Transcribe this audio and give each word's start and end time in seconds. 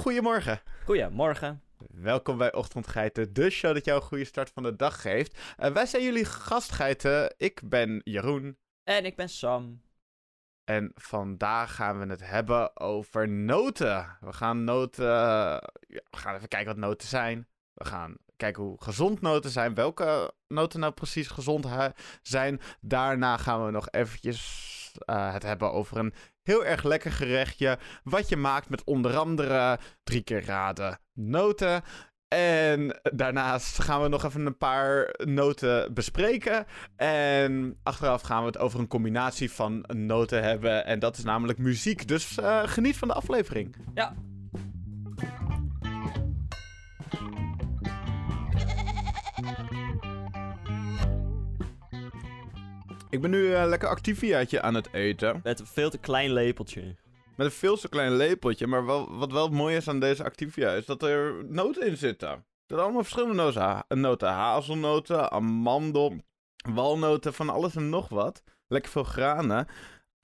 goedemorgen. 0.00 0.60
Goedemorgen. 0.84 1.62
Welkom 1.90 2.38
bij 2.38 2.52
Ochtendgeiten, 2.54 3.32
de 3.32 3.50
show 3.50 3.74
dat 3.74 3.84
jou 3.84 4.00
een 4.00 4.06
goede 4.06 4.24
start 4.24 4.50
van 4.50 4.62
de 4.62 4.76
dag 4.76 5.00
geeft. 5.00 5.38
Uh, 5.58 5.70
wij 5.70 5.86
zijn 5.86 6.02
jullie 6.02 6.24
gastgeiten. 6.24 7.34
Ik 7.36 7.60
ben 7.64 8.00
Jeroen. 8.04 8.58
En 8.84 9.04
ik 9.04 9.16
ben 9.16 9.28
Sam. 9.28 9.82
En 10.64 10.92
vandaag 10.94 11.74
gaan 11.74 11.98
we 11.98 12.06
het 12.06 12.26
hebben 12.26 12.80
over 12.80 13.28
noten. 13.28 14.16
We 14.20 14.32
gaan 14.32 14.64
noten. 14.64 15.06
Ja, 15.06 15.60
we 16.10 16.16
gaan 16.16 16.34
even 16.34 16.48
kijken 16.48 16.68
wat 16.68 16.84
noten 16.84 17.08
zijn. 17.08 17.48
We 17.72 17.84
gaan 17.84 18.16
kijken 18.36 18.62
hoe 18.62 18.82
gezond 18.82 19.20
noten 19.20 19.50
zijn. 19.50 19.74
Welke 19.74 20.34
noten 20.48 20.80
nou 20.80 20.92
precies 20.92 21.28
gezond 21.28 21.66
zijn. 22.22 22.60
Daarna 22.80 23.36
gaan 23.36 23.64
we 23.64 23.70
nog 23.70 23.90
eventjes 23.90 24.68
uh, 25.06 25.32
het 25.32 25.42
hebben 25.42 25.72
over 25.72 25.96
een 25.96 26.14
heel 26.50 26.64
erg 26.64 26.82
lekker 26.82 27.12
gerechtje. 27.12 27.78
Wat 28.02 28.28
je 28.28 28.36
maakt 28.36 28.68
met 28.68 28.84
onder 28.84 29.16
andere 29.16 29.78
drie 30.04 30.22
keer 30.22 30.44
raden 30.44 30.98
noten. 31.12 31.82
En 32.28 33.00
daarnaast 33.02 33.82
gaan 33.82 34.02
we 34.02 34.08
nog 34.08 34.24
even 34.24 34.46
een 34.46 34.56
paar 34.56 35.14
noten 35.24 35.94
bespreken. 35.94 36.66
En 36.96 37.78
achteraf 37.82 38.22
gaan 38.22 38.40
we 38.40 38.46
het 38.46 38.58
over 38.58 38.80
een 38.80 38.86
combinatie 38.86 39.50
van 39.50 39.84
noten 39.96 40.42
hebben. 40.42 40.84
En 40.86 40.98
dat 40.98 41.16
is 41.16 41.24
namelijk 41.24 41.58
muziek. 41.58 42.08
Dus 42.08 42.38
uh, 42.38 42.62
geniet 42.64 42.96
van 42.96 43.08
de 43.08 43.14
aflevering. 43.14 43.76
Ja. 43.94 44.14
Ik 53.10 53.20
ben 53.20 53.30
nu 53.30 53.38
uh, 53.38 53.64
lekker 53.66 53.88
activiaatje 53.88 54.62
aan 54.62 54.74
het 54.74 54.92
eten. 54.92 55.40
Met 55.42 55.60
een 55.60 55.66
veel 55.66 55.90
te 55.90 55.98
klein 55.98 56.32
lepeltje. 56.32 56.96
Met 57.36 57.46
een 57.46 57.52
veel 57.52 57.76
te 57.76 57.88
klein 57.88 58.16
lepeltje. 58.16 58.66
Maar 58.66 58.86
wel, 58.86 59.18
wat 59.18 59.32
wel 59.32 59.48
mooi 59.48 59.76
is 59.76 59.88
aan 59.88 60.00
deze 60.00 60.24
Activia 60.24 60.72
is 60.72 60.86
dat 60.86 61.02
er 61.02 61.44
noten 61.44 61.86
in 61.86 61.96
zitten. 61.96 62.28
Er 62.28 62.44
zijn 62.66 62.80
allemaal 62.80 63.02
verschillende 63.02 63.34
noten. 63.34 63.84
noten. 63.88 64.28
Hazelnoten, 64.28 65.30
amandel, 65.30 66.16
walnoten, 66.74 67.34
van 67.34 67.48
alles 67.48 67.76
en 67.76 67.88
nog 67.88 68.08
wat. 68.08 68.42
Lekker 68.66 68.90
veel 68.90 69.04
granen. 69.04 69.66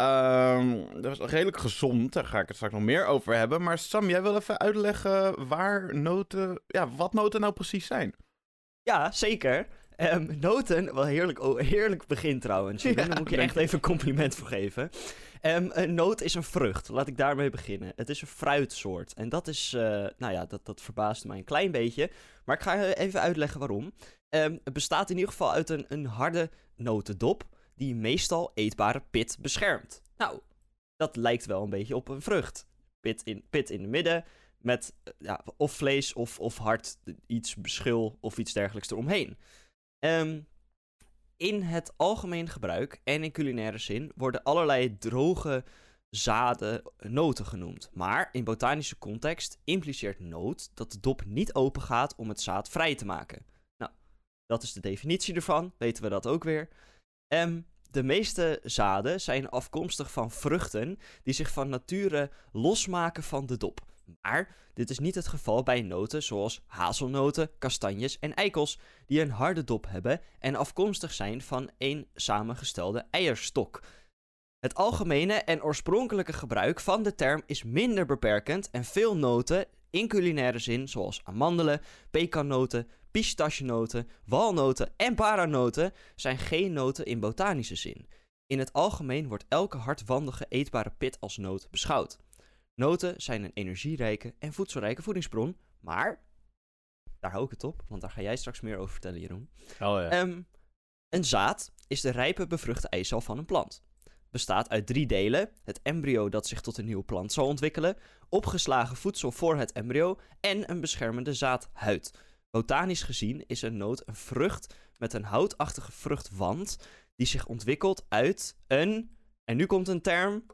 Um, 0.03 1.03
dat 1.03 1.19
was 1.19 1.31
redelijk 1.31 1.59
gezond, 1.59 2.13
daar 2.13 2.25
ga 2.25 2.41
ik 2.41 2.47
het 2.47 2.57
straks 2.57 2.75
nog 2.75 2.83
meer 2.83 3.07
over 3.07 3.35
hebben. 3.35 3.63
Maar 3.63 3.79
Sam, 3.79 4.09
jij 4.09 4.23
wil 4.23 4.37
even 4.37 4.59
uitleggen 4.59 5.49
waar 5.49 5.97
noten, 5.97 6.61
ja, 6.67 6.89
wat 6.89 7.13
noten 7.13 7.41
nou 7.41 7.53
precies 7.53 7.87
zijn? 7.87 8.15
Ja, 8.83 9.11
zeker. 9.11 9.67
Um, 9.97 10.39
noten, 10.41 10.95
wel 10.95 11.05
heerlijk, 11.05 11.41
oh, 11.41 11.61
heerlijk 11.61 12.07
begin 12.07 12.41
trouwens. 12.41 12.83
Ja, 12.83 12.93
Daar 12.93 13.19
moet 13.19 13.31
je 13.31 13.37
echt 13.37 13.57
even 13.57 13.75
een 13.75 13.81
compliment 13.81 14.35
voor 14.35 14.49
geven. 14.49 14.91
Um, 15.43 15.71
een 15.73 15.95
noot 15.95 16.21
is 16.21 16.35
een 16.35 16.43
vrucht, 16.43 16.89
laat 16.89 17.07
ik 17.07 17.17
daarmee 17.17 17.51
beginnen. 17.51 17.93
Het 17.97 18.09
is 18.09 18.21
een 18.21 18.27
fruitsoort. 18.27 19.15
En 19.15 19.29
dat 19.29 19.49
is, 19.49 19.73
uh, 19.77 19.81
nou 20.17 20.33
ja, 20.33 20.47
dat, 20.47 20.67
dat 20.67 20.81
verbaast 20.81 21.25
mij 21.25 21.39
een 21.39 21.45
klein 21.45 21.71
beetje. 21.71 22.11
Maar 22.45 22.57
ik 22.57 22.63
ga 22.63 22.83
even 22.83 23.21
uitleggen 23.21 23.59
waarom. 23.59 23.93
Um, 24.31 24.61
het 24.65 24.73
bestaat 24.73 25.11
in 25.11 25.17
ieder 25.17 25.31
geval 25.31 25.53
uit 25.53 25.71
een, 25.71 25.85
een 25.89 26.07
harde 26.07 26.51
notendop, 26.75 27.45
die 27.75 27.95
meestal 27.95 28.51
eetbare 28.55 29.03
pit 29.11 29.37
beschermt. 29.41 30.03
Nou, 30.17 30.41
dat 30.97 31.17
lijkt 31.17 31.47
wel 31.47 31.63
een 31.63 31.71
beetje 31.71 31.97
op 31.97 32.09
een 32.09 32.23
vrucht. 32.23 32.67
Pit 33.01 33.23
in, 33.23 33.45
pit 33.51 33.71
in 33.71 33.83
de 33.83 33.89
midden, 33.89 34.25
met 34.59 34.95
uh, 35.05 35.15
ja, 35.19 35.45
of 35.57 35.73
vlees 35.73 36.13
of, 36.13 36.41
of 36.41 36.57
hard 36.57 36.99
iets 37.27 37.57
schil 37.63 38.19
of 38.21 38.39
iets 38.39 38.53
dergelijks 38.53 38.91
eromheen. 38.91 39.37
Um, 40.07 40.47
in 41.37 41.63
het 41.63 41.93
algemeen 41.97 42.49
gebruik 42.49 43.01
en 43.05 43.25
in 43.25 43.33
culinaire 43.33 43.79
zin 43.79 44.13
worden 44.15 44.43
allerlei 44.43 44.99
droge 44.99 45.65
zaden 46.11 46.83
noten 46.99 47.47
genoemd. 47.47 47.91
Maar 47.93 48.29
in 48.33 48.45
botanische 48.45 48.99
context 48.99 49.59
impliceert 49.65 50.21
noot 50.21 50.71
dat 50.75 50.93
de 50.93 51.01
dop 51.01 51.25
niet 51.25 51.55
open 51.55 51.83
gaat 51.83 52.15
om 52.17 52.29
het 52.29 52.41
zaad 52.41 52.69
vrij 52.69 52.95
te 52.95 53.05
maken. 53.05 53.47
Nou, 53.77 53.93
dat 54.47 54.63
is 54.63 54.73
de 54.73 54.81
definitie 54.81 55.35
ervan, 55.35 55.73
weten 55.79 56.03
we 56.03 56.09
dat 56.09 56.27
ook 56.27 56.45
weer. 56.45 56.69
Um, 57.29 57.67
de 57.91 58.03
meeste 58.03 58.61
zaden 58.63 59.21
zijn 59.21 59.49
afkomstig 59.49 60.11
van 60.11 60.31
vruchten 60.31 60.99
die 61.23 61.35
zich 61.35 61.51
van 61.51 61.69
nature 61.69 62.31
losmaken 62.53 63.23
van 63.23 63.47
de 63.47 63.57
dop. 63.57 63.81
Maar 64.21 64.57
dit 64.75 64.91
is 64.91 64.99
niet 64.99 65.15
het 65.15 65.27
geval 65.27 65.63
bij 65.63 65.83
noten 65.83 66.23
zoals 66.23 66.63
hazelnoten, 66.67 67.51
kastanjes 67.59 68.19
en 68.19 68.35
eikels, 68.35 68.79
die 69.07 69.21
een 69.21 69.31
harde 69.31 69.65
dop 69.65 69.87
hebben 69.89 70.21
en 70.39 70.57
afkomstig 70.57 71.13
zijn 71.13 71.43
van 71.43 71.71
één 71.79 72.07
samengestelde 72.15 73.07
eierstok. 73.11 73.83
Het 74.59 74.75
algemene 74.75 75.35
en 75.35 75.63
oorspronkelijke 75.63 76.33
gebruik 76.33 76.81
van 76.81 77.03
de 77.03 77.15
term 77.15 77.43
is 77.47 77.65
minder 77.65 78.07
beperkend 78.07 78.71
en 78.71 78.85
veel 78.85 79.17
noten 79.17 79.67
in 79.91 80.09
culinaire 80.09 80.59
zin, 80.59 80.89
zoals 80.89 81.21
amandelen, 81.25 81.81
pekannoten, 82.11 82.89
pistachenoten, 83.11 84.09
walnoten 84.25 84.93
en 84.97 85.15
paranoten, 85.15 85.93
zijn 86.17 86.39
geen 86.39 86.73
noten 86.73 87.05
in 87.05 87.21
botanische 87.21 87.77
zin. 87.77 88.09
In 88.47 88.59
het 88.59 88.73
algemeen 88.73 89.29
wordt 89.29 89.45
elke 89.49 89.77
hardwandige 89.77 90.47
eetbare 90.49 90.93
pit 90.99 91.21
als 91.21 91.37
noot 91.37 91.69
beschouwd. 91.71 92.19
Noten 92.77 93.21
zijn 93.21 93.45
een 93.45 93.51
energierijke 93.55 94.35
en 94.39 94.53
voedselrijke 94.53 95.03
voedingsbron, 95.03 95.57
maar 95.81 96.23
daar 97.21 97.31
hou 97.31 97.45
ik 97.45 97.51
het 97.51 97.65
op, 97.65 97.85
want 97.89 98.01
daar 98.01 98.11
ga 98.11 98.21
jij 98.21 98.37
straks 98.37 98.61
meer 98.61 98.77
over 98.77 98.93
vertellen, 98.93 99.21
Jeroen. 99.21 99.51
Oh 99.63 99.77
ja. 99.79 100.09
Ehm, 100.09 100.43
een 101.09 101.25
zaad 101.25 101.73
is 101.87 102.01
de 102.01 102.11
rijpe 102.11 102.47
bevruchte 102.47 102.89
eicel 102.89 103.21
van 103.21 103.39
een 103.39 103.47
plant. 103.47 103.85
Bestaat 104.31 104.69
uit 104.69 104.87
drie 104.87 105.07
delen: 105.07 105.51
het 105.63 105.83
embryo 105.83 106.29
dat 106.29 106.47
zich 106.47 106.61
tot 106.61 106.79
een 106.79 106.85
nieuwe 106.85 107.05
plant 107.05 107.33
zal 107.33 107.47
ontwikkelen, 107.47 107.97
opgeslagen 108.29 108.97
voedsel 108.97 109.33
voor 109.33 109.57
het 109.57 109.73
embryo 109.73 110.19
en 110.41 110.71
een 110.71 110.81
beschermende 110.81 111.35
zaadhuid. 111.35 112.19
Botanisch 112.51 113.03
gezien 113.03 113.47
is 113.47 113.63
een 113.63 113.77
noot 113.77 114.03
een 114.09 114.17
vrucht 114.17 114.75
met 114.99 115.13
een 115.13 115.25
houtachtige 115.25 115.93
vruchtwand 115.93 116.79
die 117.15 117.27
zich 117.27 117.47
ontwikkelt 117.47 118.07
uit 118.09 118.57
een. 118.67 119.17
En 119.45 119.57
nu 119.57 119.67
komt 119.67 119.89
een 119.89 120.03
term. 120.03 120.47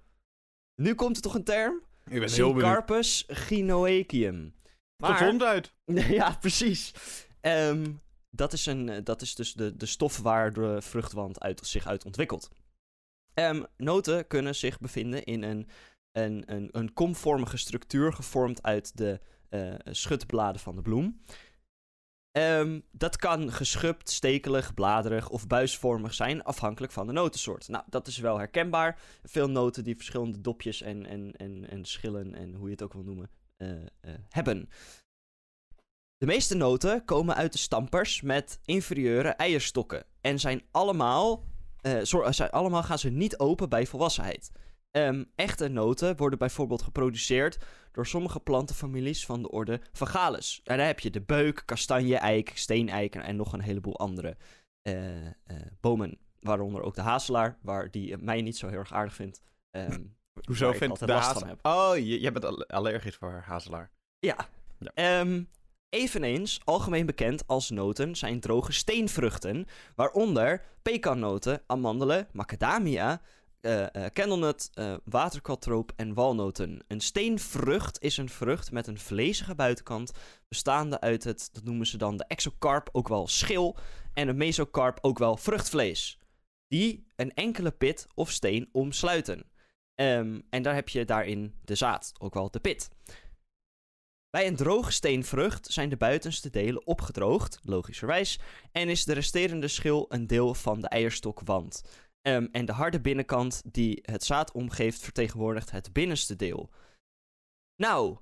Nu 0.74 0.94
komt 0.94 1.16
er 1.16 1.22
toch 1.22 1.34
een 1.34 1.44
term? 1.44 1.82
Ik 2.08 2.20
ben 2.20 2.30
heel 2.30 2.54
Carpus 2.54 3.24
gynoecium. 3.28 4.54
Maar, 4.96 5.16
Gezond 5.16 5.42
uit. 5.42 5.74
ja, 6.18 6.36
precies. 6.40 6.92
Um, 7.40 8.00
dat, 8.30 8.52
is 8.52 8.66
een, 8.66 9.04
dat 9.04 9.22
is 9.22 9.34
dus 9.34 9.52
de, 9.52 9.76
de 9.76 9.86
stof 9.86 10.18
waar 10.18 10.52
de 10.52 10.82
vruchtwand 10.82 11.40
uit, 11.40 11.66
zich 11.66 11.86
uit 11.86 12.04
ontwikkelt. 12.04 12.50
Um, 13.34 13.66
noten 13.76 14.26
kunnen 14.26 14.54
zich 14.54 14.80
bevinden 14.80 15.24
in 15.24 15.42
een, 15.42 15.68
een, 16.12 16.42
een, 16.46 16.68
een 16.72 16.92
komvormige 16.92 17.56
structuur 17.56 18.12
gevormd 18.12 18.62
uit 18.62 18.96
de 18.96 19.20
uh, 19.50 19.74
schutbladen 19.84 20.60
van 20.60 20.76
de 20.76 20.82
bloem. 20.82 21.22
Um, 22.38 22.84
dat 22.90 23.16
kan 23.16 23.52
geschupt, 23.52 24.10
stekelig, 24.10 24.74
bladerig 24.74 25.28
of 25.28 25.46
buisvormig 25.46 26.14
zijn, 26.14 26.42
afhankelijk 26.42 26.92
van 26.92 27.06
de 27.06 27.12
notensoort. 27.12 27.68
Nou, 27.68 27.84
dat 27.88 28.06
is 28.06 28.18
wel 28.18 28.38
herkenbaar. 28.38 29.00
Veel 29.22 29.50
noten 29.50 29.84
die 29.84 29.96
verschillende 29.96 30.40
dopjes 30.40 30.82
en, 30.82 31.06
en, 31.06 31.32
en, 31.36 31.70
en 31.70 31.84
schillen 31.84 32.34
en 32.34 32.54
hoe 32.54 32.64
je 32.64 32.72
het 32.72 32.82
ook 32.82 32.92
wil 32.92 33.02
noemen, 33.02 33.30
uh, 33.58 33.70
uh, 33.70 33.80
hebben. 34.28 34.68
De 36.16 36.26
meeste 36.26 36.56
noten 36.56 37.04
komen 37.04 37.34
uit 37.34 37.52
de 37.52 37.58
stampers 37.58 38.20
met 38.20 38.60
inferieure 38.64 39.28
eierstokken 39.28 40.04
en 40.20 40.40
zijn 40.40 40.62
allemaal, 40.70 41.44
uh, 41.82 41.98
zijn 42.30 42.50
allemaal 42.50 42.82
gaan 42.82 42.98
ze 42.98 43.10
niet 43.10 43.38
open 43.38 43.68
bij 43.68 43.86
volwassenheid. 43.86 44.50
Um, 44.92 45.30
echte 45.34 45.68
noten 45.68 46.16
worden 46.16 46.38
bijvoorbeeld 46.38 46.82
geproduceerd 46.82 47.58
door 47.92 48.06
sommige 48.06 48.40
plantenfamilies 48.40 49.26
van 49.26 49.42
de 49.42 49.50
orde 49.50 49.80
Vagalis. 49.92 50.60
En 50.64 50.76
daar 50.76 50.86
heb 50.86 51.00
je 51.00 51.10
de 51.10 51.20
beuk, 51.20 51.62
kastanje-eik, 51.64 52.50
steeneik 52.54 53.14
en 53.14 53.36
nog 53.36 53.52
een 53.52 53.60
heleboel 53.60 53.98
andere 53.98 54.36
uh, 54.82 55.24
uh, 55.26 55.30
bomen. 55.80 56.18
Waaronder 56.40 56.82
ook 56.82 56.94
de 56.94 57.00
hazelaar, 57.00 57.58
waar 57.62 57.90
die 57.90 58.16
mij 58.16 58.42
niet 58.42 58.56
zo 58.56 58.68
heel 58.68 58.78
erg 58.78 58.92
aardig 58.92 59.14
vindt. 59.14 59.42
Um, 59.70 60.16
Hoezo 60.46 60.72
vindt 60.72 61.06
de 61.06 61.12
hazelaar? 61.12 61.56
Oh, 61.62 61.96
je, 61.96 62.32
bent 62.32 62.68
allergisch 62.68 63.16
voor 63.16 63.42
hazelaar. 63.46 63.90
Ja. 64.18 64.36
ja. 64.78 65.20
Um, 65.20 65.48
Eveneens, 65.88 66.60
algemeen 66.64 67.06
bekend 67.06 67.46
als 67.46 67.70
noten, 67.70 68.16
zijn 68.16 68.40
droge 68.40 68.72
steenvruchten, 68.72 69.66
waaronder 69.94 70.64
pekannoten, 70.82 71.62
amandelen, 71.66 72.28
macadamia, 72.32 73.20
uh, 73.62 73.86
uh, 73.92 74.06
candlenut, 74.06 74.70
uh, 74.74 74.94
waterkaltroop 75.04 75.92
en 75.96 76.14
walnoten. 76.14 76.84
Een 76.88 77.00
steenvrucht 77.00 78.02
is 78.02 78.16
een 78.16 78.28
vrucht 78.28 78.72
met 78.72 78.86
een 78.86 78.98
vlezige 78.98 79.54
buitenkant, 79.54 80.12
bestaande 80.48 81.00
uit 81.00 81.24
het, 81.24 81.48
dat 81.52 81.64
noemen 81.64 81.86
ze 81.86 81.96
dan 81.96 82.16
de 82.16 82.24
exocarp, 82.28 82.88
ook 82.92 83.08
wel 83.08 83.28
schil, 83.28 83.76
en 84.14 84.28
een 84.28 84.36
mesocarp, 84.36 84.98
ook 85.00 85.18
wel 85.18 85.36
vruchtvlees. 85.36 86.18
Die 86.68 87.06
een 87.16 87.34
enkele 87.34 87.70
pit 87.70 88.06
of 88.14 88.30
steen 88.30 88.68
omsluiten. 88.72 89.50
Um, 89.94 90.46
en 90.50 90.62
daar 90.62 90.74
heb 90.74 90.88
je 90.88 91.04
daarin 91.04 91.54
de 91.64 91.74
zaad, 91.74 92.12
ook 92.18 92.34
wel 92.34 92.50
de 92.50 92.60
pit. 92.60 92.90
Bij 94.30 94.46
een 94.46 94.56
droge 94.56 94.92
steenvrucht 94.92 95.66
zijn 95.66 95.88
de 95.88 95.96
buitenste 95.96 96.50
delen 96.50 96.86
opgedroogd, 96.86 97.58
logischerwijs, 97.62 98.40
en 98.72 98.88
is 98.88 99.04
de 99.04 99.12
resterende 99.12 99.68
schil 99.68 100.06
een 100.08 100.26
deel 100.26 100.54
van 100.54 100.80
de 100.80 100.88
eierstokwand. 100.88 101.82
Um, 102.22 102.48
en 102.52 102.64
de 102.64 102.72
harde 102.72 103.00
binnenkant 103.00 103.62
die 103.72 103.98
het 104.02 104.24
zaad 104.24 104.52
omgeeft 104.52 105.00
vertegenwoordigt 105.00 105.70
het 105.70 105.92
binnenste 105.92 106.36
deel. 106.36 106.70
Nou, 107.76 108.16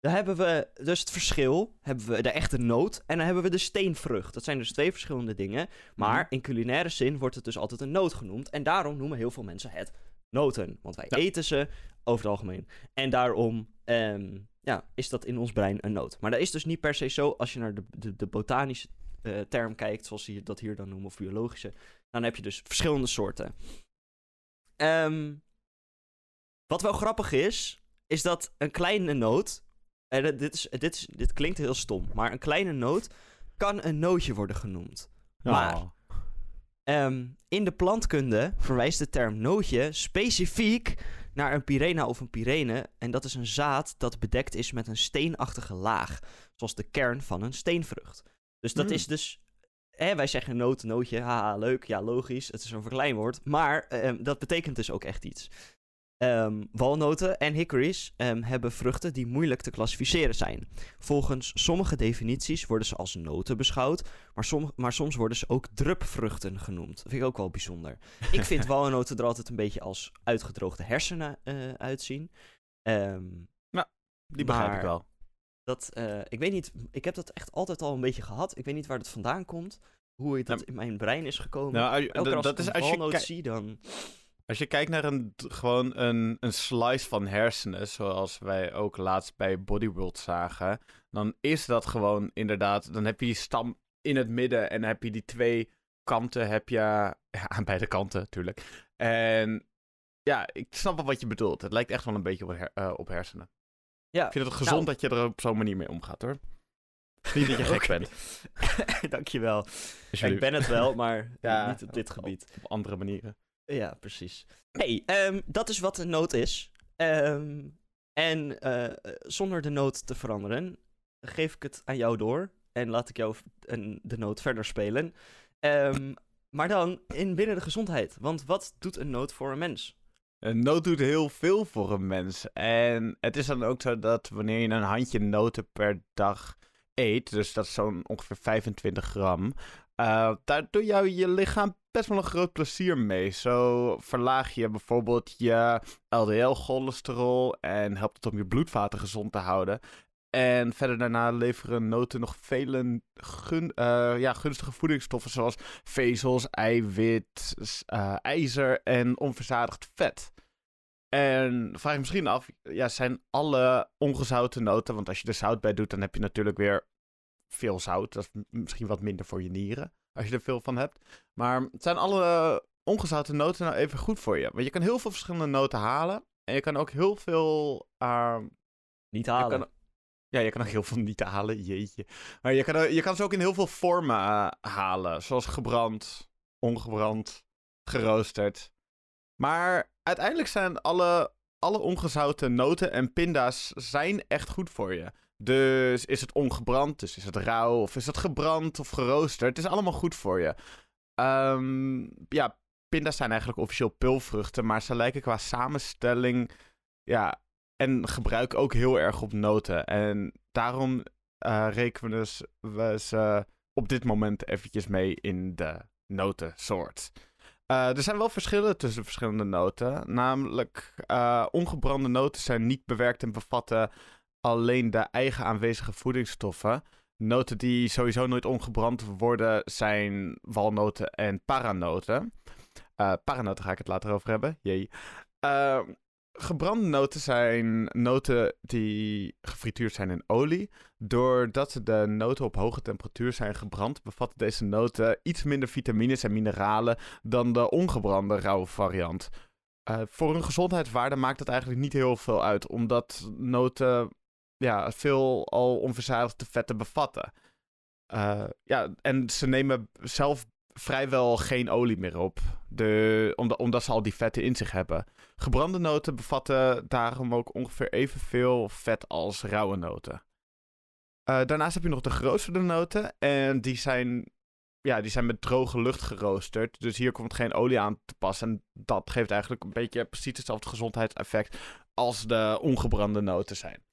Dan 0.00 0.14
hebben 0.14 0.36
we 0.36 0.68
dus 0.74 1.00
het 1.00 1.10
verschil, 1.10 1.76
hebben 1.80 2.06
we 2.06 2.22
de 2.22 2.30
echte 2.30 2.58
noot 2.58 3.02
en 3.06 3.16
dan 3.16 3.26
hebben 3.26 3.42
we 3.44 3.50
de 3.50 3.58
steenvrucht. 3.58 4.34
Dat 4.34 4.44
zijn 4.44 4.58
dus 4.58 4.72
twee 4.72 4.90
verschillende 4.92 5.34
dingen, 5.34 5.68
maar 5.96 6.22
Mhm. 6.24 6.34
in 6.34 6.40
culinaire 6.40 6.88
zin 6.88 7.18
wordt 7.18 7.34
het 7.34 7.44
dus 7.44 7.58
altijd 7.58 7.80
een 7.80 7.90
noot 7.90 8.14
genoemd. 8.14 8.50
En 8.50 8.62
daarom 8.62 8.96
noemen 8.96 9.18
heel 9.18 9.30
veel 9.30 9.42
mensen 9.42 9.70
het 9.70 9.92
noten, 10.30 10.78
want 10.82 10.96
wij 10.96 11.06
Ja. 11.08 11.16
eten 11.16 11.44
ze 11.44 11.68
over 12.04 12.24
het 12.24 12.30
algemeen. 12.30 12.68
En 12.94 13.10
daarom 13.10 13.68
ehm, 13.84 14.38
ja, 14.60 14.84
is 14.94 15.08
dat 15.08 15.24
in 15.24 15.38
ons 15.38 15.52
brein 15.52 15.78
een 15.80 15.92
noot. 15.92 16.20
Maar 16.20 16.30
dat 16.30 16.40
is 16.40 16.50
dus 16.50 16.64
niet 16.64 16.80
per 16.80 16.94
se 16.94 17.06
zo 17.08 17.30
als 17.30 17.52
je 17.52 17.58
naar 17.58 17.74
de, 17.74 17.84
de, 17.98 18.16
de 18.16 18.26
botanische 18.26 18.88
eh, 19.22 19.40
term 19.40 19.74
kijkt, 19.74 20.06
zoals 20.06 20.24
ze 20.24 20.42
dat 20.42 20.60
hier 20.60 20.76
dan 20.76 20.88
noemen, 20.88 21.06
of 21.06 21.16
biologische. 21.16 21.72
Dan 22.16 22.24
heb 22.24 22.36
je 22.36 22.42
dus 22.42 22.60
verschillende 22.64 23.06
soorten. 23.06 23.54
Ehm, 24.76 25.34
wat 26.66 26.82
wel 26.82 26.92
grappig 26.92 27.32
is, 27.32 27.82
is 28.06 28.22
dat 28.22 28.54
een 28.58 28.70
kleine 28.70 29.12
noot. 29.12 29.64
En 30.08 30.36
dit, 30.36 30.54
is, 30.54 30.66
dit, 30.70 30.94
is, 30.94 31.06
dit 31.06 31.32
klinkt 31.32 31.58
heel 31.58 31.74
stom, 31.74 32.08
maar 32.14 32.32
een 32.32 32.38
kleine 32.38 32.72
noot 32.72 33.10
kan 33.56 33.84
een 33.84 33.98
nootje 33.98 34.34
worden 34.34 34.56
genoemd. 34.56 35.10
Maar 35.42 35.76
Oh. 35.76 35.90
Ehm, 36.82 37.26
in 37.48 37.64
de 37.64 37.72
plantkunde 37.72 38.54
verwijst 38.56 38.98
de 38.98 39.08
term 39.10 39.36
nootje 39.36 39.92
specifiek 39.92 41.04
naar 41.34 41.54
een 41.54 41.64
pyrena 41.64 42.06
of 42.06 42.20
een 42.20 42.30
pyrene. 42.30 42.90
En 42.98 43.10
dat 43.10 43.24
is 43.24 43.34
een 43.34 43.46
zaad 43.46 43.94
dat 43.98 44.18
bedekt 44.18 44.54
is 44.54 44.72
met 44.72 44.88
een 44.88 44.96
steenachtige 44.96 45.74
laag. 45.74 46.18
Zoals 46.54 46.74
de 46.74 46.82
kern 46.82 47.22
van 47.22 47.42
een 47.42 47.52
steenvrucht. 47.52 48.22
Dus 48.60 48.74
dat 48.74 48.84
Hmm. 48.84 48.94
is 48.94 49.06
dus... 49.06 49.40
Hè, 49.96 50.14
wij 50.14 50.26
zeggen 50.26 50.56
noot, 50.56 50.82
nootje, 50.82 51.20
haha, 51.20 51.56
leuk, 51.56 51.84
ja, 51.84 52.02
logisch. 52.02 52.46
Het 52.46 52.62
is 52.64 52.70
een 52.70 52.82
verkleinwoord. 52.82 53.40
Maar 53.44 53.82
ehm, 53.88 54.22
dat 54.22 54.38
betekent 54.38 54.76
dus 54.76 54.90
ook 54.90 55.04
echt 55.04 55.24
iets. 55.24 55.50
Ehm, 56.16 56.64
walnoten 56.72 57.38
en 57.38 57.54
hickories 57.54 58.12
ehm, 58.16 58.42
hebben 58.42 58.72
vruchten 58.72 59.12
die 59.12 59.26
moeilijk 59.26 59.60
te 59.60 59.70
klassificeren 59.70 60.34
zijn. 60.34 60.68
Volgens 60.98 61.50
sommige 61.54 61.96
definities 61.96 62.66
worden 62.66 62.86
ze 62.86 62.96
als 62.96 63.14
noten 63.14 63.56
beschouwd, 63.56 64.08
maar, 64.34 64.44
som, 64.44 64.72
maar 64.76 64.92
soms 64.92 65.14
worden 65.16 65.36
ze 65.36 65.48
ook 65.48 65.66
drupvruchten 65.74 66.58
genoemd. 66.60 66.96
Dat 66.96 67.02
vind 67.08 67.22
ik 67.22 67.28
ook 67.28 67.36
wel 67.36 67.50
bijzonder. 67.50 67.98
Ik 68.32 68.44
vind 68.44 68.66
walnoten 68.76 69.16
er 69.16 69.24
altijd 69.24 69.48
een 69.48 69.56
beetje 69.56 69.80
als 69.80 70.12
uitgedroogde 70.24 70.82
hersenen 70.82 71.38
eh, 71.44 71.72
uitzien. 71.72 72.30
Ehm, 72.82 73.24
Die 74.26 74.44
begrijp 74.44 74.68
maar- 74.68 74.76
ik 74.76 74.82
wel. 74.82 75.06
Dat, 75.66 75.88
eh, 75.92 76.20
ik 76.28 76.38
weet 76.38 76.52
niet, 76.52 76.72
ik 76.90 77.04
heb 77.04 77.14
dat 77.14 77.30
echt 77.30 77.52
altijd 77.52 77.82
al 77.82 77.94
een 77.94 78.00
beetje 78.00 78.22
gehad. 78.22 78.58
Ik 78.58 78.64
weet 78.64 78.74
niet 78.74 78.86
waar 78.86 78.98
dat 78.98 79.08
vandaan 79.08 79.44
komt, 79.44 79.78
hoe 80.14 80.36
het 80.36 80.46
dat 80.46 80.62
in 80.62 80.74
mijn 80.74 80.96
brein 80.96 81.26
is 81.26 81.38
gekomen. 81.38 81.72
Nou, 81.72 81.92
Elke 82.06 82.22
keer 82.22 82.34
als 82.34 82.44
dat 82.44 82.58
ik 82.58 82.58
is 82.58 82.72
als 82.72 83.12
je, 83.12 83.18
zie, 83.18 83.42
dan... 83.42 83.78
als 84.46 84.58
je 84.58 84.66
kijkt 84.66 84.90
naar 84.90 85.04
een, 85.04 85.32
gewoon 85.36 85.96
een, 85.96 86.36
een 86.40 86.52
slice 86.52 87.08
van 87.08 87.26
hersenen, 87.26 87.88
zoals 87.88 88.38
wij 88.38 88.72
ook 88.74 88.96
laatst 88.96 89.36
bij 89.36 89.62
Bodyworld 89.62 90.18
zagen, 90.18 90.78
dan 91.10 91.34
is 91.40 91.66
dat 91.66 91.86
gewoon 91.86 92.30
inderdaad, 92.34 92.92
dan 92.92 93.04
heb 93.04 93.20
je 93.20 93.26
die 93.26 93.34
stam 93.34 93.78
in 94.00 94.16
het 94.16 94.28
midden 94.28 94.70
en 94.70 94.82
heb 94.82 95.02
je 95.02 95.10
die 95.10 95.24
twee 95.24 95.70
kanten, 96.04 96.48
heb 96.48 96.68
je, 96.68 96.76
ja, 97.38 97.48
aan 97.48 97.64
beide 97.64 97.86
kanten 97.86 98.20
natuurlijk. 98.20 98.86
En 98.96 99.66
ja, 100.22 100.48
ik 100.52 100.66
snap 100.70 100.96
wel 100.96 101.04
wat 101.04 101.20
je 101.20 101.26
bedoelt. 101.26 101.62
Het 101.62 101.72
lijkt 101.72 101.90
echt 101.90 102.04
wel 102.04 102.14
een 102.14 102.22
beetje 102.22 102.44
op, 102.44 102.50
her- 102.56 102.70
eh, 102.74 102.92
op 102.96 103.08
hersenen. 103.08 103.48
Ja, 104.16 104.26
Ik 104.26 104.32
vind 104.32 104.44
het 104.44 104.54
gezond 104.54 104.84
nou. 104.84 104.84
dat 104.84 105.00
je 105.00 105.08
er 105.08 105.24
op 105.24 105.40
zo'n 105.40 105.56
manier 105.56 105.76
mee 105.76 105.88
omgaat 105.88 106.22
hoor. 106.22 106.36
Niet 107.34 107.46
dat 107.46 107.58
je 107.58 107.64
gek 107.64 107.86
bent. 107.86 108.10
Dankjewel. 109.14 109.66
Ja, 110.10 110.26
ik 110.26 110.40
ben 110.40 110.54
het 110.54 110.66
wel, 110.66 110.94
maar 111.02 111.36
Ja, 111.40 111.70
niet 111.70 111.82
op 111.82 111.92
dit 111.92 112.10
gebied. 112.10 112.46
Op 112.62 112.70
andere 112.70 112.96
manieren. 112.96 113.36
Ja, 113.64 113.94
precies. 114.00 114.46
hey, 114.70 115.02
ehm, 115.06 115.40
dat 115.46 115.68
is 115.68 115.78
wat 115.78 115.98
een 115.98 116.08
noot 116.08 116.32
is. 116.32 116.70
Ehm, 116.96 117.68
en 118.12 118.58
eh, 118.60 119.14
zonder 119.20 119.60
de 119.60 119.70
noot 119.70 120.06
te 120.06 120.14
veranderen, 120.14 120.78
geef 121.20 121.54
ik 121.54 121.62
het 121.62 121.82
aan 121.84 121.96
jou 121.96 122.16
door. 122.16 122.50
En 122.72 122.88
laat 122.88 123.08
ik 123.08 123.16
jou 123.16 123.36
een, 123.60 124.00
de 124.02 124.18
noot 124.18 124.40
verder 124.40 124.64
spelen. 124.64 125.14
Ehm, 125.58 126.14
maar 126.48 126.68
dan 126.68 127.00
in 127.08 127.34
binnen 127.34 127.56
de 127.56 127.62
gezondheid. 127.62 128.16
Want 128.20 128.44
wat 128.44 128.74
doet 128.78 128.96
een 128.96 129.10
noot 129.10 129.32
voor 129.32 129.52
een 129.52 129.58
mens? 129.58 129.95
Noot 130.40 130.84
doet 130.84 130.98
heel 130.98 131.28
veel 131.28 131.64
voor 131.64 131.92
een 131.92 132.06
mens. 132.06 132.52
En 132.52 133.16
het 133.20 133.36
is 133.36 133.46
dan 133.46 133.62
ook 133.62 133.82
zo 133.82 133.98
dat 133.98 134.28
wanneer 134.28 134.58
je 134.58 134.68
een 134.68 134.82
handje 134.82 135.18
noten 135.18 135.68
per 135.72 136.02
dag 136.14 136.56
eet, 136.94 137.30
dus 137.30 137.52
dat 137.52 137.64
is 137.64 137.74
zo'n 137.74 138.08
ongeveer 138.08 138.36
25 138.36 139.04
gram, 139.04 139.52
eh, 139.94 140.34
daar 140.44 140.66
doe 140.70 140.84
jou 140.84 141.08
je 141.08 141.28
lichaam 141.28 141.76
best 141.90 142.08
wel 142.08 142.18
een 142.18 142.24
groot 142.24 142.52
plezier 142.52 142.98
mee. 142.98 143.30
Zo 143.30 143.96
verlaag 143.98 144.50
je 144.54 144.68
bijvoorbeeld 144.68 145.34
je 145.38 145.80
LDL-cholesterol 146.08 147.56
en 147.60 147.96
helpt 147.96 148.16
het 148.16 148.32
om 148.32 148.38
je 148.38 148.46
bloedvaten 148.46 148.98
gezond 148.98 149.32
te 149.32 149.38
houden. 149.38 149.80
En 150.30 150.72
verder 150.72 150.98
daarna 150.98 151.30
leveren 151.30 151.88
noten 151.88 152.20
nog 152.20 152.36
vele 152.40 153.02
gun, 153.14 153.72
eh, 153.74 154.18
ja, 154.18 154.32
gunstige 154.32 154.72
voedingsstoffen 154.72 155.30
zoals 155.30 155.54
vezels, 155.84 156.50
eiwit, 156.50 157.54
eh, 157.86 158.16
ijzer 158.22 158.82
en 158.82 159.18
onverzadigd 159.18 159.90
vet. 159.94 160.32
En 161.08 161.72
vraag 161.78 161.92
je 161.92 161.98
misschien 161.98 162.26
af, 162.26 162.48
ja, 162.62 162.88
zijn 162.88 163.22
alle 163.30 163.90
ongezouten 163.98 164.62
noten, 164.62 164.94
want 164.94 165.08
als 165.08 165.20
je 165.20 165.28
er 165.28 165.34
zout 165.34 165.60
bij 165.60 165.74
doet, 165.74 165.90
dan 165.90 166.00
heb 166.00 166.14
je 166.14 166.20
natuurlijk 166.20 166.56
weer 166.56 166.86
veel 167.48 167.80
zout. 167.80 168.12
Dat 168.12 168.30
is 168.32 168.42
misschien 168.50 168.86
wat 168.86 169.00
minder 169.00 169.26
voor 169.26 169.42
je 169.42 169.50
nieren, 169.50 169.92
als 170.12 170.26
je 170.26 170.34
er 170.34 170.40
veel 170.40 170.60
van 170.60 170.76
hebt. 170.76 171.24
Maar 171.32 171.68
zijn 171.72 171.96
alle 171.96 172.64
ongezouten 172.82 173.36
noten 173.36 173.64
nou 173.64 173.76
even 173.76 173.98
goed 173.98 174.20
voor 174.20 174.38
je? 174.38 174.50
Want 174.52 174.64
je 174.64 174.70
kan 174.70 174.82
heel 174.82 174.98
veel 174.98 175.10
verschillende 175.10 175.46
noten 175.46 175.78
halen. 175.78 176.24
En 176.44 176.54
je 176.54 176.60
kan 176.60 176.76
ook 176.76 176.90
heel 176.90 177.16
veel 177.16 177.86
ehm, 177.96 178.46
Niet 179.10 179.26
halen. 179.26 179.70
Ja, 180.36 180.44
je 180.44 180.50
kan 180.50 180.60
ook 180.60 180.68
heel 180.68 180.82
veel 180.82 180.98
niet 180.98 181.20
halen, 181.20 181.62
jeetje. 181.62 182.06
Maar 182.42 182.52
je 182.52 182.64
kan, 182.64 182.92
je 182.92 183.02
kan 183.02 183.16
ze 183.16 183.22
ook 183.22 183.32
in 183.32 183.40
heel 183.40 183.54
veel 183.54 183.66
vormen 183.66 184.16
eh, 184.16 184.48
halen. 184.60 185.22
Zoals 185.22 185.46
gebrand, 185.46 186.28
ongebrand, 186.58 187.44
geroosterd. 187.84 188.72
Maar 189.40 189.90
uiteindelijk 190.02 190.48
zijn 190.48 190.80
alle, 190.80 191.32
alle 191.58 191.78
ongezouten 191.78 192.54
noten 192.54 192.92
en 192.92 193.12
pinda's 193.12 193.68
zijn 193.68 194.24
echt 194.28 194.48
goed 194.48 194.70
voor 194.70 194.94
je. 194.94 195.12
Dus 195.36 196.04
is 196.04 196.20
het 196.20 196.32
ongebrand, 196.32 196.98
dus 196.98 197.16
is 197.16 197.24
het 197.24 197.36
rauw, 197.36 197.80
of 197.80 197.96
is 197.96 198.06
het 198.06 198.16
gebrand 198.16 198.80
of 198.80 198.90
geroosterd. 198.90 199.56
Het 199.56 199.64
is 199.66 199.70
allemaal 199.70 199.92
goed 199.92 200.14
voor 200.14 200.40
je. 200.40 200.54
Ehm, 201.14 202.00
ja, 202.28 202.58
pinda's 202.88 203.16
zijn 203.16 203.30
eigenlijk 203.30 203.60
officieel 203.60 203.88
pulvruchten, 203.88 204.66
maar 204.66 204.82
ze 204.82 204.94
lijken 204.94 205.20
qua 205.20 205.36
samenstelling 205.36 206.50
ja, 207.02 207.40
en 207.76 208.08
gebruik 208.08 208.54
ook 208.54 208.72
heel 208.72 209.00
erg 209.00 209.22
op 209.22 209.32
noten. 209.32 209.84
En 209.84 210.32
daarom 210.52 211.02
eh, 211.38 211.68
rekenen 211.70 212.10
we, 212.10 212.16
dus, 212.16 212.42
we 212.60 212.98
ze 212.98 213.46
op 213.72 213.88
dit 213.88 214.04
moment 214.04 214.48
eventjes 214.48 214.86
mee 214.86 215.14
in 215.14 215.54
de 215.54 215.78
notensoort. 216.06 217.12
Eh, 217.66 217.96
er 217.96 218.02
zijn 218.02 218.18
wel 218.18 218.28
verschillen 218.28 218.76
tussen 218.76 219.04
verschillende 219.04 219.44
noten. 219.44 220.14
Namelijk, 220.14 220.94
eh, 221.06 221.46
ongebrande 221.50 222.08
noten 222.08 222.40
zijn 222.40 222.66
niet 222.66 222.84
bewerkt 222.84 223.22
en 223.22 223.32
bevatten 223.32 223.90
alleen 224.40 224.90
de 224.90 224.98
eigen 224.98 225.44
aanwezige 225.44 225.92
voedingsstoffen. 225.92 226.82
Noten 227.16 227.58
die 227.58 227.88
sowieso 227.88 228.26
nooit 228.26 228.44
ongebrand 228.44 229.04
worden 229.18 229.62
zijn 229.64 230.38
walnoten 230.42 231.10
en 231.10 231.44
paranoten. 231.44 232.32
Eh 232.94 233.12
paranoten 233.24 233.64
ga 233.64 233.70
ik 233.70 233.78
het 233.78 233.88
later 233.88 234.12
over 234.12 234.30
hebben. 234.30 234.58
Jee. 234.62 234.90
Gebrande 236.38 236.86
noten 236.86 237.20
zijn 237.20 237.84
noten 237.84 238.54
die 238.60 239.36
gefrituurd 239.40 239.94
zijn 239.94 240.10
in 240.10 240.24
olie. 240.26 240.70
Doordat 240.98 241.80
de 241.82 242.04
noten 242.06 242.44
op 242.44 242.54
hoge 242.56 242.82
temperatuur 242.82 243.32
zijn 243.32 243.54
gebrand, 243.54 244.02
bevatten 244.02 244.38
deze 244.38 244.64
noten 244.64 245.18
iets 245.22 245.42
minder 245.42 245.68
vitamines 245.68 246.22
en 246.22 246.32
mineralen 246.32 246.96
dan 247.22 247.52
de 247.52 247.70
ongebrande 247.70 248.40
rauwe 248.40 248.66
variant. 248.66 249.28
Eh, 249.82 250.00
voor 250.08 250.32
hun 250.32 250.44
gezondheidswaarde 250.44 251.16
maakt 251.16 251.38
dat 251.38 251.48
eigenlijk 251.48 251.80
niet 251.80 251.92
heel 251.92 252.16
veel 252.16 252.44
uit, 252.44 252.68
omdat 252.68 253.30
noten 253.36 254.08
ja, 254.56 254.92
veel 254.92 255.46
al 255.46 255.78
onverzadigde 255.78 256.44
vetten 256.50 256.76
bevatten. 256.76 257.32
Eh, 258.06 258.44
ja, 258.62 258.94
en 259.00 259.30
ze 259.30 259.46
nemen 259.46 259.88
zelf 260.00 260.46
vrijwel 260.78 261.36
geen 261.36 261.70
olie 261.70 261.96
meer 261.96 262.18
op, 262.18 262.38
de, 262.68 263.32
omdat, 263.36 263.58
omdat 263.58 263.82
ze 263.82 263.92
al 263.92 264.02
die 264.02 264.14
vetten 264.14 264.42
in 264.42 264.56
zich 264.56 264.70
hebben. 264.70 265.04
Gebrande 265.36 265.78
noten 265.78 266.16
bevatten 266.16 266.84
daarom 266.88 267.34
ook 267.34 267.54
ongeveer 267.54 267.92
evenveel 267.92 268.68
vet 268.68 269.08
als 269.08 269.42
rauwe 269.42 269.76
noten. 269.76 270.22
Eh, 271.22 271.44
daarnaast 271.44 271.74
heb 271.74 271.82
je 271.82 271.88
nog 271.88 272.00
de 272.00 272.10
geroosterde 272.10 272.60
noten. 272.60 273.14
En 273.18 273.60
die 273.60 273.76
zijn, 273.76 274.30
ja, 274.80 275.00
die 275.00 275.10
zijn 275.10 275.26
met 275.26 275.40
droge 275.40 275.80
lucht 275.80 276.02
geroosterd. 276.02 276.80
Dus 276.80 276.96
hier 276.96 277.12
komt 277.12 277.34
geen 277.34 277.52
olie 277.52 277.80
aan 277.80 277.98
te 278.04 278.14
passen. 278.18 278.48
En 278.48 278.62
dat 278.72 279.10
geeft 279.10 279.30
eigenlijk 279.30 279.64
een 279.64 279.72
beetje 279.72 280.04
precies 280.04 280.36
hetzelfde 280.36 280.68
gezondheidseffect 280.68 281.58
als 281.94 282.22
de 282.26 282.58
ongebrande 282.60 283.20
noten 283.20 283.56
zijn. 283.56 283.84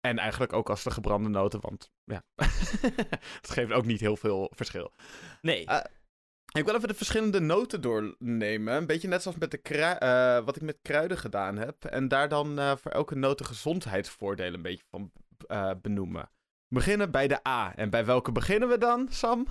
En 0.00 0.18
eigenlijk 0.18 0.52
ook 0.52 0.70
als 0.70 0.82
de 0.82 0.90
gebrande 0.90 1.28
noten, 1.28 1.60
want 1.60 1.90
ja, 2.04 2.22
het 3.40 3.50
geeft 3.50 3.72
ook 3.72 3.84
niet 3.84 4.00
heel 4.00 4.16
veel 4.16 4.52
verschil. 4.54 4.92
Nee. 5.40 5.66
Eh, 5.66 5.84
ik 6.52 6.64
wil 6.64 6.74
even 6.74 6.88
de 6.88 6.94
verschillende 6.94 7.40
noten 7.40 7.80
doornemen. 7.80 8.74
Een 8.74 8.86
beetje 8.86 9.08
net 9.08 9.22
zoals 9.22 9.38
met 9.38 9.50
de 9.50 9.58
krui- 9.58 9.98
eh, 9.98 10.44
wat 10.44 10.56
ik 10.56 10.62
met 10.62 10.78
kruiden 10.82 11.18
gedaan 11.18 11.56
heb. 11.56 11.84
En 11.84 12.08
daar 12.08 12.28
dan 12.28 12.58
eh, 12.58 12.76
voor 12.76 12.90
elke 12.90 13.14
noot 13.14 13.38
de 13.38 13.44
gezondheidsvoordelen 13.44 14.54
een 14.54 14.62
beetje 14.62 14.84
van 14.90 15.12
eh, 15.46 15.70
benoemen. 15.82 16.30
We 16.68 16.74
beginnen 16.74 17.10
bij 17.10 17.28
de 17.28 17.48
A. 17.48 17.74
En 17.76 17.90
bij 17.90 18.04
welke 18.04 18.32
beginnen 18.32 18.68
we 18.68 18.78
dan, 18.78 19.06
Sam? 19.10 19.46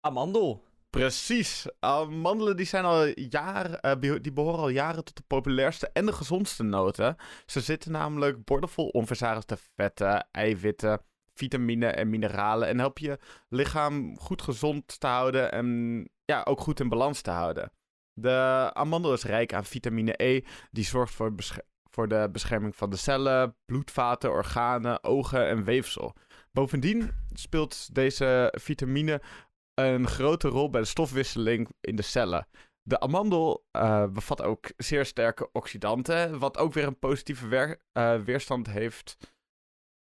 Amandel. 0.00 0.64
Precies. 0.90 1.66
Amandelen 1.80 2.56
die 2.56 2.66
zijn 2.66 2.84
al 2.84 3.06
jaren, 3.14 4.00
die 4.22 4.32
behoren 4.32 4.58
al 4.58 4.68
jaren 4.68 5.04
tot 5.04 5.16
de 5.16 5.22
populairste 5.26 5.90
en 5.92 6.06
de 6.06 6.12
gezondste 6.12 6.62
noten. 6.62 7.16
Ze 7.46 7.60
zitten 7.60 7.92
namelijk 7.92 8.44
bordenvol 8.44 8.88
onverzadigde 8.88 9.56
vetten, 9.74 10.28
eiwitten, 10.30 11.00
vitamine 11.36 11.86
en 11.86 12.10
mineralen. 12.10 12.68
En 12.68 12.78
helpen 12.78 13.02
je 13.02 13.18
lichaam 13.48 14.18
goed 14.18 14.42
gezond 14.42 15.00
te 15.00 15.06
houden 15.06 15.52
en 15.52 16.08
ja, 16.24 16.42
ook 16.42 16.60
goed 16.60 16.80
in 16.80 16.88
balans 16.88 17.20
te 17.20 17.30
houden. 17.30 17.72
De 18.12 18.70
amandel 18.72 19.12
is 19.12 19.24
rijk 19.24 19.54
aan 19.54 19.64
vitamine 19.64 20.14
E, 20.16 20.40
die 20.70 20.84
zorgt 20.84 21.14
voor, 21.14 21.34
voor 21.90 22.08
de 22.08 22.28
bescherming 22.32 22.76
van 22.76 22.90
de 22.90 22.96
cellen, 22.96 23.56
bloedvaten, 23.64 24.30
organen, 24.30 25.04
ogen 25.04 25.48
en 25.48 25.64
weefsel. 25.64 26.14
Bovendien 26.52 27.10
speelt 27.32 27.94
deze 27.94 28.52
vitamine 28.58 29.22
een 29.74 30.06
grote 30.06 30.48
rol 30.48 30.70
bij 30.70 30.80
de 30.80 30.86
stofwisseling 30.86 31.68
in 31.80 31.96
de 31.96 32.02
cellen. 32.02 32.46
De 32.82 33.00
amandel 33.00 33.66
eh, 33.70 34.06
bevat 34.06 34.42
ook 34.42 34.72
zeer 34.76 35.04
sterke 35.06 35.48
oxidanten, 35.52 36.38
wat 36.38 36.58
ook 36.58 36.72
weer 36.72 36.86
een 36.86 36.98
positieve 36.98 37.78
eh, 37.92 38.20
weerstand 38.20 38.66
heeft. 38.66 39.16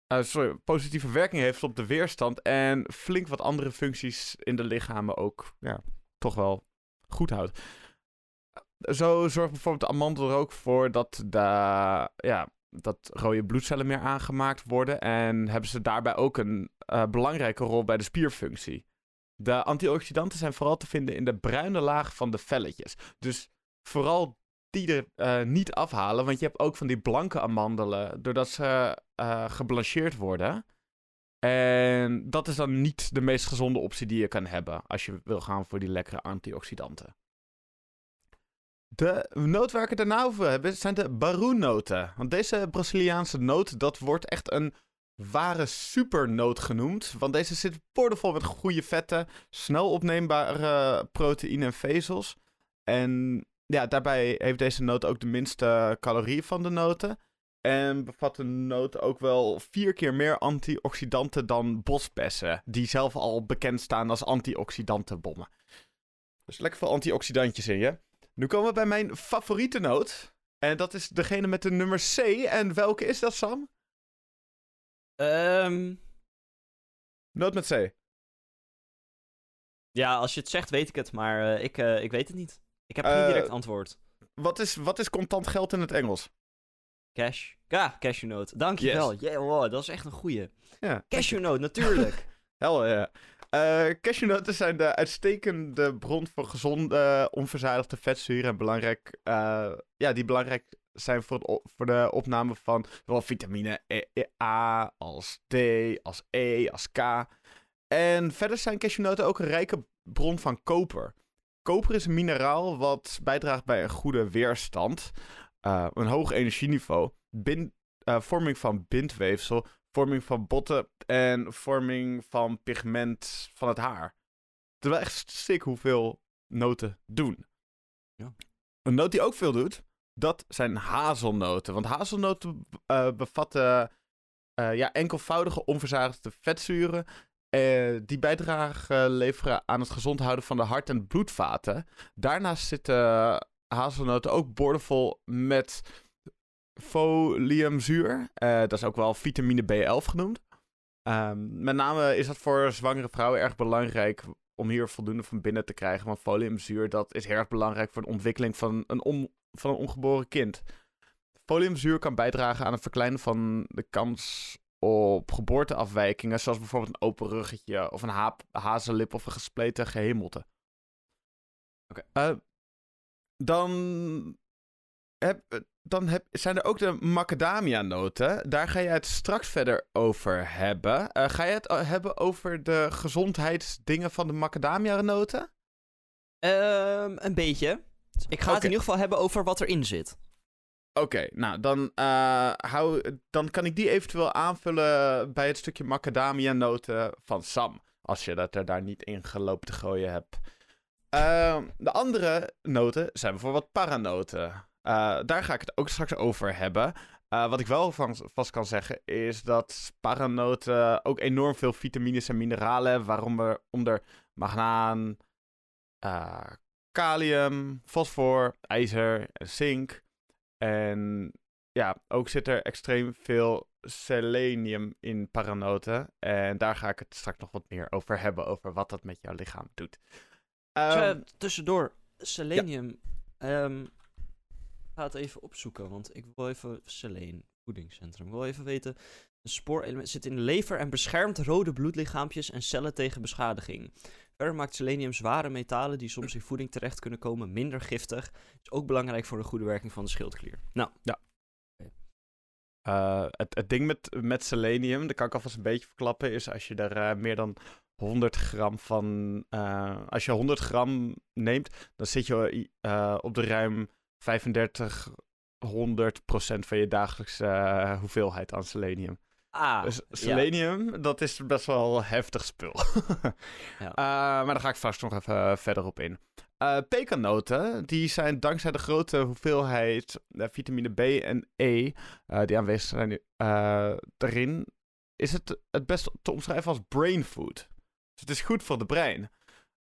Eh, 0.09 0.53
positieve 0.63 1.11
werking 1.11 1.41
heeft 1.41 1.63
op 1.63 1.75
de 1.75 1.85
weerstand 1.85 2.41
en 2.41 2.93
flink 2.93 3.27
wat 3.27 3.41
andere 3.41 3.71
functies 3.71 4.35
in 4.35 4.55
de 4.55 4.63
lichamen 4.63 5.17
ook 5.17 5.55
ja, 5.59 5.81
toch 6.17 6.35
wel 6.35 6.67
goed 7.07 7.29
houdt. 7.29 7.59
Zo 8.79 9.27
zorgt 9.27 9.51
bijvoorbeeld 9.51 9.91
de 9.91 9.97
amandel 9.97 10.29
er 10.29 10.35
ook 10.35 10.51
voor 10.51 10.91
dat, 10.91 11.23
de, 11.25 11.39
ja, 12.15 12.49
dat 12.69 13.09
rode 13.13 13.45
bloedcellen 13.45 13.87
meer 13.87 13.99
aangemaakt 13.99 14.63
worden. 14.65 14.99
En 14.99 15.47
hebben 15.47 15.69
ze 15.69 15.81
daarbij 15.81 16.15
ook 16.15 16.37
een 16.37 16.69
eh, 16.77 17.05
belangrijke 17.05 17.63
rol 17.63 17.83
bij 17.83 17.97
de 17.97 18.03
spierfunctie. 18.03 18.85
De 19.35 19.63
antioxidanten 19.63 20.37
zijn 20.37 20.53
vooral 20.53 20.77
te 20.77 20.87
vinden 20.87 21.15
in 21.15 21.25
de 21.25 21.37
bruine 21.37 21.79
laag 21.79 22.15
van 22.15 22.31
de 22.31 22.37
velletjes. 22.37 22.95
Dus 23.19 23.49
vooral 23.81 24.38
die 24.69 24.95
er 24.95 25.05
eh, 25.15 25.47
niet 25.47 25.73
afhalen, 25.73 26.25
want 26.25 26.39
je 26.39 26.45
hebt 26.45 26.59
ook 26.59 26.75
van 26.75 26.87
die 26.87 26.99
blanke 26.99 27.39
amandelen, 27.39 28.21
doordat 28.21 28.49
ze 28.49 28.97
eh, 29.15 29.49
geblancheerd 29.49 30.15
worden. 30.15 30.65
En 31.39 32.29
dat 32.29 32.47
is 32.47 32.55
dan 32.55 32.81
niet 32.81 33.13
de 33.13 33.21
meest 33.21 33.45
gezonde 33.45 33.79
optie 33.79 34.07
die 34.07 34.19
je 34.19 34.27
kan 34.27 34.45
hebben 34.45 34.81
als 34.87 35.05
je 35.05 35.21
wil 35.23 35.41
gaan 35.41 35.65
voor 35.65 35.79
die 35.79 35.89
lekkere 35.89 36.21
antioxidanten. 36.21 37.15
De 38.87 39.29
noot 39.33 39.71
waar 39.71 39.83
ik 39.83 39.89
het 39.89 39.97
daarna 39.97 40.23
over 40.23 40.49
heb, 40.49 40.65
zijn 40.73 40.93
de 40.93 41.09
baroennoten. 41.09 42.13
Want 42.17 42.31
deze 42.31 42.67
Braziliaanse 42.71 43.37
noot, 43.37 43.79
dat 43.79 43.99
wordt 43.99 44.25
echt 44.25 44.51
een 44.51 44.73
ware 45.15 45.65
supernoot 45.65 46.59
genoemd. 46.59 47.13
Want 47.17 47.33
deze 47.33 47.55
zit 47.55 47.79
boordevol 47.91 48.31
met 48.31 48.43
goede 48.43 48.83
vetten, 48.83 49.27
snel 49.49 49.91
opneembare 49.91 51.05
proteïne 51.05 51.65
en 51.65 51.73
vezels. 51.73 52.37
En 52.83 53.43
ja, 53.73 53.87
daarbij 53.87 54.35
heeft 54.37 54.57
deze 54.57 54.83
noot 54.83 55.05
ook 55.05 55.19
de 55.19 55.25
minste 55.25 55.97
calorieën 55.99 56.43
van 56.43 56.63
de 56.63 56.69
noten. 56.69 57.19
En 57.61 58.05
bevat 58.05 58.35
de 58.35 58.43
noot 58.43 58.99
ook 58.99 59.19
wel 59.19 59.59
vier 59.59 59.93
keer 59.93 60.13
meer 60.13 60.37
antioxidanten 60.37 61.45
dan 61.45 61.83
bosbessen. 61.83 62.61
Die 62.65 62.87
zelf 62.87 63.15
al 63.15 63.45
bekend 63.45 63.81
staan 63.81 64.09
als 64.09 64.23
antioxidantenbommen. 64.25 65.49
Dus 66.45 66.59
lekker 66.59 66.79
veel 66.79 66.89
antioxidantjes 66.89 67.67
in 67.67 67.77
je. 67.77 67.99
Nu 68.33 68.47
komen 68.47 68.67
we 68.67 68.73
bij 68.73 68.85
mijn 68.85 69.15
favoriete 69.15 69.79
noot. 69.79 70.33
En 70.57 70.77
dat 70.77 70.93
is 70.93 71.07
degene 71.07 71.47
met 71.47 71.61
de 71.61 71.71
nummer 71.71 71.99
C. 72.15 72.17
En 72.45 72.73
welke 72.73 73.05
is 73.05 73.19
dat, 73.19 73.33
Sam? 73.33 73.69
Ehm, 75.15 75.95
Noot 77.31 77.53
met 77.53 77.67
C. 77.67 77.93
ja, 79.91 80.17
als 80.17 80.33
je 80.33 80.39
het 80.39 80.49
zegt, 80.49 80.69
weet 80.69 80.89
ik 80.89 80.95
het, 80.95 81.11
maar 81.11 81.55
eh, 81.55 81.63
ik, 81.63 81.77
eh, 81.77 82.03
ik 82.03 82.11
weet 82.11 82.27
het 82.27 82.37
niet. 82.37 82.61
Ik 82.89 82.95
heb 82.95 83.05
Eh, 83.05 83.11
geen 83.15 83.27
direct 83.27 83.49
antwoord. 83.49 83.99
Wat 84.33 84.59
is, 84.59 84.75
wat 84.75 84.99
is 84.99 85.09
contant 85.09 85.47
geld 85.47 85.73
in 85.73 85.81
het 85.81 85.91
Engels? 85.91 86.29
Cash. 87.13 87.53
Ja, 87.67 87.95
cashewnoot. 87.99 88.59
Dankjewel. 88.59 89.11
Yes. 89.11 89.21
Yeah, 89.21 89.37
wow, 89.37 89.71
dat 89.71 89.81
is 89.81 89.87
echt 89.87 90.05
een 90.05 90.11
goeie. 90.11 90.49
Ja. 90.79 91.03
Cashewnoot, 91.07 91.59
natuurlijk. 91.59 92.25
Hel 92.63 92.87
ja. 92.87 93.11
Eh, 93.49 93.93
cashewnoten 94.01 94.53
zijn 94.53 94.77
de 94.77 94.95
uitstekende 94.95 95.95
bron 95.97 96.27
voor 96.27 96.45
gezonde, 96.45 97.27
onverzadigde 97.31 97.97
vetzuren. 97.97 98.49
En 98.49 98.57
belangrijk, 98.57 99.17
eh, 99.23 99.71
ja, 99.97 100.13
die 100.13 100.25
belangrijk 100.25 100.65
zijn 100.93 101.23
voor, 101.23 101.37
het 101.37 101.71
voor 101.75 101.85
de 101.85 102.09
opname 102.13 102.55
van 102.55 102.85
zowel 103.05 103.21
vitamine 103.21 103.81
E- 103.87 104.01
E- 104.13 104.23
A 104.43 104.93
als 104.97 105.39
D, 105.47 105.55
als 106.03 106.23
E, 106.29 106.67
als 106.69 106.91
K. 106.91 106.99
En 107.87 108.31
verder 108.31 108.57
zijn 108.57 108.77
cashewnoten 108.77 109.25
ook 109.25 109.39
een 109.39 109.45
rijke 109.47 109.85
bron 110.03 110.39
van 110.39 110.63
koper. 110.63 111.13
Koper 111.69 111.95
is 111.95 112.05
een 112.05 112.13
mineraal 112.13 112.77
wat 112.77 113.19
bijdraagt 113.23 113.65
bij 113.65 113.83
een 113.83 113.89
goede 113.89 114.29
weerstand, 114.29 115.11
eh, 115.59 115.87
een 115.93 116.07
hoog 116.07 116.31
energieniveau, 116.31 117.11
bind, 117.29 117.71
eh, 117.97 118.21
vorming 118.21 118.57
van 118.57 118.85
bindweefsel, 118.87 119.65
vorming 119.91 120.23
van 120.23 120.47
botten 120.47 120.87
en 121.05 121.53
vorming 121.53 122.25
van 122.25 122.63
pigment 122.63 123.49
van 123.53 123.67
het 123.67 123.77
haar. 123.77 124.15
Wel 124.79 124.97
echt 124.97 125.31
sick 125.31 125.61
hoeveel 125.61 126.21
noten 126.47 126.99
doen. 127.05 127.45
Ja. 128.15 128.33
Een 128.81 128.95
noot 128.95 129.11
die 129.11 129.21
ook 129.21 129.33
veel 129.33 129.51
doet, 129.51 129.83
dat 130.13 130.45
zijn 130.47 130.75
hazelnoten. 130.75 131.73
Want 131.73 131.85
hazelnoten 131.85 132.67
eh, 132.85 133.11
bevatten 133.11 133.91
ja, 134.53 134.91
enkelvoudige 134.91 135.65
onverzadigde 135.65 136.31
vetzuren. 136.41 137.05
Eh, 137.49 137.99
die 138.05 138.19
bijdragen 138.19 139.09
leveren 139.09 139.61
aan 139.65 139.79
het 139.79 139.89
gezond 139.89 140.19
houden 140.19 140.45
van 140.45 140.57
de 140.57 140.63
hart- 140.63 140.89
en 140.89 141.07
bloedvaten. 141.07 141.87
Daarnaast 142.15 142.67
zitten 142.67 142.95
hazelnoten 143.67 144.31
ook 144.31 144.53
boordevol 144.53 145.21
met 145.25 145.81
foliumzuur. 146.81 148.29
Eh, 148.33 148.59
dat 148.59 148.73
is 148.73 148.83
ook 148.83 148.95
wel 148.95 149.13
vitamine 149.13 149.63
B11 149.63 150.05
genoemd. 150.05 150.39
Ehm, 151.01 151.63
met 151.63 151.75
name 151.75 152.17
is 152.17 152.27
dat 152.27 152.37
voor 152.37 152.71
zwangere 152.71 153.09
vrouwen 153.09 153.39
erg 153.39 153.55
belangrijk 153.55 154.23
om 154.55 154.69
hier 154.69 154.89
voldoende 154.89 155.23
van 155.23 155.41
binnen 155.41 155.65
te 155.65 155.73
krijgen. 155.73 156.07
Want 156.07 156.19
foliumzuur 156.19 156.89
dat 156.89 157.15
is 157.15 157.25
heel 157.25 157.37
erg 157.37 157.47
belangrijk 157.47 157.91
voor 157.91 158.01
de 158.01 158.07
ontwikkeling 158.07 158.57
van 158.57 158.83
een, 158.87 159.29
van 159.51 159.71
een 159.71 159.77
ongeboren 159.77 160.27
kind. 160.27 160.61
Foliumzuur 161.45 161.99
kan 161.99 162.15
bijdragen 162.15 162.65
aan 162.65 162.73
het 162.73 162.81
verkleinen 162.81 163.19
van 163.19 163.65
de 163.67 163.83
kans 163.89 164.57
op 164.79 165.31
geboorteafwijkingen, 165.31 166.39
zoals 166.39 166.57
bijvoorbeeld 166.59 166.95
een 166.95 167.07
open 167.07 167.27
ruggetje 167.27 167.91
of 167.91 168.01
een 168.01 168.09
haap, 168.09 168.43
hazellip 168.51 169.13
of 169.13 169.25
een 169.25 169.31
gespleten 169.31 169.87
gehemelte. 169.87 170.45
Oké. 171.87 172.03
Eh, 172.11 172.35
dan 173.43 173.71
heb, 175.17 175.63
dan 175.81 176.07
heb, 176.07 176.25
zijn 176.31 176.57
er 176.57 176.63
ook 176.63 176.77
de 176.77 176.91
macadamia-noten. 176.91 178.49
Daar 178.49 178.67
ga 178.67 178.79
je 178.79 178.89
het 178.89 179.05
straks 179.05 179.47
verder 179.47 179.87
over 179.91 180.53
hebben. 180.53 181.11
Eh, 181.11 181.29
ga 181.29 181.43
je 181.43 181.53
het 181.53 181.67
eh, 181.67 181.89
hebben 181.89 182.17
over 182.17 182.63
de 182.63 182.87
gezondheidsdingen 182.91 184.11
van 184.11 184.27
de 184.27 184.33
macadamia-noten? 184.33 185.51
Ehm, 186.39 187.15
een 187.19 187.33
beetje. 187.33 187.83
Ik 188.29 188.41
ga 188.41 188.53
het 188.53 188.63
in 188.63 188.69
ieder 188.69 188.85
geval 188.85 188.99
hebben 188.99 189.17
over 189.17 189.43
wat 189.43 189.61
erin 189.61 189.85
zit. 189.85 190.17
Oké, 191.01 191.27
nou 191.31 191.59
dan, 191.59 191.91
eh, 191.95 192.51
hou, 192.55 193.01
dan 193.29 193.49
kan 193.49 193.65
ik 193.65 193.75
die 193.75 193.89
eventueel 193.89 194.33
aanvullen 194.33 195.33
bij 195.33 195.47
het 195.47 195.57
stukje 195.57 195.83
macadamia-noten 195.83 197.13
van 197.25 197.43
Sam. 197.43 197.81
Als 198.01 198.25
je 198.25 198.35
dat 198.35 198.55
er 198.55 198.65
daar 198.65 198.81
niet 198.81 199.03
in 199.03 199.23
gelopen 199.23 199.67
te 199.67 199.73
gooien 199.73 200.11
hebt. 200.11 200.39
Ehm, 201.09 201.67
de 201.77 201.91
andere 201.91 202.53
noten 202.61 203.09
zijn 203.13 203.31
bijvoorbeeld 203.31 203.71
paranoten. 203.71 204.65
Eh, 204.81 205.19
daar 205.25 205.43
ga 205.43 205.53
ik 205.53 205.59
het 205.59 205.77
ook 205.77 205.89
straks 205.89 206.15
over 206.15 206.57
hebben. 206.57 206.93
Eh, 207.27 207.49
wat 207.49 207.59
ik 207.59 207.67
wel 207.67 207.91
vast 208.33 208.51
kan 208.51 208.65
zeggen 208.65 209.01
is 209.05 209.41
dat 209.41 209.91
paranoten 209.99 211.05
ook 211.05 211.19
enorm 211.19 211.55
veel 211.55 211.73
vitamines 211.73 212.29
en 212.29 212.37
mineralen 212.37 212.89
hebben. 212.89 213.07
Waaronder 213.07 213.61
onder 213.69 214.01
magnaan, 214.33 215.17
kalium, 216.91 217.81
fosfor, 217.85 218.55
ijzer 218.61 219.27
en 219.33 219.47
zink. 219.47 220.07
En 220.59 221.31
ja, 221.71 222.01
ook 222.07 222.29
zit 222.29 222.47
er 222.47 222.61
extreem 222.61 223.13
veel 223.15 223.69
selenium 223.81 224.93
in 224.99 225.29
paranoten. 225.31 226.09
En 226.19 226.57
daar 226.57 226.75
ga 226.75 226.89
ik 226.89 226.99
het 226.99 227.15
straks 227.15 227.39
nog 227.39 227.51
wat 227.51 227.69
meer 227.69 227.87
over 227.89 228.19
hebben, 228.19 228.45
over 228.45 228.73
wat 228.73 228.89
dat 228.89 229.03
met 229.03 229.17
jouw 229.21 229.33
lichaam 229.33 229.69
doet. 229.73 229.99
Ehm, 230.71 230.91
Tja, 230.91 231.23
tussendoor, 231.37 231.93
selenium. 232.17 232.99
Ehm, 233.37 233.81
ik 233.81 234.95
ga 234.95 235.03
het 235.03 235.13
even 235.13 235.41
opzoeken, 235.41 235.89
want 235.89 236.15
ik 236.15 236.25
wil 236.35 236.49
even 236.49 236.81
Seleen, 236.85 237.45
voedingscentrum. 237.63 238.27
Ik 238.27 238.33
wil 238.33 238.45
even 238.45 238.63
weten, 238.63 238.95
een 239.41 239.49
spoorelement 239.49 240.09
zit 240.09 240.25
in 240.25 240.35
de 240.35 240.41
lever 240.41 240.79
en 240.79 240.89
beschermt 240.89 241.37
rode 241.37 241.73
bloedlichaampjes 241.73 242.51
en 242.51 242.61
cellen 242.61 242.93
tegen 242.93 243.21
beschadiging. 243.21 243.93
Verder 244.39 244.55
maakt 244.57 244.75
selenium 244.75 245.13
zware 245.13 245.49
metalen 245.49 245.97
die 245.97 246.09
soms 246.09 246.35
in 246.35 246.41
voeding 246.41 246.71
terecht 246.71 246.99
kunnen 246.99 247.19
komen 247.19 247.51
minder 247.53 247.81
giftig. 247.81 248.31
Is 248.61 248.71
ook 248.71 248.85
belangrijk 248.87 249.25
voor 249.25 249.37
de 249.37 249.43
goede 249.43 249.65
werking 249.65 249.91
van 249.91 250.03
de 250.03 250.09
schildklier. 250.09 250.59
Nou, 250.73 250.89
Ja. 251.01 251.19
Eh, 252.81 253.25
het, 253.29 253.55
het 253.55 253.69
ding 253.69 253.85
met, 253.85 254.15
met 254.21 254.43
selenium, 254.43 255.07
dat 255.07 255.15
kan 255.15 255.27
ik 255.27 255.33
alvast 255.33 255.55
een 255.55 255.61
beetje 255.61 255.85
verklappen, 255.85 256.31
is 256.31 256.49
als 256.49 256.67
je 256.67 256.75
er 256.75 256.97
eh, 256.97 257.15
meer 257.15 257.35
dan 257.35 257.55
100 257.95 258.35
gram 258.35 258.79
van. 258.79 259.05
eh, 259.49 260.07
als 260.07 260.25
je 260.25 260.31
100 260.31 260.59
gram 260.59 261.15
neemt, 261.33 261.91
dan 261.95 262.07
zit 262.07 262.27
je 262.27 262.69
op 263.21 263.33
de 263.33 263.45
ruim 263.45 263.89
35, 264.23 265.09
100 265.65 266.25
procent 266.25 266.65
van 266.65 266.77
je 266.77 266.87
dagelijkse 266.87 267.97
hoeveelheid 267.99 268.53
aan 268.53 268.63
selenium. 268.63 269.19
Ah, 269.59 269.83
Dus 269.83 269.95
ja. 269.95 270.15
selenium, 270.15 271.01
dat 271.01 271.21
is 271.21 271.45
best 271.45 271.65
wel 271.65 272.03
heftig 272.03 272.45
spul. 272.45 272.73
Ja. 273.79 273.89
Eh, 273.89 274.45
maar 274.45 274.45
daar 274.45 274.59
ga 274.59 274.69
ik 274.69 274.75
vast 274.75 275.01
nog 275.01 275.13
even 275.13 275.35
eh, 275.35 275.55
verder 275.57 275.85
op 275.85 275.99
in. 275.99 276.19
Pekanoten, 276.87 277.85
die 277.85 278.07
zijn 278.07 278.39
dankzij 278.39 278.71
de 278.71 278.77
grote 278.77 279.17
hoeveelheid 279.17 280.19
vitamine 280.29 280.89
B 280.89 280.99
en 280.99 281.49
E 281.55 281.91
die 282.45 282.57
aanwezig 282.57 282.89
zijn 282.89 283.19
daarin, 284.17 284.67
is 285.15 285.31
het 285.31 285.59
het 285.71 285.85
best 285.85 286.11
te 286.21 286.31
omschrijven 286.31 286.71
als 286.71 286.79
brain 286.87 287.23
food. 287.23 287.67
Dus 288.13 288.19
het 288.19 288.29
is 288.29 288.41
goed 288.41 288.63
voor 288.63 288.77
de 288.77 288.85
brein. 288.85 289.29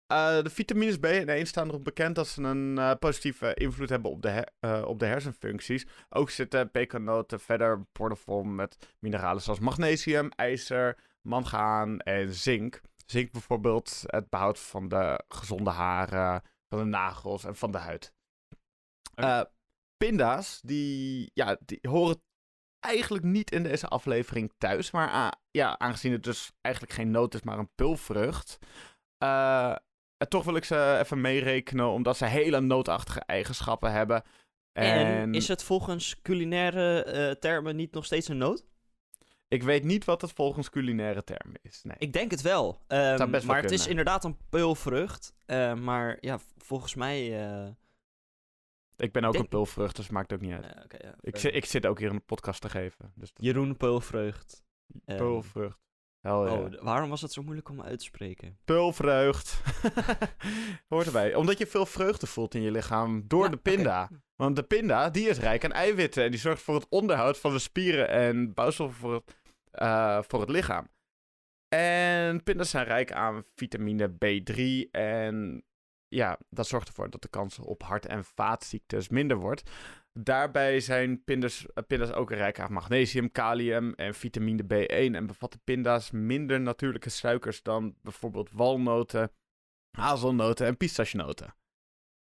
Eh, 0.08 0.42
de 0.42 0.50
vitamines 0.50 0.98
B 1.00 1.06
en 1.06 1.30
E 1.30 1.46
staan 1.46 1.68
erop 1.68 1.84
bekend 1.84 2.16
dat 2.16 2.28
ze 2.28 2.42
een 2.42 2.78
eh, 2.78 2.92
positieve 3.00 3.54
invloed 3.54 3.90
hebben 3.90 4.12
op 4.12 4.22
de, 4.22 4.30
her- 4.30 4.52
eh, 4.60 4.84
op 4.86 5.00
de 5.00 5.06
hersenfuncties. 5.06 5.86
Ook 6.10 6.30
zitten 6.30 6.72
pekanoten 6.72 7.40
verder 7.40 7.86
boordevol 7.92 8.44
met 8.44 8.94
mineralen 9.00 9.42
zoals 9.42 9.60
magnesium, 9.60 10.30
ijzer, 10.30 10.98
mangaan 11.22 12.00
en 12.00 12.34
zink. 12.34 12.82
Zink 13.06 13.32
bijvoorbeeld 13.32 14.04
het 14.06 14.30
behoud 14.30 14.60
van 14.60 14.88
de 14.88 15.24
gezonde 15.28 15.70
haren, 15.70 16.42
van 16.70 16.78
de 16.80 16.86
nagels 16.86 17.44
en 17.44 17.56
van 17.56 17.72
de 17.72 17.78
huid. 17.78 18.14
Pinda's, 19.98 20.62
die, 20.62 21.32
ja, 21.34 21.58
die 21.66 21.80
horen 21.82 22.22
eigenlijk 22.80 23.24
niet 23.26 23.52
in 23.52 23.64
deze 23.64 23.88
aflevering 23.88 24.54
thuis. 24.58 24.92
Maar 24.92 25.38
ja, 25.52 25.78
aangezien 25.80 26.12
het 26.12 26.24
dus 26.24 26.52
eigenlijk 26.62 26.96
geen 26.96 27.12
noot 27.12 27.34
is, 27.34 27.42
maar 27.42 27.58
een 27.58 27.74
pulvrucht. 27.76 28.58
eh, 29.18 29.76
en 30.18 30.30
toch 30.30 30.44
wil 30.44 30.56
ik 30.56 30.64
ze 30.66 30.98
even 31.04 31.22
meerekenen, 31.22 31.88
omdat 31.90 32.18
ze 32.18 32.26
hele 32.26 32.60
nootachtige 32.62 33.20
eigenschappen 33.20 33.92
hebben. 33.92 34.24
En, 34.72 35.06
En, 35.06 35.34
is 35.34 35.48
het 35.48 35.64
volgens 35.64 36.22
culinaire 36.22 37.04
eh, 37.04 37.32
termen 37.32 37.76
niet 37.76 37.94
nog 37.94 38.06
steeds 38.06 38.28
een 38.28 38.38
noot? 38.38 38.66
ik 39.48 39.64
weet 39.64 39.84
niet 39.84 40.06
wat 40.06 40.22
het 40.22 40.32
volgens 40.32 40.70
culinaire 40.70 41.24
termen 41.24 41.56
is. 41.62 41.84
Nee. 41.84 41.96
Ik 42.00 42.14
denk 42.14 42.32
het 42.32 42.42
wel. 42.42 42.82
Ehm, 42.88 43.18
wel 43.32 43.44
maar 43.46 43.62
het 43.62 43.72
is 43.72 43.88
inderdaad 43.88 44.24
een 44.24 44.38
peulvrucht. 44.50 45.34
eh, 45.46 45.74
maar 45.74 46.18
ja, 46.20 46.40
volgens 46.58 46.96
mij... 46.96 47.48
eh, 47.48 47.68
Ik 48.98 49.12
ben 49.12 49.24
ook 49.24 49.32
denk- 49.32 49.44
een 49.44 49.50
pulvrucht, 49.50 49.96
dus 49.96 50.10
maakt 50.10 50.34
ook 50.34 50.42
niet 50.42 50.54
uit. 50.54 50.66
eh, 50.66 51.00
ja, 51.00 51.16
Ik, 51.22 51.38
ik 51.38 51.66
zit 51.66 51.86
ook 51.86 52.00
hier 52.00 52.10
een 52.10 52.26
podcast 52.26 52.62
te 52.62 52.70
geven. 52.70 53.12
Dus 53.16 53.34
dat- 53.34 53.46
Jeroen 53.46 53.78
Peulvrucht. 53.78 54.64
ehm, 55.06 55.18
pulvrucht. 55.18 55.80
Hell. 56.24 56.32
Oh, 56.32 56.74
waarom 56.82 57.10
was 57.10 57.22
het 57.22 57.32
zo 57.32 57.42
moeilijk 57.42 57.70
om 57.70 57.82
uit 57.82 58.00
te 58.00 58.06
spreken? 58.06 58.58
Pulvreugd. 58.66 59.62
Hoort 60.90 61.06
erbij. 61.06 61.36
Omdat 61.36 61.58
je 61.58 61.68
veel 61.68 61.86
vreugde 61.86 62.28
voelt 62.28 62.56
in 62.56 62.62
je 62.62 62.72
lichaam 62.72 63.24
door 63.28 63.44
Ja, 63.44 63.50
de 63.50 63.58
pinda. 63.58 64.10
Want 64.36 64.56
de 64.56 64.64
pinda, 64.64 65.10
die 65.10 65.30
is 65.30 65.40
rijk 65.40 65.66
aan 65.66 65.72
eiwitten. 65.72 66.24
En 66.24 66.32
die 66.32 66.40
zorgt 66.40 66.62
voor 66.62 66.76
het 66.76 66.90
onderhoud 66.90 67.40
van 67.40 67.52
de 67.52 67.60
spieren 67.60 68.10
en 68.10 68.54
bouwstoffen 68.54 69.00
voor 69.00 69.14
het, 69.14 69.38
eh, 69.72 70.20
voor 70.28 70.40
het 70.40 70.50
lichaam. 70.50 70.88
En 71.68 72.44
pinda's 72.44 72.70
zijn 72.70 72.86
rijk 72.86 73.12
aan 73.12 73.44
vitamine 73.56 74.10
B3. 74.10 74.90
En 74.92 75.64
ja, 76.08 76.40
dat 76.50 76.68
zorgt 76.68 76.88
ervoor 76.88 77.10
dat 77.10 77.22
de 77.22 77.28
kans 77.28 77.60
op 77.60 77.84
hart- 77.84 78.06
en 78.06 78.24
vaatziektes 78.24 79.10
minder 79.10 79.38
wordt. 79.38 79.70
Daarbij 80.20 80.80
zijn 80.80 81.24
pindas, 81.24 81.66
eh, 81.74 81.84
pinda's 81.88 82.12
ook 82.12 82.32
rijk 82.32 82.60
aan 82.60 82.74
magnesium, 82.74 83.32
kalium 83.32 83.94
en 83.94 84.14
vitamine 84.14 84.64
B1. 84.64 85.16
En 85.16 85.26
bevatten 85.28 85.62
pinda's 85.64 86.12
minder 86.12 86.62
natuurlijke 86.62 87.10
suikers 87.10 87.62
dan 87.62 87.96
bijvoorbeeld 88.02 88.52
walnoten, 88.52 89.32
hazelnoten 89.98 90.68
en 90.68 90.78
pistachenoten. 90.78 91.56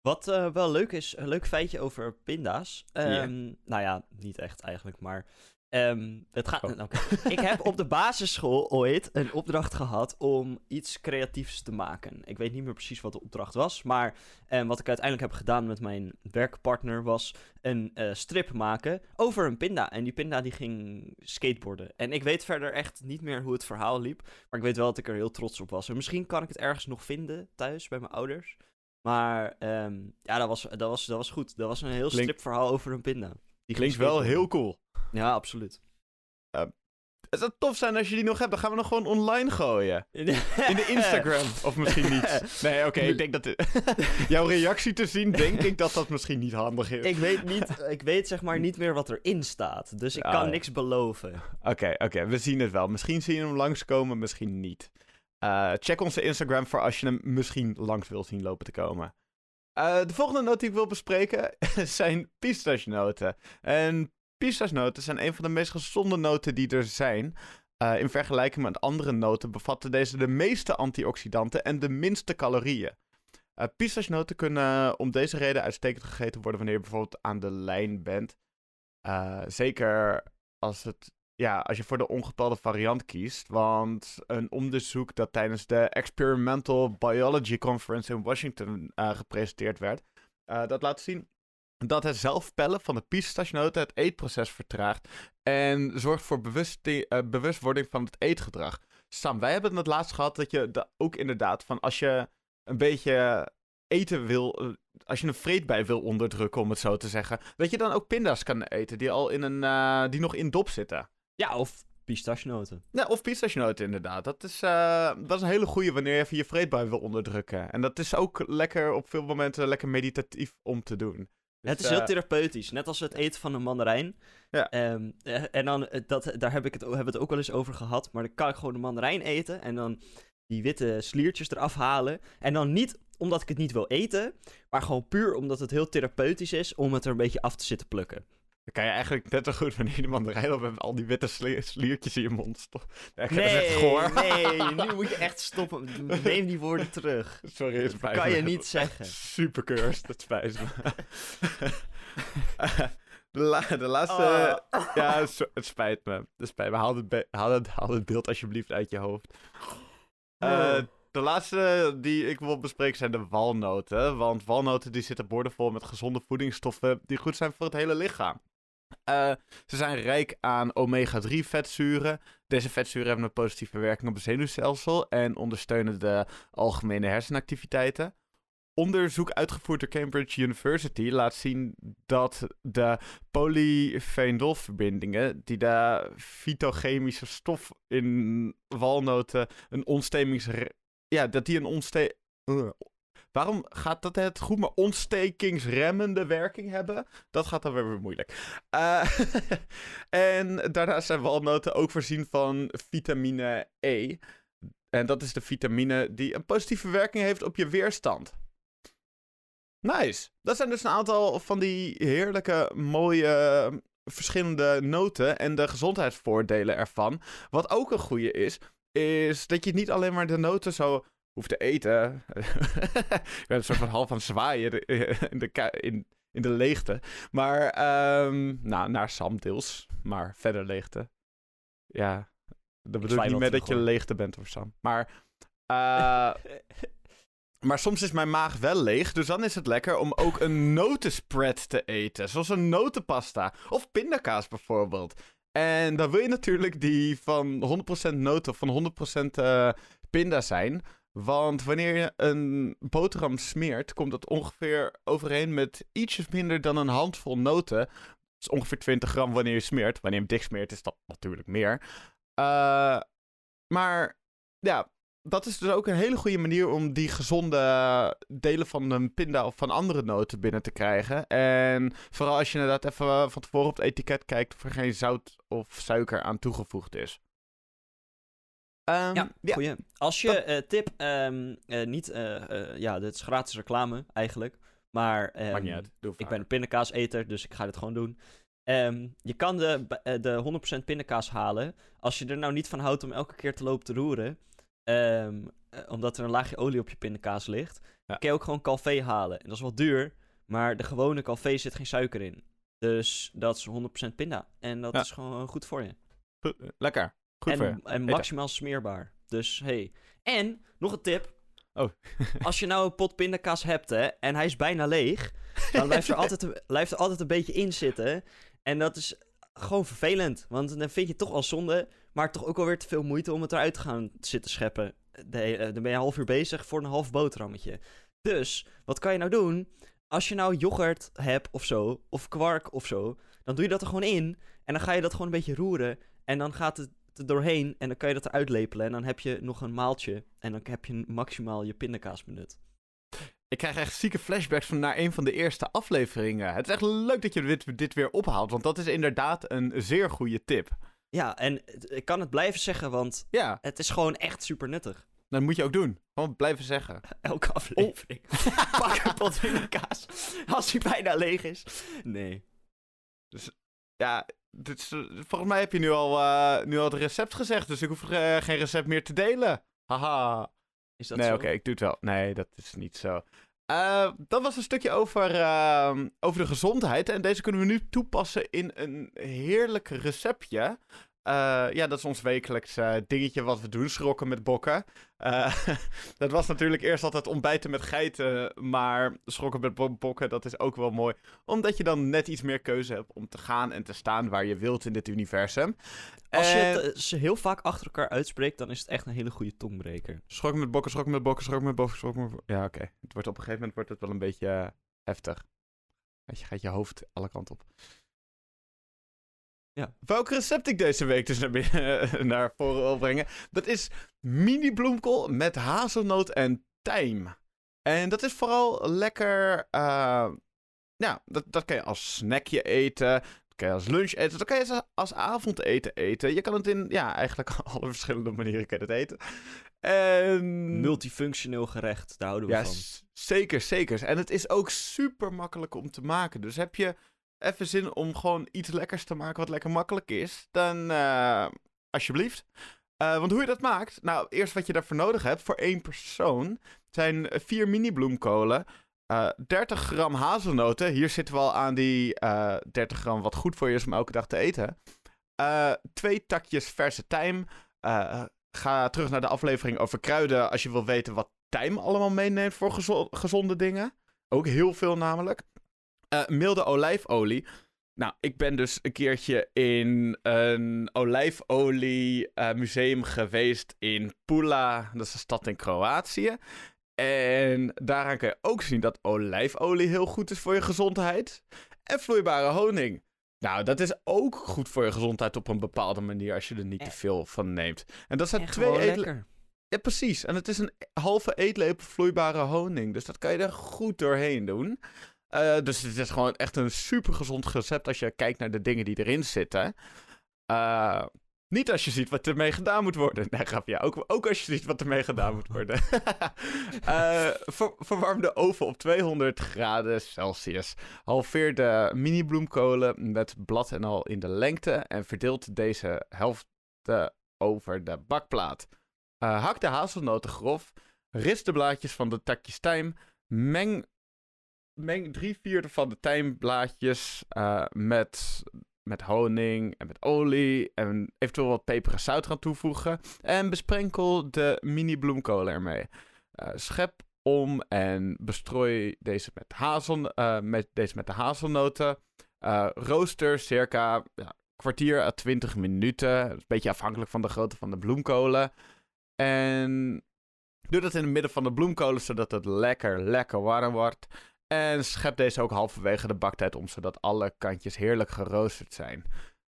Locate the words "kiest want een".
83.06-84.52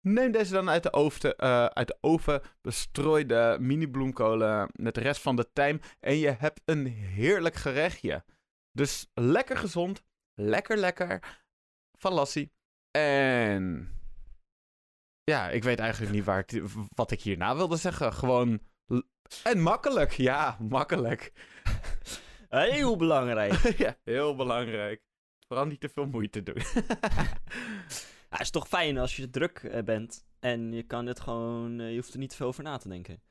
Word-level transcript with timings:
Neem 0.06 0.32
deze 0.32 0.52
dan 0.52 0.70
uit 0.70 0.82
de 0.82 0.92
oven, 0.92 1.36
eh, 1.36 1.64
uit 1.64 1.86
de 1.86 1.98
oven 2.00 2.42
bestrooi 2.60 3.26
de 3.26 3.56
mini 3.60 3.88
bloemkolen 3.88 4.68
met 4.72 4.94
de 4.94 5.00
rest 5.00 5.22
van 5.22 5.36
de 5.36 5.52
tijm 5.52 5.80
en 6.00 6.16
je 6.16 6.30
hebt 6.30 6.60
een 6.64 6.86
heerlijk 6.86 7.54
gerechtje. 7.54 8.24
Dus 8.72 9.10
lekker 9.14 9.56
gezond, 9.56 10.02
lekker 10.34 10.76
lekker, 10.76 11.40
van 11.98 12.12
Lassie. 12.12 12.52
En 12.90 13.94
ja, 15.24 15.48
ik 15.48 15.62
weet 15.62 15.78
eigenlijk 15.78 16.12
niet 16.12 16.24
waar 16.24 16.44
wat 16.94 17.10
ik 17.10 17.20
hierna 17.20 17.56
wilde 17.56 17.76
zeggen. 17.76 18.12
Gewoon 18.12 18.60
en 19.42 19.60
makkelijk, 19.60 20.12
ja, 20.12 20.56
makkelijk. 20.60 21.32
Heel 22.58 22.96
belangrijk. 22.96 23.52
ja, 23.84 23.96
heel 24.04 24.36
belangrijk. 24.36 25.02
Vooral 25.46 25.66
niet 25.66 25.80
te 25.80 25.88
veel 25.88 26.06
moeite 26.06 26.42
doen. 26.42 26.62
Ja, 28.30 28.36
het 28.36 28.44
is 28.46 28.50
toch 28.50 28.68
fijn 28.68 28.98
als 28.98 29.16
je 29.16 29.30
druk 29.30 29.58
eh, 29.58 29.82
bent 29.82 30.24
en 30.40 30.72
je 30.72 30.82
kan 30.82 31.06
het 31.06 31.20
gewoon, 31.20 31.80
eh, 31.80 31.90
je 31.90 31.96
hoeft 31.96 32.12
er 32.12 32.18
niet 32.18 32.34
veel 32.34 32.46
over 32.46 32.62
na 32.62 32.76
te 32.76 32.88
denken. 32.88 33.22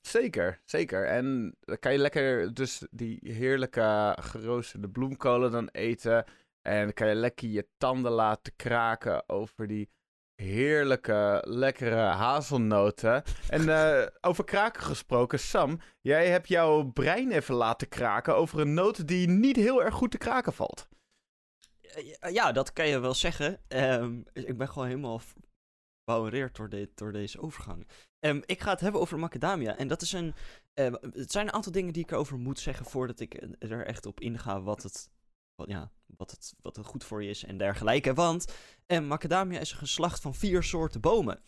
Zeker, 0.00 0.60
zeker. 0.64 1.06
En 1.06 1.56
dan 1.60 1.78
kan 1.78 1.92
je 1.92 1.98
lekker 1.98 2.54
dus 2.54 2.86
die 2.90 3.18
heerlijke 3.22 4.16
geroosterde 4.20 4.88
bloemkolen 4.88 5.50
dan 5.50 5.68
eten. 5.68 6.24
En 6.62 6.82
dan 6.82 6.92
kan 6.92 7.08
je 7.08 7.14
lekker 7.14 7.48
je 7.48 7.68
tanden 7.76 8.12
laten 8.12 8.56
kraken 8.56 9.28
over 9.28 9.66
die 9.66 9.90
heerlijke, 10.34 11.42
lekkere 11.46 11.94
hazelnoten. 11.96 13.22
En 13.48 13.68
eh, 13.68 14.06
over 14.30 14.44
kraken 14.44 14.82
gesproken, 14.82 15.38
Sam, 15.38 15.80
jij 16.00 16.28
hebt 16.28 16.48
jouw 16.48 16.82
brein 16.82 17.32
even 17.32 17.54
laten 17.54 17.88
kraken 17.88 18.36
over 18.36 18.60
een 18.60 18.74
noot 18.74 19.08
die 19.08 19.28
niet 19.28 19.56
heel 19.56 19.82
erg 19.84 19.94
goed 19.94 20.10
te 20.10 20.18
kraken 20.18 20.52
valt. 20.52 20.88
Ja, 22.30 22.52
dat 22.52 22.72
kan 22.72 22.88
je 22.88 22.98
wel 22.98 23.14
zeggen. 23.14 23.60
Ehm, 23.68 24.20
ik 24.32 24.58
ben 24.58 24.68
gewoon 24.68 24.88
helemaal 24.88 25.20
verbouwereerd 26.04 26.56
door, 26.56 26.68
door 26.94 27.12
deze 27.12 27.40
overgang. 27.40 27.88
Ehm, 28.18 28.40
ik 28.46 28.60
ga 28.60 28.70
het 28.70 28.80
hebben 28.80 29.00
over 29.00 29.18
macadamia. 29.18 29.76
En 29.76 29.88
dat 29.88 30.02
is 30.02 30.12
een. 30.12 30.34
eh, 30.74 30.92
het 31.12 31.32
zijn 31.32 31.46
een 31.46 31.52
aantal 31.52 31.72
dingen 31.72 31.92
die 31.92 32.02
ik 32.02 32.10
erover 32.10 32.38
moet 32.38 32.58
zeggen 32.58 32.86
voordat 32.86 33.20
ik 33.20 33.46
er 33.58 33.86
echt 33.86 34.06
op 34.06 34.20
inga 34.20 34.62
wat 34.62 34.82
het. 34.82 35.10
Wat, 35.54 35.68
ja, 35.68 35.90
wat 36.06 36.30
het, 36.30 36.54
wat 36.60 36.76
het 36.76 36.86
goed 36.86 37.04
voor 37.04 37.22
je 37.22 37.30
is 37.30 37.44
en 37.44 37.58
dergelijke. 37.58 38.14
Want 38.14 38.54
eh, 38.86 39.00
macadamia 39.00 39.58
is 39.60 39.72
een 39.72 39.78
geslacht 39.78 40.20
van 40.20 40.34
vier 40.34 40.62
soorten 40.62 41.00
bomen. 41.00 41.40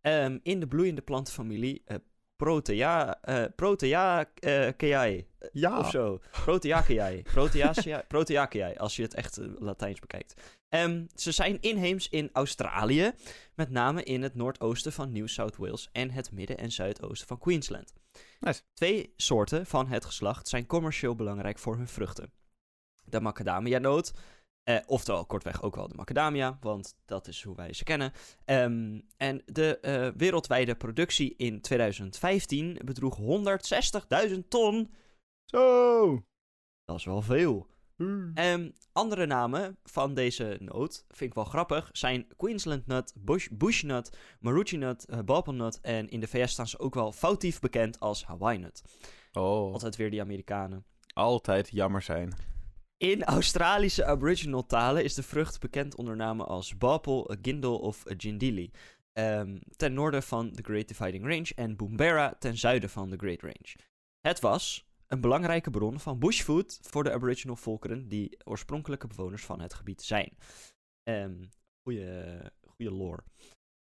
Ehm, 0.00 0.38
in 0.42 0.60
de 0.60 0.66
bloeiende 0.66 1.02
plantenfamilie 1.02 1.82
eh 1.84 1.96
Protea, 2.36 3.20
eh 3.20 3.44
Proteaceae. 3.56 5.26
Ja. 5.52 5.78
Of 5.78 5.90
zo. 5.90 6.20
Proteaceae. 6.30 7.22
Proteaceae. 7.22 8.04
Proteaceae, 8.08 8.78
als 8.78 8.96
je 8.96 9.02
het 9.02 9.14
echt 9.14 9.38
Latijns 9.58 10.00
bekijkt. 10.00 10.34
Ehm, 10.68 11.04
ze 11.14 11.32
zijn 11.32 11.60
inheems 11.60 12.08
in 12.08 12.30
Australië, 12.32 13.12
met 13.54 13.70
name 13.70 14.02
in 14.02 14.22
het 14.22 14.34
noordoosten 14.34 14.92
van 14.92 15.12
New 15.12 15.28
South 15.28 15.56
Wales 15.56 15.88
en 15.92 16.10
het 16.10 16.32
midden- 16.32 16.58
en 16.58 16.72
zuidoosten 16.72 17.26
van 17.26 17.38
Queensland. 17.38 17.92
Nice. 18.40 18.62
Twee 18.72 19.12
soorten 19.16 19.66
van 19.66 19.86
het 19.86 20.04
geslacht 20.04 20.48
zijn 20.48 20.66
commercieel 20.66 21.14
belangrijk 21.14 21.58
voor 21.58 21.76
hun 21.76 21.88
vruchten. 21.88 22.32
De 23.14 23.20
macadamia-noot, 23.20 24.12
eh, 24.62 24.78
oftewel 24.86 25.26
kortweg 25.26 25.62
ook 25.62 25.74
wel 25.74 25.88
de 25.88 25.94
macadamia, 25.94 26.58
want 26.60 26.96
dat 27.04 27.28
is 27.28 27.42
hoe 27.42 27.56
wij 27.56 27.72
ze 27.72 27.84
kennen. 27.84 28.12
Ehm, 28.44 29.00
en 29.16 29.42
de 29.46 29.78
eh, 29.80 30.08
wereldwijde 30.16 30.74
productie 30.74 31.34
in 31.36 31.60
2015 31.60 32.78
bedroeg 32.84 33.16
160.000 33.16 34.38
ton. 34.48 34.94
Zo. 35.44 36.24
Dat 36.84 36.96
is 36.96 37.04
wel 37.04 37.22
veel. 37.22 37.66
Ehm, 38.34 38.70
andere 38.92 39.26
namen 39.26 39.78
van 39.82 40.14
deze 40.14 40.56
noot, 40.60 41.04
vind 41.08 41.30
ik 41.30 41.34
wel 41.34 41.44
grappig, 41.44 41.88
zijn 41.92 42.26
Queensland 42.36 42.86
nut, 42.86 43.14
bush, 43.18 43.48
bushnut, 43.50 44.18
marucci 44.40 44.76
nut, 44.76 45.06
uh, 45.10 45.68
en 45.82 46.08
in 46.08 46.20
de 46.20 46.26
VS 46.26 46.52
staan 46.52 46.68
ze 46.68 46.78
ook 46.78 46.94
wel 46.94 47.12
foutief 47.12 47.60
bekend 47.60 48.00
als 48.00 48.24
Hawaii 48.24 48.58
nut. 48.58 48.82
Oh, 49.32 49.72
Altijd 49.72 49.96
weer 49.96 50.10
die 50.10 50.20
Amerikanen. 50.20 50.84
altijd 51.12 51.70
jammer 51.70 52.02
zijn. 52.02 52.53
In 53.04 53.24
Australische 53.24 54.04
aboriginal 54.04 54.66
talen 54.66 55.04
is 55.04 55.14
de 55.14 55.22
vrucht 55.22 55.60
bekend 55.60 55.96
onder 55.96 56.16
namen 56.16 56.46
als 56.46 56.76
bapel, 56.76 57.36
gindel 57.42 57.78
of 57.78 58.02
gindili. 58.06 58.70
Ehm, 59.12 59.58
ten 59.76 59.94
noorden 59.94 60.22
van 60.22 60.52
de 60.52 60.62
Great 60.62 60.88
Dividing 60.88 61.24
Range 61.24 61.52
en 61.54 61.76
Boombera 61.76 62.34
ten 62.38 62.56
zuiden 62.56 62.90
van 62.90 63.10
de 63.10 63.16
Great 63.16 63.40
Range. 63.40 63.76
Het 64.20 64.40
was 64.40 64.86
een 65.06 65.20
belangrijke 65.20 65.70
bron 65.70 66.00
van 66.00 66.18
bushfood 66.18 66.78
voor 66.82 67.04
de 67.04 67.12
aboriginal 67.12 67.56
volkeren 67.56 68.08
die 68.08 68.36
oorspronkelijke 68.44 69.06
bewoners 69.06 69.44
van 69.44 69.60
het 69.60 69.74
gebied 69.74 70.02
zijn. 70.02 70.36
Ehm 71.02 71.44
goeie, 71.82 72.40
goeie 72.66 72.92
lore. 72.92 73.24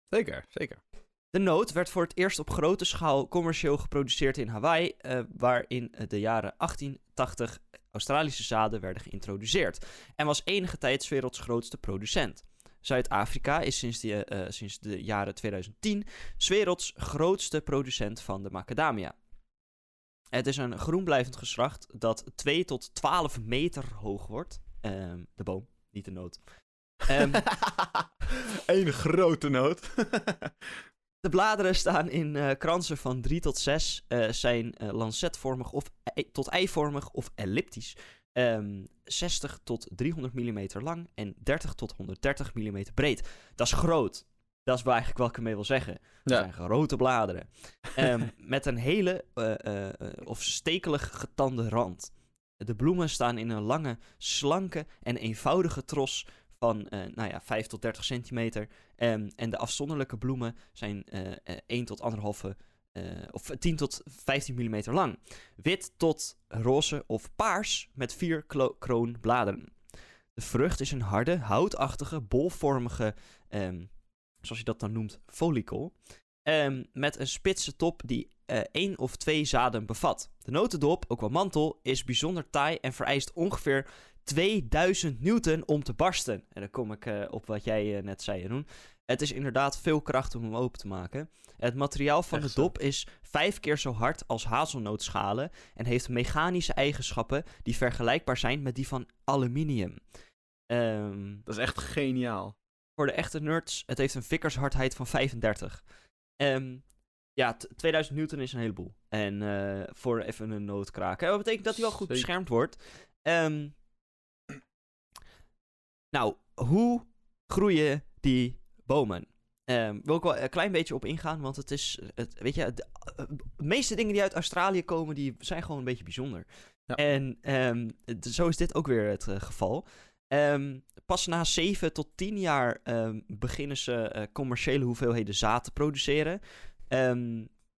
Zeker, 0.10 0.46
zeker. 0.50 0.84
De 1.30 1.40
noot 1.40 1.72
werd 1.72 1.90
voor 1.90 2.04
het 2.04 2.18
eerst 2.18 2.40
op 2.40 2.50
grote 2.50 2.86
schaal 2.86 3.28
commercieel 3.28 3.78
geproduceerd 3.78 4.38
in 4.38 4.48
Hawaii, 4.48 4.90
eh, 4.98 5.20
waar 5.36 5.66
in 5.68 5.96
de 6.08 6.20
jaren 6.20 6.54
1880 6.58 7.60
Australische 8.00 8.44
zaden 8.44 8.80
werden 8.80 9.04
geïntroduceerd 9.04 9.86
en 10.16 10.26
was 10.26 10.42
enige 10.44 10.78
tijd 10.78 11.08
werelds 11.08 11.40
grootste 11.40 11.78
producent. 11.78 12.44
Zuid-Afrika 12.80 13.60
is 13.60 13.78
sinds 13.78 14.00
de, 14.00 14.26
eh, 14.26 14.46
sinds 14.50 14.80
de 14.80 15.04
jaren 15.04 15.36
2010 15.36 16.06
's 16.38 16.48
werelds 16.48 16.94
grootste 16.96 17.62
producent 17.62 18.22
van 18.22 18.44
de 18.44 18.50
macadamia. 18.50 19.16
Het 20.30 20.48
is 20.48 20.58
een 20.58 20.78
groenblijvend 20.78 21.36
geslacht 21.36 21.88
dat 22.00 22.32
2 22.36 22.66
tot 22.66 22.96
12 22.96 23.40
meter 23.40 23.94
hoog 23.94 24.28
wordt. 24.28 24.62
Ehm, 24.82 25.24
de 25.36 25.44
boom, 25.44 25.68
niet 25.92 26.06
de 26.06 26.12
noot. 26.12 26.40
Ehm, 27.08 27.34
Eén 28.76 28.94
grote 28.94 29.50
noot. 29.50 29.90
De 31.20 31.30
bladeren 31.30 31.76
staan 31.76 32.10
in 32.10 32.36
eh, 32.36 32.50
kransen 32.58 32.98
van 32.98 33.22
3 33.22 33.40
tot 33.40 33.58
6, 33.58 34.06
eh, 34.08 34.30
zijn 34.30 34.74
eh, 34.74 34.92
lancetvormig 34.92 35.72
of 35.72 35.84
ei- 36.04 36.32
tot 36.32 36.48
eivormig 36.48 37.10
of 37.10 37.30
elliptisch. 37.36 37.96
Ehm, 38.32 38.86
60 39.04 39.60
tot 39.64 39.88
300 39.96 40.34
mm 40.34 40.68
lang 40.84 41.10
en 41.16 41.36
30 41.38 41.74
tot 41.74 41.94
130 41.98 42.54
mm 42.54 42.84
breed. 42.94 43.30
Dat 43.56 43.68
is 43.68 43.74
groot. 43.74 44.28
Dat 44.64 44.78
is 44.78 44.84
wel 44.84 44.94
eigenlijk 44.94 45.22
wat 45.22 45.30
ik 45.30 45.38
ermee 45.38 45.56
wil 45.56 45.64
zeggen. 45.64 46.00
Dat 46.24 46.38
zijn 46.38 46.54
grote 46.54 46.96
bladeren. 46.96 47.50
Ehm, 47.96 48.28
met 48.38 48.66
een 48.66 48.78
hele 48.78 49.26
of 50.24 50.44
stekelig 50.44 51.20
getande 51.20 51.70
rand. 51.70 52.12
De 52.58 52.76
bloemen 52.76 53.10
staan 53.10 53.38
in 53.38 53.50
een 53.50 53.62
lange, 53.62 53.98
slanke 54.18 54.86
en 55.02 55.18
eenvoudige 55.18 55.86
tros 55.86 56.28
van 56.60 56.88
eh, 56.88 57.00
nou 57.16 57.30
ja, 57.30 57.42
5 57.42 57.68
tot 57.68 57.82
30 57.82 58.04
centimeter. 58.04 58.68
Ehm, 58.96 59.30
en 59.36 59.50
de 59.50 59.58
afzonderlijke 59.58 60.18
bloemen 60.18 60.56
zijn 60.72 61.04
eh, 61.04 61.32
eh, 61.32 61.58
1 61.68 61.86
tot 61.86 62.02
1,5 62.02 62.56
eh, 62.92 63.04
of 63.32 63.50
10 63.60 63.76
tot 63.76 64.02
15 64.06 64.56
mm 64.56 64.82
lang. 64.94 65.20
Wit 65.56 65.94
tot 65.98 66.38
roze 66.48 67.04
of 67.08 67.36
paars 67.36 67.90
met 67.94 68.14
vier 68.14 68.46
kroonbladeren. 68.80 69.74
De 70.34 70.42
vrucht 70.42 70.80
is 70.80 70.92
een 70.92 71.02
harde, 71.02 71.38
houtachtige, 71.38 72.22
bolvormige, 72.22 73.16
ehm, 73.48 73.86
zoals 74.42 74.60
je 74.60 74.64
dat 74.64 74.80
dan 74.80 74.92
noemt, 74.92 75.20
follicle. 75.26 75.92
ehm, 76.44 76.84
met 76.94 77.20
een 77.20 77.28
spitse 77.28 77.76
top 77.76 78.02
die 78.06 78.30
eh 78.46 78.62
één 78.72 78.98
of 78.98 79.16
twee 79.16 79.46
zaden 79.46 79.86
bevat. 79.86 80.32
De 80.42 80.52
notendop, 80.52 81.06
ook 81.08 81.20
wel 81.20 81.30
mantel, 81.30 81.80
is 81.82 82.04
bijzonder 82.04 82.50
taai 82.50 82.78
en 82.82 82.94
vereist 82.94 83.34
ongeveer 83.34 83.92
2000 84.34 85.22
newton 85.22 85.68
om 85.68 85.84
te 85.84 85.94
barsten. 85.94 86.36
En 86.50 86.62
dan 86.62 86.70
kom 86.70 86.92
ik 86.92 87.06
eh, 87.06 87.26
op 87.30 87.46
wat 87.46 87.64
jij 87.64 87.98
eh, 87.98 88.04
net 88.04 88.22
zei, 88.22 88.42
Jeroen. 88.42 88.68
Het 89.06 89.22
is 89.22 89.32
inderdaad 89.32 89.80
veel 89.80 90.02
kracht 90.02 90.36
om 90.36 90.44
hem 90.44 90.56
open 90.56 90.80
te 90.80 90.88
maken. 90.88 91.30
Het 91.58 91.76
materiaal 91.76 92.24
van 92.24 92.38
Echt 92.38 92.48
de 92.48 92.54
zo. 92.54 92.62
dop 92.62 92.80
is 92.80 93.08
vijf 93.22 93.60
keer 93.60 93.78
zo 93.78 93.92
hard 93.92 94.28
als 94.28 94.46
hazelnootschalen 94.46 95.52
en 95.76 95.86
heeft 95.86 96.10
mechanische 96.10 96.74
eigenschappen 96.74 97.44
die 97.64 97.76
vergelijkbaar 97.76 98.38
zijn 98.38 98.62
met 98.62 98.76
die 98.76 98.88
van 98.88 99.08
aluminium. 99.24 99.96
Ehm, 100.66 101.36
Dat 101.44 101.56
is 101.56 101.62
echt 101.62 101.78
geniaal. 101.78 102.58
voor 102.96 103.06
de 103.08 103.14
echte 103.14 103.40
nerds, 103.42 103.84
het 103.86 103.98
heeft 103.98 104.16
een 104.16 104.24
vikkershardheid 104.24 104.96
van 104.96 105.08
35. 105.08 105.84
Ehm, 106.36 106.78
ja, 107.34 107.54
t- 107.54 107.68
2000 107.76 108.18
newton 108.18 108.40
is 108.40 108.54
een 108.54 108.60
heleboel. 108.60 108.96
En 109.10 109.42
eh, 109.42 109.84
voor 109.94 110.20
even 110.22 110.50
een 110.52 110.66
noot 110.66 110.92
kraken. 110.92 111.28
Dat 111.28 111.38
betekent 111.38 111.66
dat 111.66 111.74
hij 111.76 111.84
wel 111.84 111.92
goed 111.94 112.08
beschermd 112.08 112.50
wordt. 112.50 112.84
Ehm, 113.22 113.68
nou, 116.10 116.36
hoe 116.54 117.06
groeien 117.48 118.04
die 118.20 118.60
bomen? 118.86 119.28
Ehm 119.64 120.00
wil 120.04 120.16
ik 120.16 120.24
wel 120.24 120.38
een 120.38 120.50
klein 120.50 120.72
beetje 120.72 120.96
op 120.96 121.06
ingaan, 121.06 121.42
want 121.42 121.56
het 121.56 121.72
is, 121.72 122.00
het, 122.16 122.40
weet 122.40 122.56
je, 122.56 122.74
de, 122.74 122.88
eh, 123.16 123.26
de 123.28 123.64
meeste 123.64 123.96
dingen 123.96 124.14
die 124.14 124.22
uit 124.22 124.34
Australië 124.34 124.84
komen, 124.84 125.16
die 125.16 125.36
zijn 125.40 125.62
gewoon 125.62 125.78
een 125.78 125.84
beetje 125.84 126.04
bijzonder. 126.04 126.46
Ja. 126.86 126.96
En 126.96 127.38
ehm, 127.42 127.90
zo 128.22 128.48
is 128.48 128.58
dit 128.58 128.76
ook 128.76 128.88
weer 128.88 129.10
het 129.10 129.28
eh, 129.28 129.42
geval. 129.42 129.88
Ehm, 130.28 130.80
pas 131.06 131.28
na 131.28 131.44
7 131.44 131.94
tot 131.94 132.08
10 132.16 132.40
jaar 132.40 132.82
beginnen 133.28 133.78
ze 133.78 133.94
eh, 133.94 134.24
commerciële 134.34 134.86
hoeveelheden 134.86 135.36
zaad 135.36 135.64
te 135.64 135.72
produceren. 135.72 136.42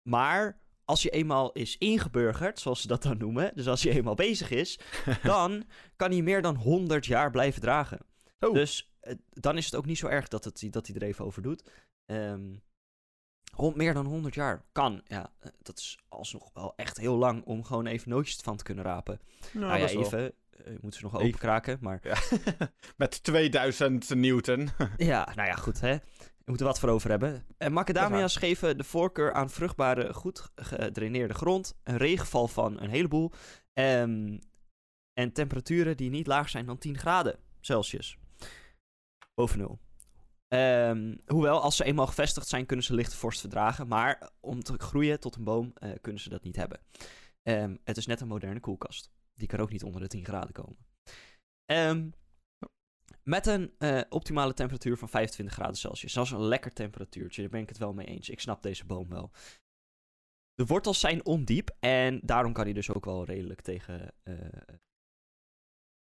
Maar 0.01 0.61
als 0.85 1.01
je 1.01 1.09
eenmaal 1.09 1.51
is 1.51 1.77
ingeburgerd, 1.77 2.59
zoals 2.59 2.81
ze 2.81 2.87
dat 2.87 3.03
dan 3.03 3.17
noemen, 3.17 3.51
dus 3.55 3.67
als 3.67 3.81
je 3.81 3.89
eenmaal 3.89 4.15
bezig 4.15 4.49
is, 4.49 4.79
dan 5.23 5.63
kan 5.95 6.11
hij 6.11 6.21
meer 6.21 6.41
dan 6.41 6.55
100 6.55 7.05
jaar 7.05 7.31
blijven 7.31 7.61
dragen. 7.61 7.99
Oh. 8.41 8.54
Dus 8.54 8.93
eh, 8.99 9.15
dan 9.30 9.58
is 9.58 9.65
het 9.65 9.75
ook 9.75 9.86
niet 9.86 9.97
zo 9.97 10.08
erg 10.08 10.27
dat, 10.27 10.43
het, 10.43 10.67
dat 10.69 10.88
hij 10.88 10.95
er 10.95 11.04
even 11.04 11.25
over 11.25 11.41
doet. 11.41 11.71
Ehm, 12.06 12.56
hond- 13.56 13.75
meer 13.75 13.93
dan 13.93 14.06
100 14.06 14.36
jaar 14.36 14.65
kan, 14.71 15.01
ja. 15.08 15.34
eh, 15.39 15.51
Dat 15.62 15.77
is 15.77 15.99
alsnog 16.10 16.49
wel 16.54 16.73
echt 16.75 16.97
heel 16.97 17.15
lang 17.17 17.43
om 17.45 17.63
gewoon 17.63 17.86
even 17.86 18.10
nootjes 18.10 18.36
van 18.36 18.58
te 18.58 18.63
kunnen 18.63 18.84
rapen. 18.84 19.19
Nou, 19.54 19.65
nou 19.65 19.80
ja, 19.80 19.93
wel- 19.93 20.06
even. 20.06 20.34
eh, 20.49 20.71
moeten 20.71 20.93
ze 20.99 21.04
nog 21.04 21.13
Even. 21.13 21.25
openkraken, 21.27 21.77
maar 21.82 21.99
Ja. 22.04 22.17
Met 22.97 23.23
2000 23.23 24.10
newton. 24.15 24.69
ja, 24.97 25.32
nou 25.36 25.47
ja, 25.47 25.56
goed 25.56 25.82
hè. 25.82 25.97
We 26.17 26.47
moeten 26.58 26.65
wat 26.65 26.80
voor 26.80 26.89
over 26.89 27.10
hebben. 27.10 27.45
En 27.58 27.73
macadamia's 27.73 28.36
geven 28.36 28.77
de 28.77 28.84
voorkeur 28.84 29.34
aan 29.34 29.49
vruchtbare, 29.49 30.13
goed 30.13 30.49
gedraineerde 30.56 31.34
grond, 31.34 31.75
een 31.84 31.97
regenval 31.97 32.47
van 32.47 32.82
een 32.82 32.89
heleboel 32.89 33.32
ehm, 33.73 34.38
en 35.13 35.32
temperaturen 35.34 35.97
die 35.97 36.10
niet 36.10 36.27
laag 36.27 36.49
zijn 36.49 36.65
dan 36.65 36.77
10 36.77 36.97
graden 36.97 37.39
Celsius. 37.60 38.17
Nul. 39.56 39.80
Ehm, 40.47 41.15
hoewel, 41.25 41.62
als 41.62 41.75
ze 41.75 41.84
eenmaal 41.84 42.08
gevestigd 42.08 42.47
zijn, 42.47 42.65
kunnen 42.65 42.86
ze 42.86 42.93
lichte 42.93 43.17
vorst 43.17 43.39
verdragen. 43.39 43.88
Maar 43.88 44.30
om 44.39 44.63
te 44.63 44.73
groeien 44.77 45.19
tot 45.19 45.36
een 45.36 45.43
boom, 45.43 45.71
eh, 45.73 45.91
kunnen 46.01 46.21
ze 46.21 46.30
dat 46.30 46.43
niet 46.43 46.56
hebben. 46.56 46.80
Ehm, 47.43 47.77
het 47.84 47.97
is 47.97 48.06
net 48.06 48.21
een 48.21 48.27
moderne 48.27 48.60
koelkast. 48.60 49.12
Die 49.34 49.47
kan 49.47 49.60
ook 49.60 49.71
niet 49.71 49.84
onder 49.84 50.01
de 50.01 50.08
10 50.08 50.25
graden 50.25 50.51
komen. 50.51 50.77
Ehm, 51.65 52.10
met 53.23 53.47
een 53.47 53.73
eh, 53.77 54.01
optimale 54.10 54.54
temperatuur 54.54 54.97
van 54.97 55.10
25 55.10 55.56
graden 55.56 55.75
Celsius. 55.75 56.13
Dat 56.13 56.30
een 56.30 56.43
lekker 56.43 56.73
temperatuurtje, 56.73 57.41
daar 57.41 57.51
ben 57.51 57.62
ik 57.62 57.69
het 57.69 57.77
wel 57.77 57.93
mee 57.93 58.06
eens. 58.06 58.30
Ik 58.30 58.39
snap 58.39 58.62
deze 58.62 58.86
boom 58.86 59.10
wel. 59.10 59.32
De 60.54 60.65
wortels 60.65 60.99
zijn 60.99 61.25
ondiep 61.25 61.69
en 61.80 62.19
daarom 62.23 62.54
kan 62.54 62.63
hij 62.63 62.73
dus 62.73 62.93
ook 62.93 63.06
wel 63.06 63.25
redelijk 63.25 63.62
tegen 63.62 64.13
eh, 64.23 64.36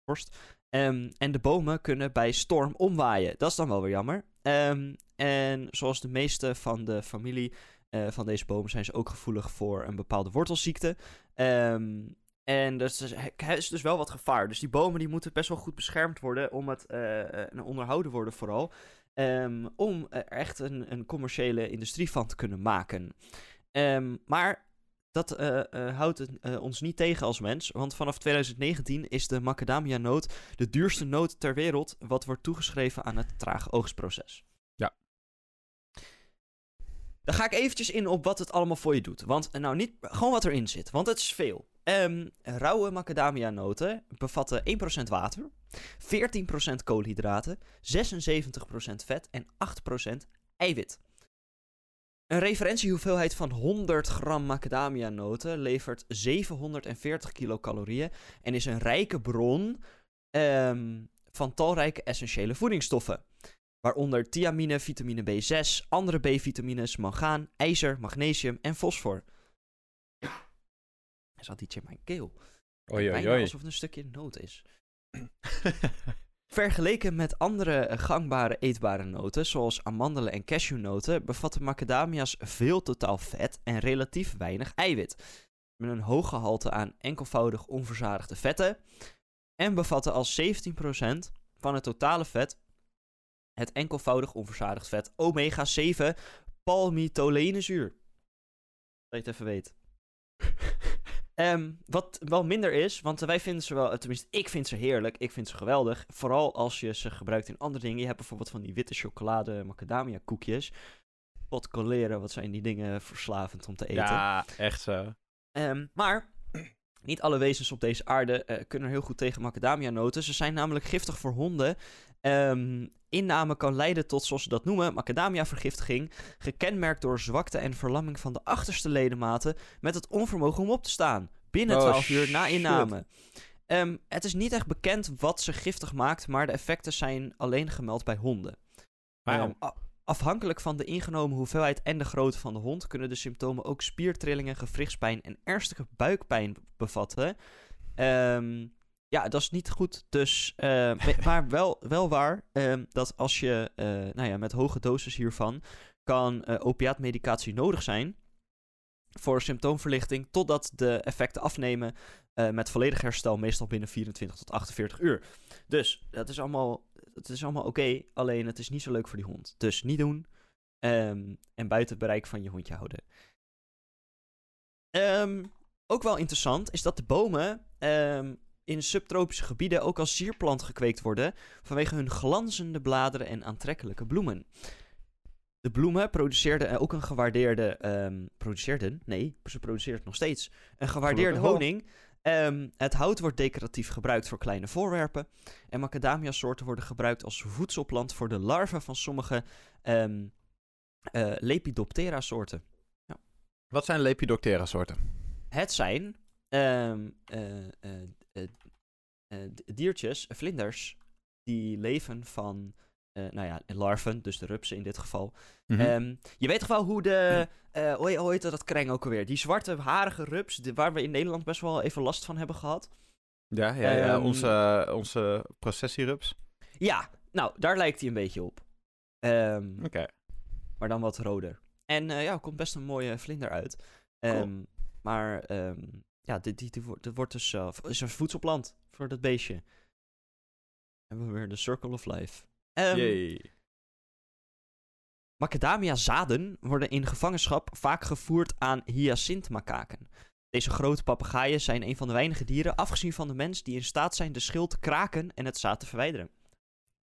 vorst. 0.04 0.36
Ehm, 0.70 1.10
en 1.18 1.32
de 1.32 1.38
bomen 1.38 1.80
kunnen 1.80 2.12
bij 2.12 2.32
storm 2.32 2.74
omwaaien. 2.76 3.34
Dat 3.38 3.50
is 3.50 3.56
dan 3.56 3.68
wel 3.68 3.82
weer 3.82 3.90
jammer. 3.90 4.24
Ehm, 4.42 4.94
en 5.16 5.66
zoals 5.70 6.00
de 6.00 6.08
meeste 6.08 6.54
van 6.54 6.84
de 6.84 7.02
familie 7.02 7.52
eh, 7.90 8.06
van 8.10 8.26
deze 8.26 8.44
bomen 8.44 8.70
zijn 8.70 8.84
ze 8.84 8.92
ook 8.92 9.08
gevoelig 9.08 9.50
voor 9.50 9.84
een 9.84 9.96
bepaalde 9.96 10.30
wortelziekte. 10.30 10.96
Ehm, 11.34 12.00
en 12.44 12.78
dus, 12.78 13.00
er 13.36 13.56
is 13.56 13.68
dus 13.68 13.82
wel 13.82 13.96
wat 13.96 14.10
gevaar. 14.10 14.48
Dus 14.48 14.58
die 14.58 14.68
bomen 14.68 14.98
die 14.98 15.08
moeten 15.08 15.32
best 15.32 15.48
wel 15.48 15.58
goed 15.58 15.74
beschermd 15.74 16.20
worden 16.20 16.52
om 16.52 16.68
het 16.68 16.86
eh, 16.86 17.52
en 17.52 17.62
onderhouden 17.62 18.12
worden 18.12 18.32
vooral. 18.32 18.72
om 19.76 20.06
er 20.10 20.24
echt 20.24 20.58
een, 20.58 20.92
een 20.92 21.06
commerciële 21.06 21.68
industrie 21.68 22.10
van 22.10 22.26
te 22.26 22.36
kunnen 22.36 22.62
maken. 22.62 23.14
Maar 24.26 24.67
dat 25.10 25.30
eh, 25.30 25.72
eh, 25.72 25.96
houdt 25.96 26.18
het, 26.18 26.38
eh, 26.40 26.62
ons 26.62 26.80
niet 26.80 26.96
tegen 26.96 27.26
als 27.26 27.40
mens. 27.40 27.70
Want 27.70 27.94
vanaf 27.94 28.18
2019 28.18 29.08
is 29.08 29.28
de 29.28 29.40
macadamia-noot 29.40 30.34
de 30.54 30.70
duurste 30.70 31.04
noot 31.04 31.40
ter 31.40 31.54
wereld. 31.54 31.96
Wat 31.98 32.24
wordt 32.24 32.42
toegeschreven 32.42 33.04
aan 33.04 33.16
het 33.16 33.38
trage 33.38 33.72
oogstproces. 33.72 34.44
Ja. 34.74 34.94
Dan 37.24 37.34
ga 37.34 37.44
ik 37.44 37.52
eventjes 37.52 37.90
in 37.90 38.06
op 38.06 38.24
wat 38.24 38.38
het 38.38 38.52
allemaal 38.52 38.76
voor 38.76 38.94
je 38.94 39.00
doet. 39.00 39.20
Want 39.20 39.52
nou 39.52 39.76
niet 39.76 39.92
gewoon 40.00 40.32
wat 40.32 40.44
erin 40.44 40.68
zit, 40.68 40.90
want 40.90 41.06
het 41.06 41.18
is 41.18 41.32
veel. 41.32 41.68
Ehm, 41.82 42.28
rauwe 42.42 42.90
macadamia-noten 42.90 44.04
bevatten 44.08 44.62
1% 44.64 45.08
water, 45.08 45.50
14% 45.98 46.82
koolhydraten, 46.84 47.58
76% 47.80 49.04
vet 49.04 49.28
en 49.30 49.46
8% 49.58 50.26
eiwit. 50.56 50.98
Een 52.28 52.38
referentiehoeveelheid 52.38 53.34
van 53.34 53.50
100 53.50 54.06
gram 54.06 54.44
macadamia-noten 54.44 55.58
levert 55.58 56.04
740 56.08 57.32
kilocalorieën 57.32 58.10
en 58.42 58.54
is 58.54 58.64
een 58.64 58.78
rijke 58.78 59.20
bron 59.20 59.82
ehm, 60.30 61.04
van 61.30 61.54
talrijke 61.54 62.02
essentiële 62.02 62.54
voedingsstoffen. 62.54 63.24
Waaronder 63.80 64.28
thiamine, 64.28 64.80
vitamine 64.80 65.22
B6, 65.22 65.88
andere 65.88 66.18
B-vitamines, 66.18 66.96
mangaan, 66.96 67.50
ijzer, 67.56 68.00
magnesium 68.00 68.58
en 68.62 68.74
fosfor. 68.74 69.24
Er 71.34 71.44
zat 71.44 71.60
iets 71.60 71.76
in 71.76 71.82
mijn 71.84 72.00
keel. 72.04 72.32
Oei, 72.92 73.10
Bijna 73.10 73.40
alsof 73.40 73.60
het 73.60 73.64
een 73.64 73.72
stukje 73.72 74.04
noot 74.04 74.38
is. 74.38 74.64
Vergeleken 76.48 77.14
met 77.14 77.38
andere 77.38 77.78
eh, 77.78 77.98
gangbare 77.98 78.56
eetbare 78.58 79.04
noten, 79.04 79.46
zoals 79.46 79.84
amandelen 79.84 80.32
en 80.32 80.44
cashewnoten, 80.44 81.24
bevatten 81.24 81.62
macadamia's 81.62 82.36
veel 82.38 82.82
totaal 82.82 83.18
vet 83.18 83.60
en 83.64 83.78
relatief 83.78 84.36
weinig 84.36 84.74
eiwit. 84.74 85.44
Met 85.76 85.90
een 85.90 86.00
hoog 86.00 86.28
gehalte 86.28 86.70
aan 86.70 86.94
enkelvoudig 86.98 87.66
onverzadigde 87.66 88.36
vetten. 88.36 88.76
En 89.54 89.74
bevatten 89.74 90.12
als 90.12 90.40
17% 90.40 90.44
van 91.56 91.74
het 91.74 91.82
totale 91.82 92.24
vet 92.24 92.58
het 93.52 93.72
enkelvoudig 93.72 94.32
onverzadigd 94.32 94.88
vet 94.88 95.12
omega-7 95.16 96.18
palmitolenezuur. 96.62 97.88
Dat 99.08 99.08
je 99.08 99.16
het 99.16 99.26
even 99.26 99.44
weet. 99.44 99.74
Ehm, 101.38 101.70
wat 101.86 102.18
wel 102.24 102.44
minder 102.44 102.72
is, 102.72 103.00
want 103.00 103.20
wij 103.20 103.40
vinden 103.40 103.62
ze 103.62 103.74
wel, 103.74 103.98
tenminste 103.98 104.26
ik 104.30 104.48
vind 104.48 104.68
ze 104.68 104.76
heerlijk, 104.76 105.18
ik 105.18 105.32
vind 105.32 105.48
ze 105.48 105.56
geweldig. 105.56 106.04
Vooral 106.08 106.54
als 106.54 106.80
je 106.80 106.94
ze 106.94 107.10
gebruikt 107.10 107.48
in 107.48 107.58
andere 107.58 107.84
dingen. 107.84 107.98
Je 107.98 108.06
hebt 108.06 108.16
bijvoorbeeld 108.16 108.50
van 108.50 108.60
die 108.60 108.74
witte 108.74 108.94
chocolade 108.94 109.64
macadamia 109.64 110.18
koekjes. 110.24 110.72
Pot 111.48 111.68
coleren, 111.68 112.20
wat 112.20 112.30
zijn 112.30 112.50
die 112.50 112.62
dingen 112.62 113.02
verslavend 113.02 113.66
om 113.68 113.76
te 113.76 113.86
eten. 113.86 114.04
ja, 114.04 114.44
echt 114.56 114.80
zo. 114.80 115.14
Ehm, 115.52 115.86
maar 115.92 116.32
niet 117.02 117.20
alle 117.20 117.38
wezens 117.38 117.72
op 117.72 117.80
deze 117.80 118.04
aarde 118.04 118.44
eh, 118.44 118.64
kunnen 118.68 118.88
heel 118.88 119.00
goed 119.00 119.16
tegen 119.16 119.42
macadamia-noten. 119.42 120.22
Ze 120.22 120.32
zijn 120.32 120.54
namelijk 120.54 120.84
giftig 120.84 121.18
voor 121.18 121.32
honden. 121.32 121.76
Ehm, 122.20 122.86
inname 123.08 123.56
kan 123.56 123.74
leiden 123.74 124.06
tot, 124.06 124.24
zoals 124.24 124.42
ze 124.42 124.48
dat 124.48 124.64
noemen, 124.64 124.94
macadamia-vergiftiging. 124.94 126.12
Gekenmerkt 126.38 127.02
door 127.02 127.20
zwakte 127.20 127.58
en 127.58 127.74
verlamming 127.74 128.20
van 128.20 128.32
de 128.32 128.40
achterste 128.44 128.88
ledematen. 128.88 129.54
Met 129.80 129.94
het 129.94 130.08
onvermogen 130.08 130.62
om 130.62 130.70
op 130.70 130.82
te 130.82 130.90
staan. 130.90 131.30
Binnen 131.50 131.76
Oh, 131.76 131.82
12 131.82 132.08
uur 132.08 132.30
na 132.30 132.46
inname. 132.46 133.06
Ehm, 133.66 133.96
het 134.08 134.24
is 134.24 134.34
niet 134.34 134.52
echt 134.52 134.66
bekend 134.66 135.12
wat 135.16 135.40
ze 135.40 135.52
giftig 135.52 135.92
maakt, 135.92 136.28
maar 136.28 136.46
de 136.46 136.52
effecten 136.52 136.92
zijn 136.92 137.34
alleen 137.36 137.70
gemeld 137.70 138.04
bij 138.04 138.16
honden. 138.16 138.58
Wauw. 139.22 139.54
Ehm, 139.58 139.70
afhankelijk 140.04 140.60
van 140.60 140.76
de 140.76 140.84
ingenomen 140.84 141.36
hoeveelheid 141.36 141.82
en 141.82 141.98
de 141.98 142.04
grootte 142.04 142.38
van 142.38 142.52
de 142.52 142.58
hond 142.58 142.86
kunnen 142.86 143.08
de 143.08 143.14
symptomen 143.14 143.64
ook 143.64 143.82
spiertrillingen, 143.82 144.56
gewrichtspijn 144.56 145.20
en 145.20 145.38
ernstige 145.44 145.86
buikpijn 145.96 146.56
bevatten. 146.76 147.36
Ehm, 147.94 148.66
ja, 149.08 149.28
dat 149.28 149.40
is 149.40 149.50
niet 149.50 149.70
goed. 149.70 150.04
Dus, 150.08 150.54
maar 151.24 151.48
wel, 151.48 151.76
wel 151.80 152.08
waar 152.08 152.44
dat 152.88 153.16
als 153.16 153.40
je 153.40 153.70
eh, 153.74 153.86
nou 153.86 154.28
ja, 154.28 154.36
met 154.36 154.52
hoge 154.52 154.80
doses 154.80 155.16
hiervan 155.16 155.62
kan 156.02 156.44
eh 156.44 156.66
opiaatmedicatie 156.66 157.54
nodig 157.54 157.82
zijn 157.82 158.16
voor 159.20 159.42
symptoomverlichting 159.42 160.28
totdat 160.30 160.70
de 160.74 161.00
effecten 161.00 161.42
afnemen 161.42 161.94
eh, 162.34 162.50
met 162.50 162.70
volledig 162.70 163.00
herstel, 163.00 163.36
meestal 163.36 163.66
binnen 163.66 163.88
24 163.88 164.36
tot 164.36 164.50
48 164.50 165.00
uur. 165.00 165.26
Dus 165.66 166.06
dat 166.10 166.28
is 166.28 166.40
allemaal, 166.40 166.84
het 167.14 167.28
is 167.28 167.44
allemaal 167.44 167.64
oké, 167.64 168.02
alleen 168.14 168.46
het 168.46 168.58
is 168.58 168.68
niet 168.68 168.82
zo 168.82 168.92
leuk 168.92 169.08
voor 169.08 169.16
die 169.16 169.26
hond. 169.26 169.54
Dus 169.58 169.82
niet 169.82 169.98
doen 169.98 170.26
ehm, 170.78 171.34
en 171.54 171.68
buiten 171.68 171.96
het 171.96 172.04
bereik 172.04 172.26
van 172.26 172.42
je 172.42 172.48
hondje 172.48 172.74
houden. 172.74 173.02
Ehm, 174.90 175.44
ook 175.86 176.02
wel 176.02 176.16
interessant 176.16 176.72
is 176.72 176.82
dat 176.82 176.96
de 176.96 177.02
bomen 177.02 177.66
ehm, 177.78 178.34
in 178.64 178.82
subtropische 178.82 179.44
gebieden 179.44 179.82
ook 179.82 179.98
als 179.98 180.16
sierplant 180.16 180.62
gekweekt 180.62 181.00
worden 181.00 181.34
vanwege 181.62 181.94
hun 181.94 182.10
glanzende 182.10 182.80
bladeren 182.80 183.26
en 183.26 183.44
aantrekkelijke 183.44 184.06
bloemen. 184.06 184.46
De 185.68 185.74
bloemen 185.74 186.10
produceerden 186.10 186.80
ook 186.80 186.92
een 186.92 187.02
gewaardeerde. 187.02 187.76
ehm, 187.76 188.26
produceerden? 188.36 189.00
Nee, 189.04 189.36
ze 189.44 189.58
produceert 189.58 190.04
nog 190.04 190.14
steeds. 190.14 190.50
Een 190.78 190.88
gewaardeerde 190.88 191.38
honing. 191.38 191.86
Ehm, 192.22 192.68
het 192.76 192.94
hout 192.94 193.20
wordt 193.20 193.36
decoratief 193.36 193.88
gebruikt 193.88 194.28
voor 194.28 194.38
kleine 194.38 194.68
voorwerpen. 194.68 195.28
En 195.68 195.80
macadamia-soorten 195.80 196.66
worden 196.66 196.84
gebruikt 196.84 197.24
als 197.24 197.42
voedselplant 197.42 198.14
voor 198.14 198.28
de 198.28 198.38
larven 198.38 198.82
van 198.82 198.96
sommige 198.96 199.44
ehm 199.82 200.26
eh, 201.00 201.32
Lepidoptera-soorten. 201.38 202.62
Wat 203.72 203.84
zijn 203.84 204.00
Lepidoptera 204.00 204.66
soorten? 204.66 204.96
Het 205.48 205.72
zijn 205.72 206.16
eh, 206.48 206.90
eh, 206.90 207.08
eh, 207.80 208.02
eh, 209.26 209.38
diertjes, 209.64 210.26
eh, 210.26 210.36
vlinders, 210.36 210.96
die 211.42 211.78
leven 211.78 212.24
van, 212.24 212.74
eh, 212.76 212.87
nou 213.30 213.46
ja, 213.46 213.60
larven, 213.66 214.22
dus 214.22 214.38
de 214.38 214.46
rupsen 214.46 214.76
in 214.76 214.82
dit 214.82 214.98
geval. 214.98 215.32
Mhm. 215.66 215.80
Ehm, 215.80 216.14
je 216.38 216.46
weet 216.48 216.58
toch 216.58 216.68
wel 216.68 216.84
hoe 216.84 217.02
de, 217.02 217.48
eh 217.70 217.94
hoe, 217.94 218.30
heet 218.30 218.42
dat 218.42 218.64
kreng 218.64 218.90
ook 218.90 219.04
alweer? 219.04 219.26
Die 219.26 219.36
zwarte 219.36 219.76
harige 219.76 220.24
rups, 220.24 220.56
die- 220.56 220.74
waar 220.74 220.92
we 220.92 221.02
in 221.02 221.10
Nederland 221.10 221.44
best 221.44 221.60
wel 221.60 221.82
even 221.82 222.02
last 222.02 222.24
van 222.24 222.36
hebben 222.36 222.56
gehad. 222.56 222.88
ja, 223.48 223.72
ja, 223.74 223.90
ja 223.90 224.14
ehm, 224.14 224.24
onze, 224.24 224.88
onze 224.94 225.44
processierups. 225.58 226.34
Ja, 226.78 227.10
nou, 227.32 227.52
daar 227.58 227.76
lijkt 227.76 227.98
hij 228.00 228.08
een 228.08 228.14
beetje 228.14 228.42
op. 228.42 228.60
Ehm, 229.18 229.84
Oké. 229.84 230.06
maar 230.78 230.88
dan 230.88 231.00
wat 231.00 231.18
roder. 231.18 231.60
En 231.84 232.10
eh, 232.10 232.22
ja, 232.22 232.32
er 232.32 232.38
komt 232.40 232.56
best 232.56 232.74
een 232.74 232.84
mooie 232.84 233.18
vlinder 233.18 233.48
uit. 233.50 233.84
Ehm, 234.18 234.62
Maar 235.02 235.52
ja, 236.20 236.38
dit, 236.38 236.58
dit, 236.58 236.72
dit 236.72 236.84
wordt- 236.84 237.02
dit 237.02 237.14
wordt 237.16 237.32
dus 237.32 237.52
eh, 237.52 237.68
is 237.82 238.00
een 238.00 238.08
voedselplant 238.08 238.74
voor 238.90 239.08
dat 239.08 239.20
beestje. 239.20 239.62
Hebben 241.06 241.26
we 241.26 241.32
weer 241.32 241.48
de 241.48 241.56
Circle 241.56 241.90
of 241.90 242.04
Life. 242.04 242.44
Ehm, 242.78 242.96
Yay. 242.96 243.52
Macadamia-zaden 245.36 246.56
worden 246.60 246.90
in 246.90 247.06
gevangenschap 247.06 247.76
vaak 247.76 248.04
gevoerd 248.04 248.54
aan 248.58 248.82
hyacintmakaken. 248.84 250.08
Deze 250.50 250.70
grote 250.70 251.02
papegaaien 251.02 251.60
zijn 251.60 251.82
een 251.82 251.96
van 251.96 252.06
de 252.06 252.12
weinige 252.12 252.44
dieren, 252.44 252.74
afgezien 252.74 253.12
van 253.12 253.28
de 253.28 253.34
mens, 253.34 253.62
die 253.62 253.74
in 253.74 253.84
staat 253.84 254.14
zijn 254.14 254.32
de 254.32 254.40
schil 254.40 254.66
te 254.66 254.78
kraken 254.78 255.34
en 255.34 255.44
het 255.44 255.58
zaad 255.58 255.80
te 255.80 255.86
verwijderen. 255.86 256.30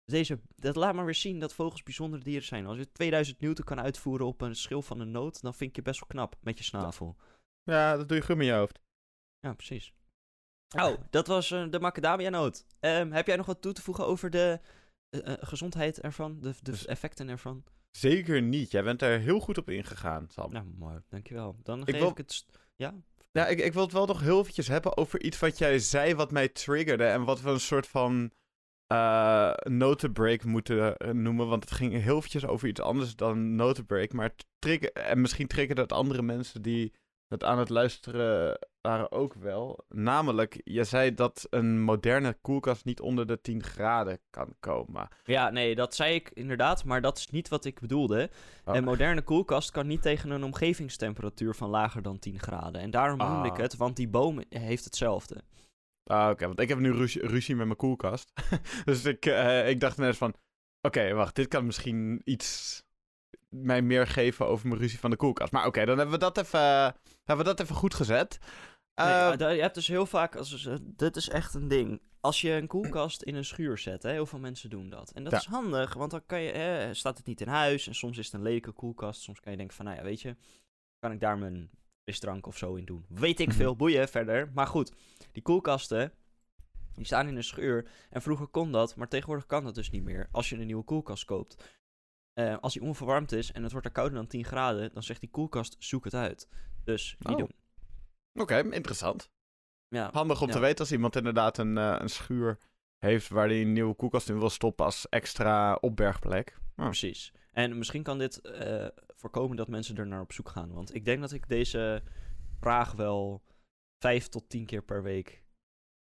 Dus 0.05 0.15
Deze, 0.15 0.41
dat 0.57 0.77
laat 0.77 0.95
maar 0.95 1.05
weer 1.05 1.15
zien 1.15 1.39
dat 1.39 1.55
vogels 1.55 1.83
bijzondere 1.83 2.23
dieren 2.23 2.47
zijn. 2.47 2.67
Als 2.67 2.79
je 2.79 2.93
2000 2.93 3.41
newton 3.41 3.65
kan 3.65 3.81
uitvoeren 3.81 4.27
op 4.27 4.41
een 4.41 4.57
schil 4.57 4.83
van 4.83 5.01
een 5.01 5.11
noot, 5.11 5.43
dan 5.43 5.55
vind 5.55 5.71
ik 5.71 5.77
je 5.77 5.83
best 5.83 6.01
wel 6.01 6.09
knap 6.09 6.37
met 6.41 6.59
je 6.59 6.65
snavel. 6.65 7.17
Ja, 7.63 7.97
dat 7.97 8.09
doe 8.09 8.17
je 8.17 8.23
goed 8.25 8.37
met 8.37 8.47
je 8.47 8.53
hoofd. 8.53 8.81
Ja, 9.41 9.53
precies. 9.55 9.95
Oh, 10.77 10.97
dat 11.11 11.27
was 11.27 11.51
eh, 11.51 11.71
de 11.71 11.81
macadamia-noot. 11.81 12.67
Ehm, 12.81 13.11
heb 13.11 13.27
jij 13.27 13.37
nog 13.37 13.47
wat 13.47 13.63
toe 13.63 13.73
te 13.73 13.83
voegen 13.83 14.07
over 14.07 14.31
de 14.31 14.61
gezondheid 15.41 16.01
ervan, 16.01 16.41
de, 16.41 16.55
de 16.63 16.71
Dus- 16.71 16.87
effecten 16.87 17.29
ervan? 17.29 17.65
Zeker 17.91 18.43
niet. 18.43 18.71
Jij 18.71 18.83
bent 18.83 19.03
er 19.03 19.19
heel 19.19 19.41
goed 19.41 19.59
op 19.59 19.71
ingegaan, 19.71 20.27
Sam. 20.29 20.53
Nou, 20.53 20.67
mooi, 20.79 20.99
dankjewel. 21.09 21.57
Dan 21.63 21.81
Ik 21.81 21.89
geef 21.89 21.99
wil- 21.99 22.11
ik 22.11 22.17
het... 22.17 22.47
Ja? 22.77 22.95
Ja, 23.33 23.47
ik, 23.47 23.61
ik 23.61 23.73
wil 23.73 23.83
het 23.83 23.93
wel 23.93 24.07
nog 24.07 24.21
heel 24.21 24.41
eventjes 24.41 24.69
hebben 24.69 24.97
over 24.97 25.23
iets 25.23 25.39
wat 25.39 25.59
jij 25.59 25.79
zei 25.79 26.15
wat 26.15 26.31
mij 26.31 26.49
triggerde. 26.49 27.05
En 27.05 27.25
wat 27.25 27.41
we 27.41 27.51
een 27.51 27.61
soort 27.61 27.87
van 27.87 28.31
eh 28.87 29.53
notenbreak 29.55 30.45
moeten 30.45 30.97
eh, 30.97 31.11
noemen. 31.11 31.49
Want 31.49 31.65
het 31.65 31.73
ging 31.73 31.93
heel 32.03 32.17
eventjes 32.17 32.47
over 32.47 32.69
iets 32.69 32.81
anders 32.81 33.17
dan 33.17 33.55
notenbreak. 33.55 34.13
Maar 34.13 34.35
trigger, 34.59 34.93
en 34.93 35.21
misschien 35.21 35.47
triggerde 35.47 35.81
het 35.83 35.93
andere 35.93 36.23
mensen 36.23 36.63
die 36.63 36.93
het 37.29 37.45
aan 37.45 37.59
het 37.59 37.69
luisteren 37.69 38.59
waren 38.89 39.13
ook 39.13 39.35
wel. 39.35 39.85
Namelijk, 39.89 40.61
je 40.65 40.85
zei 40.85 41.15
dat 41.15 41.47
een 41.51 41.81
moderne 41.81 42.37
koelkast 42.41 42.85
niet 42.85 43.01
onder 43.01 43.27
de 43.27 43.41
10 43.41 43.63
graden 43.63 44.19
kan 44.31 44.55
komen. 44.61 45.09
Ja, 45.25 45.51
nee, 45.51 45.75
dat 45.75 45.95
zei 45.95 46.15
ik 46.15 46.31
inderdaad, 46.35 46.85
maar 46.85 47.01
dat 47.01 47.19
is 47.19 47.29
niet 47.31 47.49
wat 47.49 47.65
ik 47.65 47.81
bedoelde. 47.81 48.31
Oh. 48.65 48.75
Een 48.75 48.85
moderne 48.85 49.23
koelkast 49.23 49.71
kan 49.71 49.87
niet 49.87 50.03
tegen 50.03 50.31
een 50.31 50.45
omgevingstemperatuur 50.45 51.55
van 51.55 51.71
lager 51.71 52.03
dan 52.03 52.19
10 52.19 52.39
graden. 52.41 52.81
En 52.81 52.91
daarom 52.91 53.19
noemde 53.19 53.49
ik 53.49 53.55
Ah. 53.55 53.59
het, 53.59 53.77
want 53.77 53.97
die 53.97 54.09
boom 54.09 54.43
heeft 54.49 54.85
hetzelfde. 54.85 55.43
Ah, 56.05 56.31
oké, 56.31 56.47
want 56.47 56.61
ik 56.61 56.69
heb 56.69 56.79
nu 56.79 56.93
ruzie, 56.93 57.27
ruzie 57.27 57.57
met 57.57 57.67
mijn 57.67 57.79
koelkast. 57.79 58.33
dus 58.85 59.05
ik, 59.05 59.27
eh, 59.27 59.69
ik 59.69 59.81
dacht 59.81 59.97
net 59.97 60.17
van, 60.17 60.35
oké, 60.81 61.13
wacht, 61.15 61.35
dit 61.35 61.49
kan 61.49 61.67
misschien 61.67 62.21
iets 62.25 62.83
mij 63.49 63.83
meer 63.83 64.07
geven 64.07 64.47
over 64.47 64.69
mijn 64.69 64.81
ruzie 64.81 64.99
van 64.99 65.11
de 65.11 65.17
koelkast. 65.17 65.53
Maar 65.53 65.67
oké, 65.67 65.85
dan 65.85 65.97
hebben 65.99 66.15
we 66.15 66.21
dat 66.21 66.39
even, 66.39 66.61
hebben 67.25 67.45
we 67.47 67.53
dat 67.55 67.61
even 67.61 67.75
goed 67.75 67.95
gezet. 67.95 68.39
Nee, 68.95 69.07
Eh, 69.07 69.29
ah, 69.31 69.39
je 69.55 69.61
hebt 69.61 69.75
dus 69.75 69.89
heel 69.89 70.07
vaak, 70.07 70.37
als, 70.37 70.67
eh, 70.67 70.75
dit 70.83 71.17
is 71.17 71.29
echt 71.29 71.55
een 71.55 71.69
ding. 71.69 72.01
Als 72.21 72.41
je 72.41 72.51
een 72.51 72.67
koelkast 72.67 73.23
in 73.23 73.35
een 73.35 73.45
schuur 73.45 73.79
zet, 73.79 74.03
hè, 74.03 74.11
heel 74.11 74.27
veel 74.27 74.39
mensen 74.39 74.71
doen 74.71 74.89
dat. 74.89 75.11
En 75.11 75.23
dat 75.25 75.33
Ja. 75.33 75.39
is 75.39 75.45
handig, 75.47 75.95
want 75.95 76.11
dan 76.11 76.27
kan 76.27 76.41
je, 76.41 76.89
staat 76.93 77.17
het 77.17 77.27
niet 77.27 77.41
in 77.41 77.49
huis. 77.49 77.87
En 77.87 77.95
soms 77.95 78.19
is 78.19 78.25
het 78.27 78.35
een 78.35 78.43
lelijke 78.43 78.73
koelkast. 78.73 79.21
Soms 79.23 79.41
kan 79.41 79.53
je 79.53 79.59
denken 79.59 79.77
van, 79.77 79.85
nou 79.85 79.97
ja, 79.97 80.03
weet 80.03 80.21
je, 80.21 80.37
kan 80.99 81.13
ik 81.13 81.21
daar 81.21 81.39
mijn 81.39 81.71
frisdrank 82.03 82.47
of 82.47 82.57
zo 82.59 82.75
in 82.75 82.85
doen. 82.85 83.05
Weet 83.09 83.41
ik 83.41 83.49
Mhm. 83.49 83.57
veel, 83.57 83.77
boeien 83.77 84.09
verder. 84.09 84.51
Maar 84.55 84.67
goed, 84.67 84.93
die 85.33 85.43
koelkasten, 85.43 86.13
die 86.95 87.05
staan 87.07 87.29
in 87.29 87.37
een 87.37 87.45
schuur. 87.45 87.91
En 88.11 88.23
vroeger 88.23 88.47
kon 88.47 88.73
dat, 88.73 88.97
maar 88.97 89.09
tegenwoordig 89.09 89.47
kan 89.47 89.65
dat 89.65 89.75
dus 89.75 89.91
niet 89.91 90.05
meer. 90.05 90.29
Als 90.33 90.49
je 90.49 90.57
een 90.57 90.67
nieuwe 90.67 90.85
koelkast 90.85 91.25
koopt. 91.25 91.79
Eh, 92.33 92.57
als 92.61 92.73
die 92.73 92.83
onverwarmd 92.83 93.33
is 93.33 93.53
en 93.53 93.63
het 93.63 93.73
wordt 93.73 93.87
er 93.87 93.93
kouder 93.93 94.17
dan 94.17 94.27
10 94.27 94.45
graden, 94.45 94.91
dan 94.93 95.03
zegt 95.03 95.21
die 95.21 95.31
koelkast, 95.31 95.77
zoek 95.79 96.05
het 96.05 96.15
uit. 96.15 96.49
Dus 96.85 97.17
niet 97.19 97.33
Oh. 97.33 97.39
doen. 97.39 97.51
Oké, 98.35 98.59
interessant. 98.71 99.31
Ja. 99.89 100.11
Handig 100.13 100.41
om 100.41 100.47
Ja. 100.47 100.53
te 100.53 100.59
weten 100.61 100.79
als 100.79 100.93
iemand 100.93 101.17
inderdaad 101.17 101.59
een, 101.59 101.79
eh, 101.79 101.97
een 101.99 102.09
schuur 102.09 102.59
heeft 102.99 103.29
waar 103.29 103.47
hij 103.49 103.61
een 103.61 103.73
nieuwe 103.73 103.95
koelkast 103.95 104.29
in 104.29 104.39
wil 104.39 104.51
stoppen 104.51 104.85
als 104.85 105.09
extra 105.09 105.75
opbergplek. 105.75 106.59
Oh. 106.77 106.85
Precies. 106.85 107.33
En 107.53 107.79
misschien 107.79 108.03
kan 108.03 108.19
dit 108.19 108.41
eh, 108.41 108.87
voorkomen 109.15 109.57
dat 109.57 109.69
mensen 109.69 109.97
er 109.97 110.07
naar 110.07 110.21
op 110.21 110.33
zoek 110.33 110.49
gaan. 110.49 110.73
Want 110.73 110.95
ik 110.95 111.05
denk 111.05 111.21
dat 111.21 111.33
ik 111.33 111.49
deze 111.49 112.03
vraag 112.61 112.93
wel 112.93 113.43
vijf 113.99 114.29
tot 114.29 114.49
tien 114.49 114.67
keer 114.67 114.83
per 114.83 115.03
week 115.03 115.45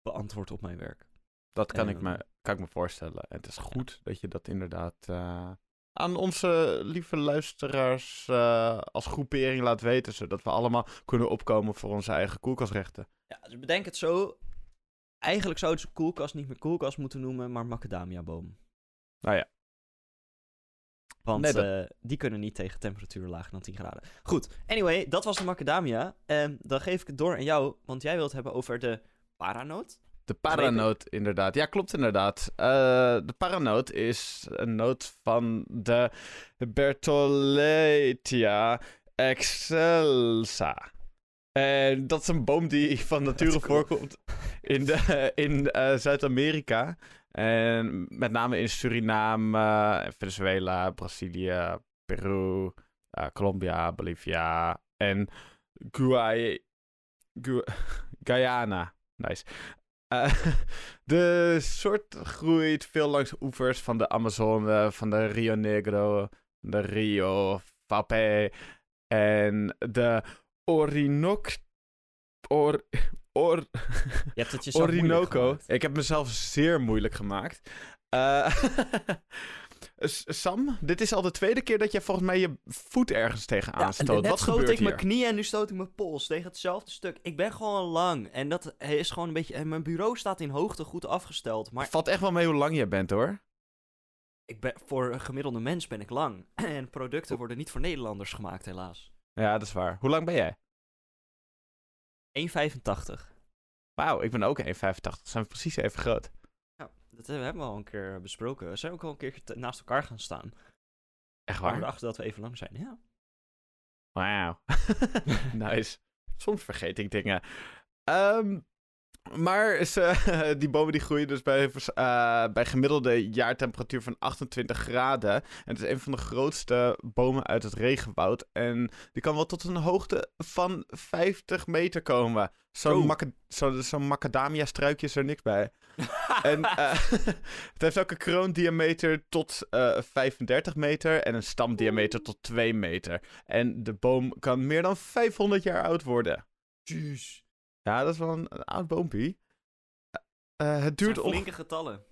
beantwoord 0.03 0.51
op 0.51 0.61
mijn 0.61 0.79
werk. 0.79 1.07
Dat 1.53 1.73
kan, 1.73 1.89
ik 1.89 1.95
Ehm. 1.95 2.05
me, 2.05 2.27
kan 2.41 2.55
ik 2.55 2.61
me 2.61 2.67
voorstellen. 2.67 3.23
En 3.23 3.37
het 3.37 3.47
is 3.47 3.57
goed 3.57 4.01
dat 4.03 4.21
je 4.21 4.29
dat 4.29 4.49
inderdaad 4.49 4.95
eh, 5.09 5.51
aan 5.99 6.17
onze 6.17 6.81
lieve 6.85 7.17
luisteraars 7.17 8.29
eh, 8.29 8.79
als 8.79 9.07
groepering 9.07 9.61
laat 9.63 9.81
weten. 9.81 10.13
Zodat 10.15 10.43
we 10.43 10.51
allemaal 10.51 10.87
kunnen 11.05 11.29
opkomen 11.31 11.75
voor 11.75 11.91
onze 11.91 12.13
eigen 12.13 12.41
koelkastrechten. 12.41 13.09
Ja, 13.27 13.39
dus 13.49 13.59
bedenk 13.59 13.85
het 13.85 13.97
zo. 13.97 14.39
Eigenlijk 15.19 15.59
zou 15.59 15.73
het 15.73 15.81
ze 15.81 15.89
koelkast 15.93 16.35
niet 16.35 16.49
meer 16.49 16.59
koelkast 16.59 16.99
moeten 16.99 17.21
noemen, 17.21 17.53
maar 17.53 17.67
macadamiaboom. 17.67 18.59
Nou 19.21 19.37
ja. 19.37 19.49
Want 21.23 21.41
Nee, 21.43 21.53
dat- 21.53 21.65
eh, 21.91 21.97
die 22.01 22.17
kunnen 22.17 22.41
niet 22.41 22.55
tegen 22.55 22.81
temperaturen 22.81 23.29
lager 23.29 23.51
dan 23.53 23.61
10 23.61 23.75
graden. 23.77 24.03
Goed, 24.23 24.59
anyway, 24.67 25.07
dat 25.09 25.25
was 25.25 25.37
de 25.37 25.45
macadamia. 25.45 26.17
En 26.27 26.59
dan 26.61 26.81
geef 26.81 27.01
ik 27.01 27.07
het 27.07 27.19
door 27.19 27.33
aan 27.35 27.43
jou, 27.45 27.77
want 27.85 28.03
jij 28.03 28.17
wilt 28.17 28.33
hebben 28.33 28.53
over 28.53 28.79
de 28.79 29.03
paranoot. 29.37 30.01
De 30.29 30.35
paranoot, 30.35 31.05
inderdaad. 31.09 31.55
Ja, 31.55 31.67
klopt 31.67 31.95
inderdaad. 31.95 32.53
Eh, 32.57 32.67
de 33.25 33.35
paranoot 33.39 33.93
is 33.93 34.47
een 34.51 34.75
noot 34.75 35.17
van 35.23 35.65
de 35.69 36.11
Bertholletia 36.69 38.81
excelsa. 39.15 40.91
En 41.53 42.07
dat 42.07 42.21
is 42.21 42.29
een 42.29 42.45
boom 42.45 42.69
die 42.69 43.01
van 43.01 43.23
nature 43.23 43.51
cool. 43.51 43.61
voorkomt 43.61 44.17
in, 44.61 44.85
de, 44.85 45.33
in 45.35 45.71
eh, 45.71 45.97
Zuid-Amerika. 45.97 46.97
En 47.31 48.07
met 48.09 48.33
name 48.33 48.59
in 48.61 48.69
Suriname, 48.69 50.13
Venezuela, 50.19 50.91
Brazilië, 50.91 51.77
Peru, 52.05 52.71
eh, 53.11 53.27
Colombia, 53.33 53.93
Bolivia 53.93 54.81
en 54.97 55.29
Guay- 55.91 56.63
Gu- 57.43 57.65
Guyana. 58.29 58.95
Nice. 59.17 59.45
Eh, 60.09 60.35
de 61.05 61.57
soort 61.61 62.15
groeit 62.23 62.87
veel 62.87 63.09
langs 63.09 63.31
de 63.31 63.37
oevers 63.41 63.81
van 63.81 63.99
de 63.99 64.09
Amazone, 64.09 64.93
van 64.93 65.11
de 65.11 65.27
Rio 65.27 65.55
Negro, 65.55 66.29
de 66.61 66.81
Rio 66.81 67.61
Vape 67.87 68.53
en 69.07 69.77
de 69.79 70.23
Orinoco. 70.71 71.51
Or, 72.49 72.85
Or 73.33 73.57
Je 74.35 74.41
hebt 74.41 74.53
het 74.53 74.65
jezelf 74.65 74.91
moeilijk 74.91 75.35
Orinoco. 75.35 75.59
Ik 75.67 75.83
heb 75.83 75.97
mezelf 75.97 76.29
zeer 76.29 76.81
moeilijk 76.81 77.15
gemaakt. 77.15 77.71
Eh, 78.09 78.51
S- 78.51 78.69
Sam, 80.01 80.79
dit 80.81 81.01
is 81.01 81.13
al 81.13 81.23
de 81.23 81.31
tweede 81.31 81.61
keer 81.63 81.79
dat 81.79 81.93
jij 81.93 82.01
volgens 82.01 82.27
mij 82.27 82.39
je 82.39 82.59
voet 82.65 83.11
ergens 83.11 83.45
tegenaan 83.47 83.81
Ja, 83.81 83.93
stoot. 83.93 84.23
net 84.23 84.31
Wat 84.31 84.39
stoot 84.39 84.51
gebeurt 84.55 84.71
ik 84.71 84.79
hier? 84.79 84.87
mijn 84.87 84.99
knie 85.01 85.27
en 85.27 85.35
nu 85.35 85.43
stoot 85.43 85.71
ik 85.71 85.77
mijn 85.77 85.95
pols 85.95 86.27
tegen 86.27 86.45
hetzelfde 86.45 86.91
stuk. 86.91 87.19
Ik 87.23 87.37
ben 87.37 87.53
gewoon 87.53 87.85
lang 87.85 88.29
en 88.29 88.49
dat 88.49 88.75
is 88.79 89.11
gewoon 89.11 89.29
een 89.29 89.35
beetje... 89.35 89.55
En 89.55 89.69
mijn 89.69 89.83
bureau 89.83 90.17
staat 90.17 90.41
in 90.41 90.51
hoogte 90.51 90.85
goed 90.85 91.05
afgesteld, 91.07 91.73
maar 91.73 91.89
Valt 91.89 92.09
echt 92.09 92.21
wel 92.21 92.33
mee 92.33 92.47
hoe 92.47 92.55
lang 92.55 92.75
jij 92.77 92.89
bent 92.89 93.11
hoor. 93.11 93.43
ik 94.45 94.61
ben, 94.61 94.75
voor 94.87 95.13
een 95.13 95.21
gemiddelde 95.21 95.61
mens 95.61 95.87
ben 95.87 96.01
ik 96.01 96.11
lang. 96.11 96.47
En 96.55 96.91
producten 96.91 97.37
worden 97.37 97.57
niet 97.57 97.71
voor 97.71 97.81
Nederlanders 97.81 98.33
gemaakt, 98.33 98.65
helaas. 98.65 99.13
Ja, 99.33 99.53
dat 99.53 99.63
is 99.63 99.73
waar. 99.73 99.97
Hoe 100.01 100.11
lang 100.11 100.25
ben 100.25 100.35
jij? 100.35 100.57
1,85. 102.39 103.37
Wauw, 103.95 104.21
ik 104.23 104.31
ben 104.31 104.43
ook 104.43 104.63
1,85. 104.63 104.69
Zijn 105.23 105.43
we 105.43 105.49
precies 105.49 105.77
even 105.77 105.99
groot. 106.01 106.31
Dat 107.19 107.27
hebben 107.27 107.63
we 107.63 107.69
al 107.69 107.77
een 107.77 107.85
keer 107.85 108.21
besproken. 108.21 108.71
We 108.71 108.77
zijn 108.77 108.93
ook 108.93 109.05
al 109.05 109.11
een 109.11 109.17
keer 109.17 109.41
naast 109.55 109.79
elkaar 109.79 110.03
gaan 110.03 110.19
staan. 110.19 110.53
Echt 111.45 111.61
waar? 111.61 111.77
erachter 111.77 112.07
dat 112.07 112.17
we 112.17 112.23
even 112.23 112.43
lang 112.43 112.59
zijn, 112.59 112.75
ja. 112.75 112.99
Wauw. 114.13 114.61
nice. 115.69 115.99
Soms 116.37 116.65
vergeet 116.65 116.99
ik 116.99 117.11
dingen. 117.11 117.43
Ehm, 118.05 118.61
maar 119.37 119.75
eh, 119.75 120.51
die 120.59 120.69
bomen 120.69 120.93
die 120.93 121.01
groeien 121.01 121.29
dus 121.29 121.43
bij, 121.43 121.71
eh, 121.95 122.45
bij 122.53 122.67
gemiddelde 122.67 123.29
jaartemperatuur 123.29 124.03
van 124.03 124.17
28 124.19 124.79
graden. 124.79 125.33
En 125.33 125.43
het 125.75 125.83
is 125.83 125.91
een 125.91 125.99
van 126.01 126.13
de 126.13 126.19
grootste 126.19 126.99
bomen 127.05 127.47
uit 127.47 127.63
het 127.63 127.75
regenwoud. 127.75 128.47
En 128.53 128.91
die 129.13 129.23
kan 129.23 129.35
wel 129.35 129.47
tot 129.47 129.65
een 129.65 129.77
hoogte 129.77 130.31
van 130.37 130.85
50 130.87 131.67
meter 131.67 132.03
komen. 132.03 132.51
Zo'n 132.71 133.01
Zo. 133.01 133.07
maca- 133.07 133.31
zo, 133.49 133.81
zo'n 133.81 134.07
macadamia-struikje 134.07 135.07
is 135.07 135.17
er 135.17 135.25
niks 135.25 135.43
bij. 135.43 135.71
en 136.43 136.65
eh, 136.65 136.93
het 137.73 137.83
heeft 137.83 137.99
ook 137.99 138.11
een 138.11 138.17
kroondiameter 138.17 139.25
tot 139.29 139.67
eh 139.71 140.01
35 140.03 140.75
meter 140.75 141.23
en 141.23 141.35
een 141.35 141.43
stamdiameter 141.43 142.23
tot 142.23 142.39
2 142.43 142.75
meter. 142.75 143.23
En 143.45 143.83
de 143.83 143.95
boom 143.95 144.39
kan 144.39 144.67
meer 144.67 144.83
dan 144.83 144.97
500 144.97 145.63
jaar 145.63 145.83
oud 145.85 146.03
worden. 146.03 146.47
Jeez. 146.83 147.47
Ja, 147.83 148.05
dat 148.05 148.13
is 148.13 148.19
wel 148.19 148.33
een, 148.33 148.47
een 148.49 148.65
oud 148.65 148.87
boompie. 148.87 149.39
Eh, 150.57 150.83
het 150.83 150.99
Duurt 150.99 151.19
flinke 151.19 151.53
getallen. 151.53 152.05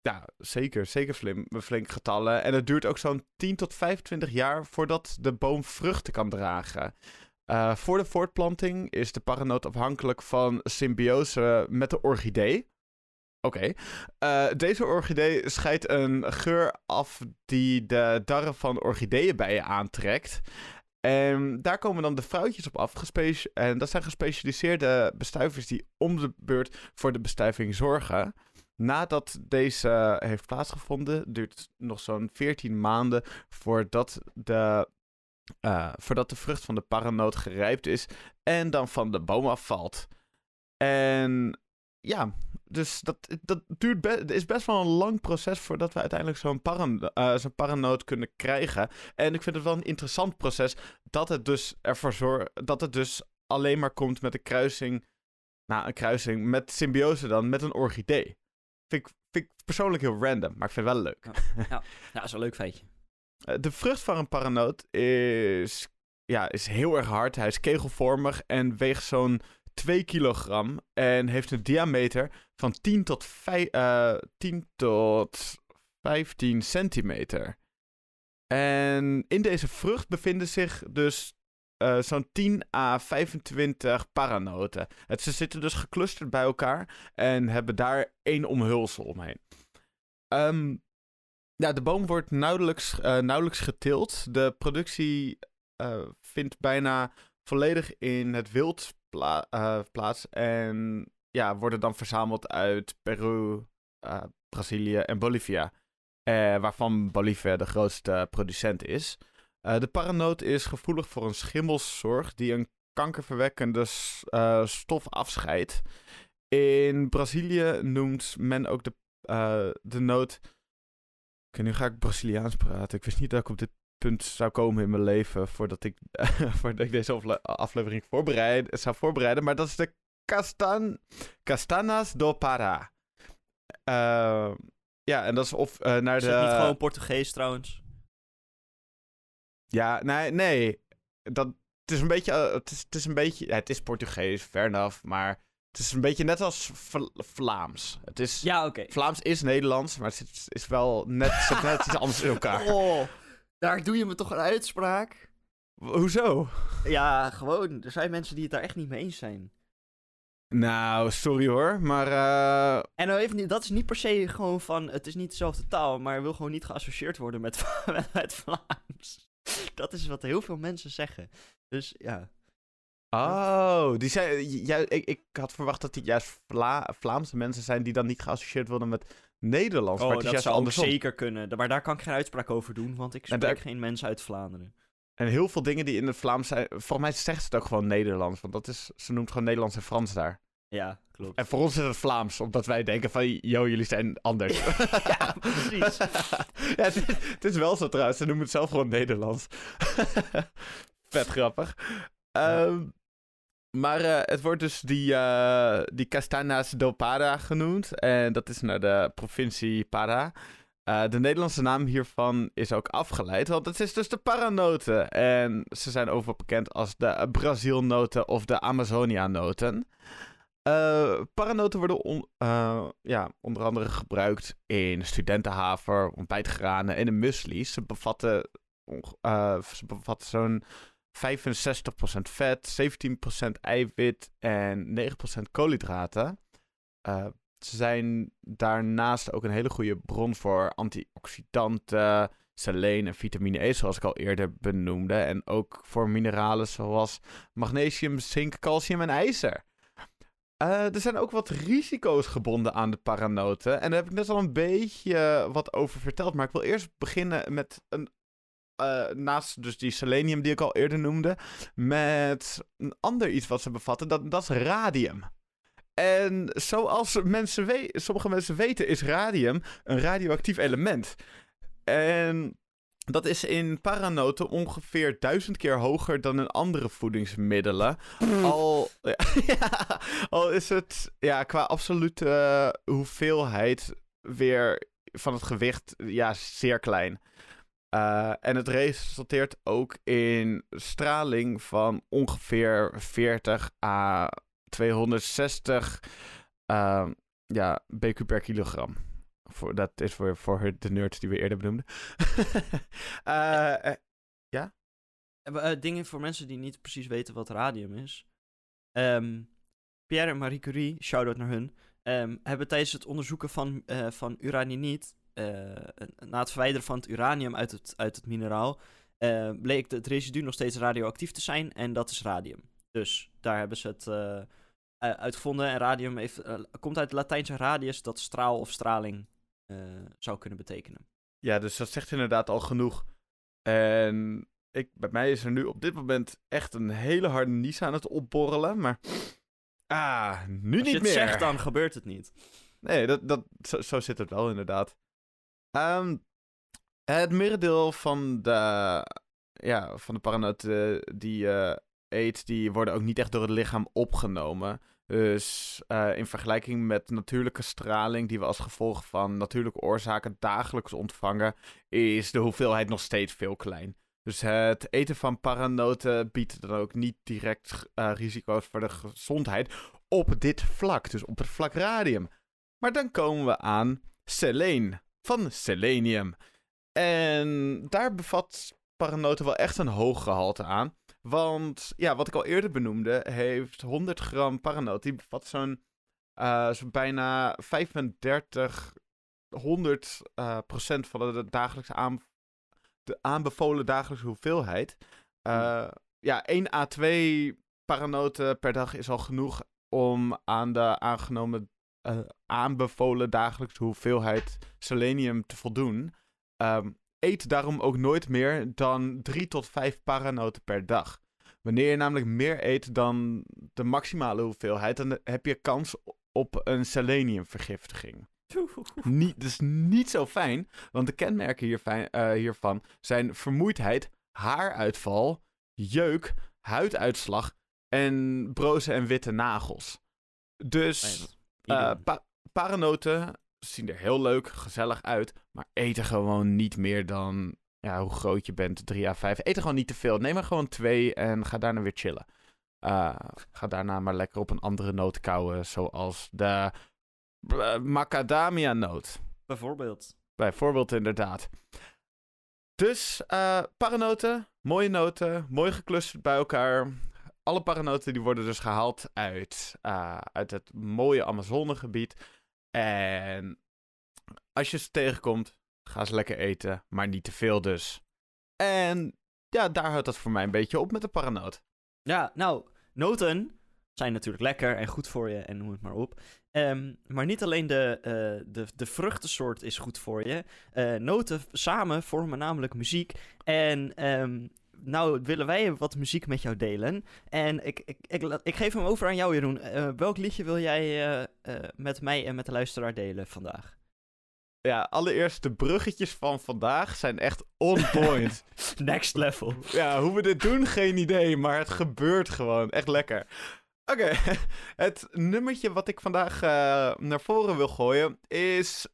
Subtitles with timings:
[0.00, 0.86] Ja, zeker.
[0.86, 2.42] Zeker flim, flinke getallen.
[2.42, 6.94] En het duurt ook zo'n 10 tot 25 jaar voordat de boom vruchten kan dragen.
[7.44, 12.70] Eh, voor de voortplanting is de paranoot afhankelijk van symbiose met de orchidee.
[13.40, 13.72] Oké.
[14.18, 20.40] Eh, deze orchidee scheidt een geur af die de darren van orchideeënbijen aantrekt.
[21.08, 23.12] En daar komen dan de fruitjes op af.
[23.54, 28.34] En dat zijn gespecialiseerde bestuivers die om de beurt voor de bestuiving zorgen.
[28.76, 34.88] Nadat deze heeft plaatsgevonden, duurt het nog zo'n 14 maanden voordat de,
[35.60, 38.06] eh, voordat de vrucht van de paranoot gerijpt is
[38.42, 40.08] en dan van de boom afvalt.
[40.76, 41.60] En
[42.00, 42.34] ja,
[42.70, 46.62] dus dat, dat duurt be- is best wel een lang proces voordat we uiteindelijk zo'n
[46.62, 48.88] paran, eh, zo'n paranoot kunnen krijgen.
[49.14, 50.76] En ik vind het wel een interessant proces
[51.10, 55.04] dat het dus ervoor zorgt dat het dus alleen maar komt met een kruising,
[55.72, 58.24] nou een kruising met symbiose dan met een orchidee.
[58.88, 61.24] Vind ik, vind ik persoonlijk heel random, maar ik vind het wel leuk.
[61.68, 62.84] Ja, dat is een leuk feitje.
[63.44, 65.88] Eh, De vrucht van een paranoot is,
[66.24, 67.36] ja, is heel erg hard.
[67.36, 69.40] Hij is kegelvormig en weegt zo'n
[69.78, 70.80] 2 kilogram.
[70.92, 75.54] En heeft een diameter van 10 tot, vij- eh, 10 tot
[76.02, 77.58] 15 centimeter.
[78.46, 81.36] En in deze vrucht bevinden zich dus
[81.76, 84.86] eh, zo'n 10 à 25 paranoten.
[85.06, 89.40] Het, ze zitten dus geclusterd bij elkaar en hebben daar één omhulsel omheen.
[90.28, 90.76] Ehm,
[91.56, 94.34] ja, de boom wordt nauwelijks, eh, nauwelijks geteeld.
[94.34, 95.38] De productie
[95.76, 97.12] eh, vindt bijna
[97.42, 100.28] volledig in het wild eh, plaats.
[100.28, 103.66] En ja, worden dan verzameld uit Peru,
[103.98, 105.72] eh, Brazilië en Bolivia.
[106.22, 109.18] Eh, waarvan Bolivia de grootste producent is.
[109.60, 113.84] De paranoot is gevoelig voor een schimmelzorg die een kankerverwekkende
[114.64, 115.82] stof afscheidt.
[116.48, 118.92] In Brazilië noemt men ook de,
[119.82, 120.40] de noot
[121.48, 122.98] Oké, nu ga ik Braziliaans praten.
[122.98, 125.98] Ik wist niet dat ik op dit punt zou komen in mijn leven voordat ik,
[126.60, 129.44] voordat ik deze afle- aflevering voorbereid, zou voorbereiden.
[129.44, 129.94] Maar dat is de
[130.24, 130.98] castan,
[131.42, 132.96] Castanas do Pará.
[133.84, 134.52] Eh,
[135.02, 136.30] ja, en dat is of eh, naar Is de...
[136.30, 137.82] het niet gewoon Portugees trouwens?
[139.66, 140.82] Ja, nee, nee.
[141.22, 141.46] Dat,
[141.80, 144.42] het is een beetje, eh, het is, het is een beetje, ja, het is Portugees,
[144.42, 145.28] fair enough, maar
[145.70, 147.98] het is een beetje net als Vla- Vlaams.
[148.04, 148.84] Het is, Ja, oké.
[148.88, 152.66] Vlaams is Nederlands, maar het is, is wel net, net iets anders in elkaar.
[152.74, 153.08] Oh,
[153.58, 155.30] daar doe je me toch een uitspraak?
[155.74, 156.48] Hoezo?
[156.84, 157.82] Ja, gewoon.
[157.82, 159.52] Er zijn mensen die het daar echt niet mee eens zijn.
[160.54, 164.60] Nou, sorry hoor, maar eh, En nou even niet, dat is niet per se gewoon
[164.60, 168.34] van, het is niet dezelfde taal, maar wil gewoon niet geassocieerd worden met, met, met
[168.34, 169.28] Vlaams.
[169.74, 171.30] Dat is wat heel veel mensen zeggen.
[171.68, 172.28] Dus ja.
[173.10, 177.82] Oh, die zijn, ja, ik, ik had verwacht dat die juist Vla- Vlaamse mensen zijn
[177.82, 180.02] die dan niet geassocieerd worden met Nederlands.
[180.02, 180.84] maar Oh, is dat zou andersom.
[180.84, 181.56] zeker kunnen.
[181.56, 184.22] Maar daar kan ik geen uitspraak over doen, want ik spreek daar- geen mensen uit
[184.22, 184.74] Vlaanderen.
[185.14, 187.64] En heel veel dingen die in het Vlaams zijn, volgens mij zegt ze het ook
[187.64, 188.40] gewoon Nederlands.
[188.40, 190.40] Want dat is, ze noemt gewoon Nederlands en Frans daar.
[190.68, 191.38] Ja, klopt.
[191.38, 194.64] En voor ons is het Vlaams, omdat wij denken van, yo, jullie zijn anders.
[195.18, 195.96] Ja, precies.
[196.76, 199.46] ja, het, is, het is wel zo trouwens, ze noemen het zelf gewoon Nederlands.
[201.08, 201.76] Vet grappig.
[202.32, 202.82] Ehm,
[203.70, 207.98] maar eh, het wordt dus die, eh die Castanas do Para genoemd.
[208.00, 210.32] En dat is naar de provincie Para.
[210.88, 215.08] Eh, de Nederlandse naam hiervan is ook afgeleid, want het is dus de paranoten.
[215.08, 219.86] En ze zijn overal bekend als de Brazilnoten of de Amazonia-noten.
[220.68, 227.72] Uh, paranoten worden uh, ja, onder andere gebruikt in studentenhaver, ontbijtgranen en in muesli's.
[227.72, 228.48] Ze bevatten,
[229.26, 230.62] uh, ze bevatten zo'n
[231.18, 231.20] 65%
[232.22, 232.78] vet,
[233.46, 234.98] 17% eiwit en
[235.38, 236.38] 9% koolhydraten.
[237.58, 243.96] ze zijn daarnaast ook een hele goede bron voor antioxidanten, seleen en vitamine E, zoals
[243.96, 245.14] ik al eerder benoemde.
[245.14, 247.20] En ook voor mineralen zoals
[247.52, 249.66] magnesium, zink, calcium en ijzer.
[250.62, 253.80] Uh, er zijn ook wat risico's gebonden aan de paranoten.
[253.80, 256.34] En daar heb ik net al een beetje wat over verteld.
[256.34, 258.08] Maar ik wil eerst beginnen met een.
[258.82, 261.36] Uh, naast dus die selenium die ik al eerder noemde.
[261.74, 264.08] Met een ander iets wat ze bevatten.
[264.08, 265.24] Dat, dat is radium.
[265.94, 271.14] En zoals mensen sommige mensen weten, is radium een radioactief element.
[271.84, 272.58] En
[273.10, 277.96] dat is in paranoten ongeveer duizend keer hoger dan in andere voedingsmiddelen.
[278.42, 278.90] Al,
[279.46, 287.20] ja, al is het ja, qua absolute hoeveelheid weer van het gewicht ja, zeer klein.
[287.94, 294.28] Uh, en het resulteert ook in straling van ongeveer 40 à
[294.68, 296.02] 260
[296.70, 297.10] uh,
[297.46, 298.96] ja, BQ per kilogram.
[299.42, 301.84] Voor, dat is voor, voor de nerds die we eerder benoemden.
[303.24, 303.76] uh,
[304.56, 304.74] ja?
[305.44, 308.26] Uh, dingen voor mensen die niet precies weten wat radium is.
[308.92, 309.56] Um,
[310.06, 315.16] Pierre en Marie Curie, shout-out naar hun, um, hebben tijdens het onderzoeken van, van uraniniet,
[316.18, 318.80] na het verwijderen van het uranium uit het, uit het mineraal,
[319.60, 322.62] bleek het residu nog steeds radioactief te zijn en dat is radium.
[322.90, 324.08] Dus daar hebben ze het
[324.98, 326.42] uitgevonden en radium heeft,
[326.80, 329.26] komt uit het Latijnse radius, dat straal of straling
[330.18, 331.06] zou kunnen betekenen.
[331.38, 333.04] Ja, dus dat zegt inderdaad al genoeg.
[333.62, 337.82] En ik, bij mij is er nu op dit moment echt een hele harde nies
[337.82, 339.00] aan het opborrelen, maar...
[339.86, 340.82] Ah, nu niet meer.
[340.82, 342.32] Als je het zegt, dan gebeurt het niet.
[342.80, 344.96] Nee, dat, dat, zo, zo zit het wel inderdaad.
[345.70, 346.24] Um,
[347.04, 348.50] het merendeel van de,
[349.52, 353.50] ja, van de paranoten die je uh, eet, die worden ook niet echt door het
[353.50, 354.80] lichaam opgenomen.
[355.06, 360.92] Dus uh, in vergelijking met natuurlijke straling, die we als gevolg van natuurlijke oorzaken dagelijks
[360.92, 361.54] ontvangen,
[361.88, 363.96] is de hoeveelheid nog steeds veel klein.
[364.22, 369.74] Dus het eten van paranoten biedt dan ook niet direct risico's voor de gezondheid
[370.08, 372.28] op dit vlak, dus op het vlak radium.
[372.78, 376.34] Maar dan komen we aan seleen van selenium.
[376.92, 377.48] En
[377.88, 380.96] daar bevat paranoten wel echt een hoog gehalte aan.
[381.20, 385.02] Want ja, wat ik al eerder benoemde, heeft 100 gram paranoot.
[385.02, 385.82] Die bevat zo'n
[386.40, 388.94] uh, zo bijna 35,
[389.48, 392.18] 100 uh, procent van de dagelijkse aan,
[393.02, 394.96] de aanbevolen dagelijkse hoeveelheid.
[395.48, 401.70] Uh, ja, 1 à 2 paranoten per dag is al genoeg om aan de aangenomen
[402.02, 406.14] uh, aanbevolen dagelijkse hoeveelheid selenium te voldoen.
[406.62, 411.20] Um, Eet daarom ook nooit meer dan 3 tot 5 paranoten per dag.
[411.62, 413.44] Wanneer je namelijk meer eet dan
[413.74, 415.96] de maximale hoeveelheid, dan heb je kans
[416.32, 418.28] op een seleniumvergiftiging.
[419.02, 425.42] niet, dat is niet zo fijn, want de kenmerken hierfijn, uh, hiervan zijn vermoeidheid, haaruitval,
[425.74, 427.54] jeuk, huiduitslag
[427.88, 430.00] en broze en witte nagels.
[430.64, 431.37] Dus
[431.70, 435.32] uh, pa paranoten zien er heel leuk, gezellig uit.
[435.50, 439.38] Maar eten gewoon niet meer dan ja, hoe groot je bent, 3 à 5.
[439.42, 440.18] Eten gewoon niet te veel.
[440.18, 442.26] Neem er gewoon twee en ga daarna weer chillen.
[442.80, 443.16] Uh,
[443.52, 446.72] ga daarna maar lekker op een andere noot kouwen, zoals de
[447.40, 449.20] uh, macadamia noot.
[449.46, 450.16] Bijvoorbeeld.
[450.34, 451.48] Bijvoorbeeld, inderdaad.
[452.74, 456.92] Dus uh, paranoten, mooie noten, mooi geclusterd bij elkaar.
[457.48, 459.74] Alle paranoten die worden dus gehaald uit,
[460.32, 462.16] uit het mooie Amazonegebied.
[462.70, 463.58] En
[464.52, 468.02] als je ze tegenkomt, ga ze lekker eten, maar niet te veel dus.
[468.56, 469.18] En
[469.48, 471.62] ja, daar houdt dat voor mij een beetje op met de paranoot.
[472.02, 473.60] Ja, nou, noten
[473.94, 476.20] zijn natuurlijk lekker en goed voor je en noem het maar op.
[476.50, 480.44] Um, maar niet alleen de, uh, de, de vruchtensoort is goed voor je.
[480.74, 483.12] Uh, noten samen vormen namelijk muziek.
[483.44, 487.04] En um, nou willen wij wat muziek met jou delen.
[487.28, 489.60] En ik, ik, ik, ik geef hem over aan jou, Jeroen.
[489.64, 493.76] Uh, welk liedje wil jij uh, uh, met mij en met de luisteraar delen vandaag?
[494.60, 498.44] Ja, allereerst de bruggetjes van vandaag zijn echt on point.
[498.84, 499.54] Next level.
[499.70, 502.70] Ja, hoe we dit doen, geen idee, maar het gebeurt gewoon.
[502.70, 503.26] Echt lekker.
[503.84, 504.36] Oké, okay.
[504.86, 506.40] het nummertje wat ik vandaag
[507.00, 508.86] naar voren wil gooien is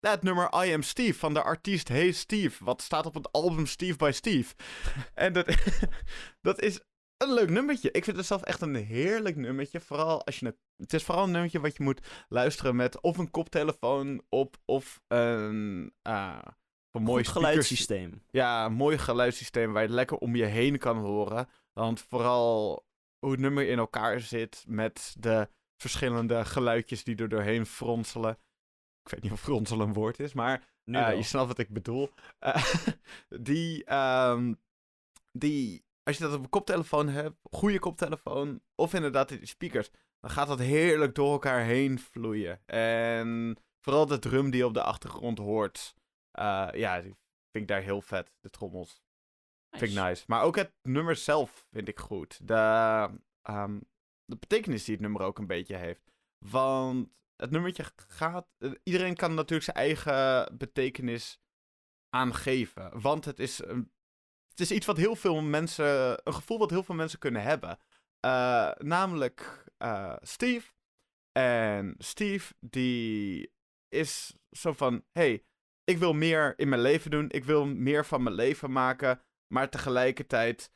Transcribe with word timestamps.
ja, 0.00 0.10
het 0.10 0.22
nummer 0.22 0.64
I 0.66 0.74
Am 0.74 0.82
Steve 0.82 1.18
van 1.18 1.34
de 1.34 1.42
artiest 1.42 1.88
Hey 1.88 2.12
Steve. 2.12 2.64
Wat 2.64 2.82
staat 2.82 3.06
op 3.06 3.14
het 3.14 3.32
album 3.32 3.66
Steve 3.66 3.96
by 3.96 4.10
Steve. 4.12 4.54
en 5.14 5.32
dat, 5.32 5.56
dat 6.40 6.60
is 6.60 6.80
een 7.16 7.32
leuk 7.34 7.50
nummertje. 7.50 7.90
Ik 7.90 8.04
vind 8.04 8.16
het 8.16 8.26
zelf 8.26 8.42
echt 8.42 8.60
een 8.60 8.74
heerlijk 8.74 9.36
nummertje. 9.36 9.80
Vooral 9.80 10.24
als 10.24 10.38
je 10.38 10.46
het. 10.46 10.56
Het 10.76 10.92
is 10.92 11.04
vooral 11.04 11.24
een 11.24 11.30
nummertje 11.30 11.60
wat 11.60 11.76
je 11.76 11.82
moet 11.82 12.06
luisteren 12.28 12.76
met 12.76 13.00
of 13.00 13.18
een 13.18 13.30
koptelefoon 13.30 14.22
op 14.28 14.56
of 14.64 15.00
een. 15.08 15.92
Uh, 16.08 16.38
een 16.90 17.02
mooi 17.02 17.24
geluidssysteem. 17.24 18.22
Ja, 18.30 18.64
een 18.64 18.72
mooi 18.72 18.98
geluidssysteem 18.98 19.72
waar 19.72 19.82
je 19.82 19.88
lekker 19.88 20.16
om 20.16 20.36
je 20.36 20.44
heen 20.44 20.78
kan 20.78 20.96
horen. 20.96 21.48
Want 21.72 22.00
vooral 22.00 22.84
hoe 23.18 23.30
het 23.30 23.40
nummer 23.40 23.68
in 23.68 23.78
elkaar 23.78 24.20
zit 24.20 24.64
met 24.66 25.14
de 25.18 25.48
verschillende 25.76 26.44
geluidjes 26.44 27.04
die 27.04 27.16
er 27.16 27.28
doorheen 27.28 27.66
fronselen. 27.66 28.38
Ik 29.04 29.10
weet 29.10 29.22
niet 29.22 29.32
of 29.32 29.40
fronselen 29.40 29.86
een 29.86 29.94
woord 29.94 30.20
is, 30.20 30.32
maar 30.32 30.68
uh, 30.84 31.16
je 31.16 31.22
snapt 31.22 31.48
wat 31.48 31.58
ik 31.58 31.68
bedoel. 31.68 32.10
Uh, 32.40 32.74
die, 33.48 33.94
um, 33.94 34.60
die, 35.32 35.84
als 36.02 36.16
je 36.16 36.24
dat 36.24 36.34
op 36.34 36.42
een 36.42 36.48
koptelefoon 36.48 37.08
hebt, 37.08 37.36
goede 37.50 37.78
koptelefoon, 37.78 38.60
of 38.74 38.94
inderdaad 38.94 39.30
in 39.30 39.40
de 39.40 39.46
speakers, 39.46 39.90
dan 40.20 40.30
gaat 40.30 40.48
dat 40.48 40.58
heerlijk 40.58 41.14
door 41.14 41.32
elkaar 41.32 41.62
heen 41.62 41.98
vloeien. 41.98 42.60
En 42.66 43.56
vooral 43.80 44.06
de 44.06 44.18
drum 44.18 44.50
die 44.50 44.60
je 44.60 44.66
op 44.66 44.74
de 44.74 44.82
achtergrond 44.82 45.38
hoort, 45.38 45.94
uh, 46.38 46.68
ja, 46.72 47.00
die 47.00 47.16
vind 47.50 47.64
ik 47.64 47.68
daar 47.68 47.82
heel 47.82 48.00
vet, 48.00 48.32
de 48.40 48.50
trommels. 48.50 49.02
Vind 49.70 49.90
ik 49.92 50.02
nice. 50.02 50.24
Maar 50.26 50.42
ook 50.42 50.56
het 50.56 50.72
nummer 50.82 51.16
zelf 51.16 51.66
vind 51.70 51.88
ik 51.88 51.98
goed. 51.98 52.48
De, 52.48 53.20
um, 53.50 53.88
de 54.24 54.36
betekenis 54.36 54.84
die 54.84 54.94
het 54.94 55.02
nummer 55.02 55.22
ook 55.22 55.38
een 55.38 55.46
beetje 55.46 55.76
heeft. 55.76 56.12
Want 56.38 57.08
het 57.40 57.50
nummertje 57.50 57.84
gaat. 57.94 58.46
Eh, 58.58 58.70
iedereen 58.82 59.14
kan 59.14 59.34
natuurlijk 59.34 59.62
zijn 59.62 59.76
eigen 59.76 60.56
betekenis 60.58 61.40
aangeven. 62.08 63.00
Want 63.00 63.24
het 63.24 63.38
is, 63.38 63.64
een, 63.64 63.92
het 64.48 64.60
is 64.60 64.70
iets 64.70 64.86
wat 64.86 64.96
heel 64.96 65.16
veel 65.16 65.40
mensen. 65.42 66.20
Een 66.26 66.34
gevoel 66.34 66.58
wat 66.58 66.70
heel 66.70 66.82
veel 66.82 66.94
mensen 66.94 67.18
kunnen 67.18 67.42
hebben. 67.42 67.78
Uh, 68.26 68.70
namelijk 68.78 69.64
uh, 69.78 70.16
Steve. 70.20 70.72
En 71.32 71.94
Steve, 71.98 72.54
die 72.60 73.52
is 73.88 74.36
zo 74.50 74.72
van: 74.72 75.04
hey, 75.12 75.44
ik 75.84 75.98
wil 75.98 76.12
meer 76.12 76.58
in 76.58 76.68
mijn 76.68 76.80
leven 76.80 77.10
doen. 77.10 77.30
Ik 77.30 77.44
wil 77.44 77.66
meer 77.66 78.06
van 78.06 78.22
mijn 78.22 78.34
leven 78.34 78.72
maken. 78.72 79.22
Maar 79.46 79.70
tegelijkertijd 79.70 80.72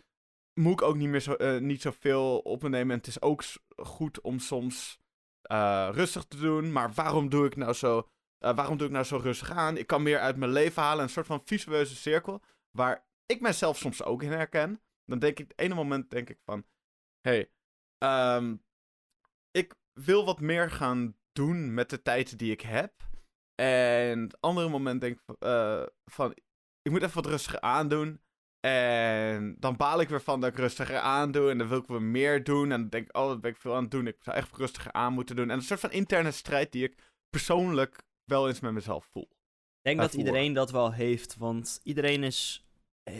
moet 0.61 0.73
ik 0.73 0.83
ook 0.83 0.97
niet 0.97 1.09
meer 1.09 1.21
zo, 1.21 1.59
niet 1.59 1.83
zoveel 1.83 2.39
op 2.39 2.63
me 2.63 2.69
nemen. 2.69 2.91
En 2.91 2.99
het 2.99 3.07
is 3.07 3.23
ook 3.23 3.43
goed 3.77 4.21
om 4.21 4.39
soms 4.39 5.04
uh, 5.53 5.89
rustig 5.93 6.25
te 6.25 6.37
doen. 6.37 6.73
Maar 6.73 6.93
waarom 6.93 7.29
doe 7.29 7.47
ik 7.47 7.57
nou 7.57 7.73
zo, 7.73 8.09
uh, 8.45 8.55
waarom 8.55 8.77
doe 8.77 8.87
ik 8.87 8.93
nou 8.93 9.05
zo 9.05 9.17
rustig 9.17 9.51
aan? 9.51 9.77
Ik 9.77 9.87
kan 9.87 10.03
meer 10.03 10.19
uit 10.19 10.37
mijn 10.37 10.53
leven 10.53 10.83
halen. 10.83 11.03
Een 11.03 11.11
soort 11.11 11.27
van 11.27 11.43
visueuze 11.45 11.97
cirkel. 11.97 12.43
Waar 12.71 13.07
ik 13.27 13.41
mezelf 13.41 13.77
soms 13.77 14.03
ook 14.03 14.23
in 14.23 14.31
herken. 14.31 14.83
Dan 15.05 15.19
denk 15.19 15.39
ik, 15.39 15.49
het 15.49 15.59
ene 15.59 15.75
moment 15.75 16.11
denk 16.11 16.31
ik 16.31 16.39
van... 16.45 16.67
Hey, 17.21 17.51
um, 17.99 18.65
ik 19.51 19.75
wil 19.93 20.25
wat 20.25 20.41
meer 20.41 20.71
gaan 20.71 21.17
doen 21.33 21.75
met 21.75 21.91
de 21.91 22.03
tijd 22.03 22.39
die 22.39 22.53
ik 22.53 22.61
heb. 22.61 22.93
En 23.55 24.21
het 24.21 24.41
andere 24.41 24.69
moment 24.69 25.01
denk 25.01 25.21
ik 25.21 25.37
uh, 25.47 25.87
van... 26.05 26.35
Ik 26.83 26.91
moet 26.91 27.03
even 27.03 27.23
wat 27.23 27.27
rustiger 27.27 27.61
aandoen. 27.61 28.21
En 28.65 29.57
dan 29.59 29.77
baal 29.77 30.01
ik 30.01 30.09
weer 30.09 30.23
van 30.23 30.41
dat 30.41 30.51
ik 30.51 30.59
rustiger 30.59 30.99
aan 30.99 31.33
doe. 31.33 31.51
En 31.51 31.59
dan 31.59 31.69
wil 31.69 31.79
ik 31.79 31.87
weer 31.87 32.03
meer 32.03 32.45
doen. 32.45 32.73
En 32.73 32.81
dan 32.81 32.89
denk 32.89 33.09
ik, 33.09 33.17
oh, 33.17 33.29
dat 33.29 33.41
ben 33.41 33.51
ik 33.51 33.57
veel 33.57 33.75
aan 33.75 33.83
het 33.83 33.91
doen. 33.91 34.07
Ik 34.07 34.17
zou 34.21 34.37
echt 34.37 34.57
rustiger 34.57 34.93
aan 34.93 35.13
moeten 35.13 35.37
doen. 35.37 35.51
En 35.51 35.57
een 35.57 35.63
soort 35.63 35.81
van 35.81 35.93
interne 35.93 36.31
strijd 36.31 36.73
die 36.73 36.85
ik 36.85 36.95
persoonlijk 37.31 38.03
wel 38.25 38.49
eens 38.49 38.61
met 38.61 38.73
mezelf 38.73 39.05
voel. 39.11 39.29
Ik 39.31 39.83
denk 39.83 40.01
dat 40.01 40.15
iedereen 40.15 40.53
dat 40.53 40.71
wel 40.71 40.93
heeft. 40.93 41.37
Want 41.37 41.81
iedereen 41.83 42.23
is 42.23 42.67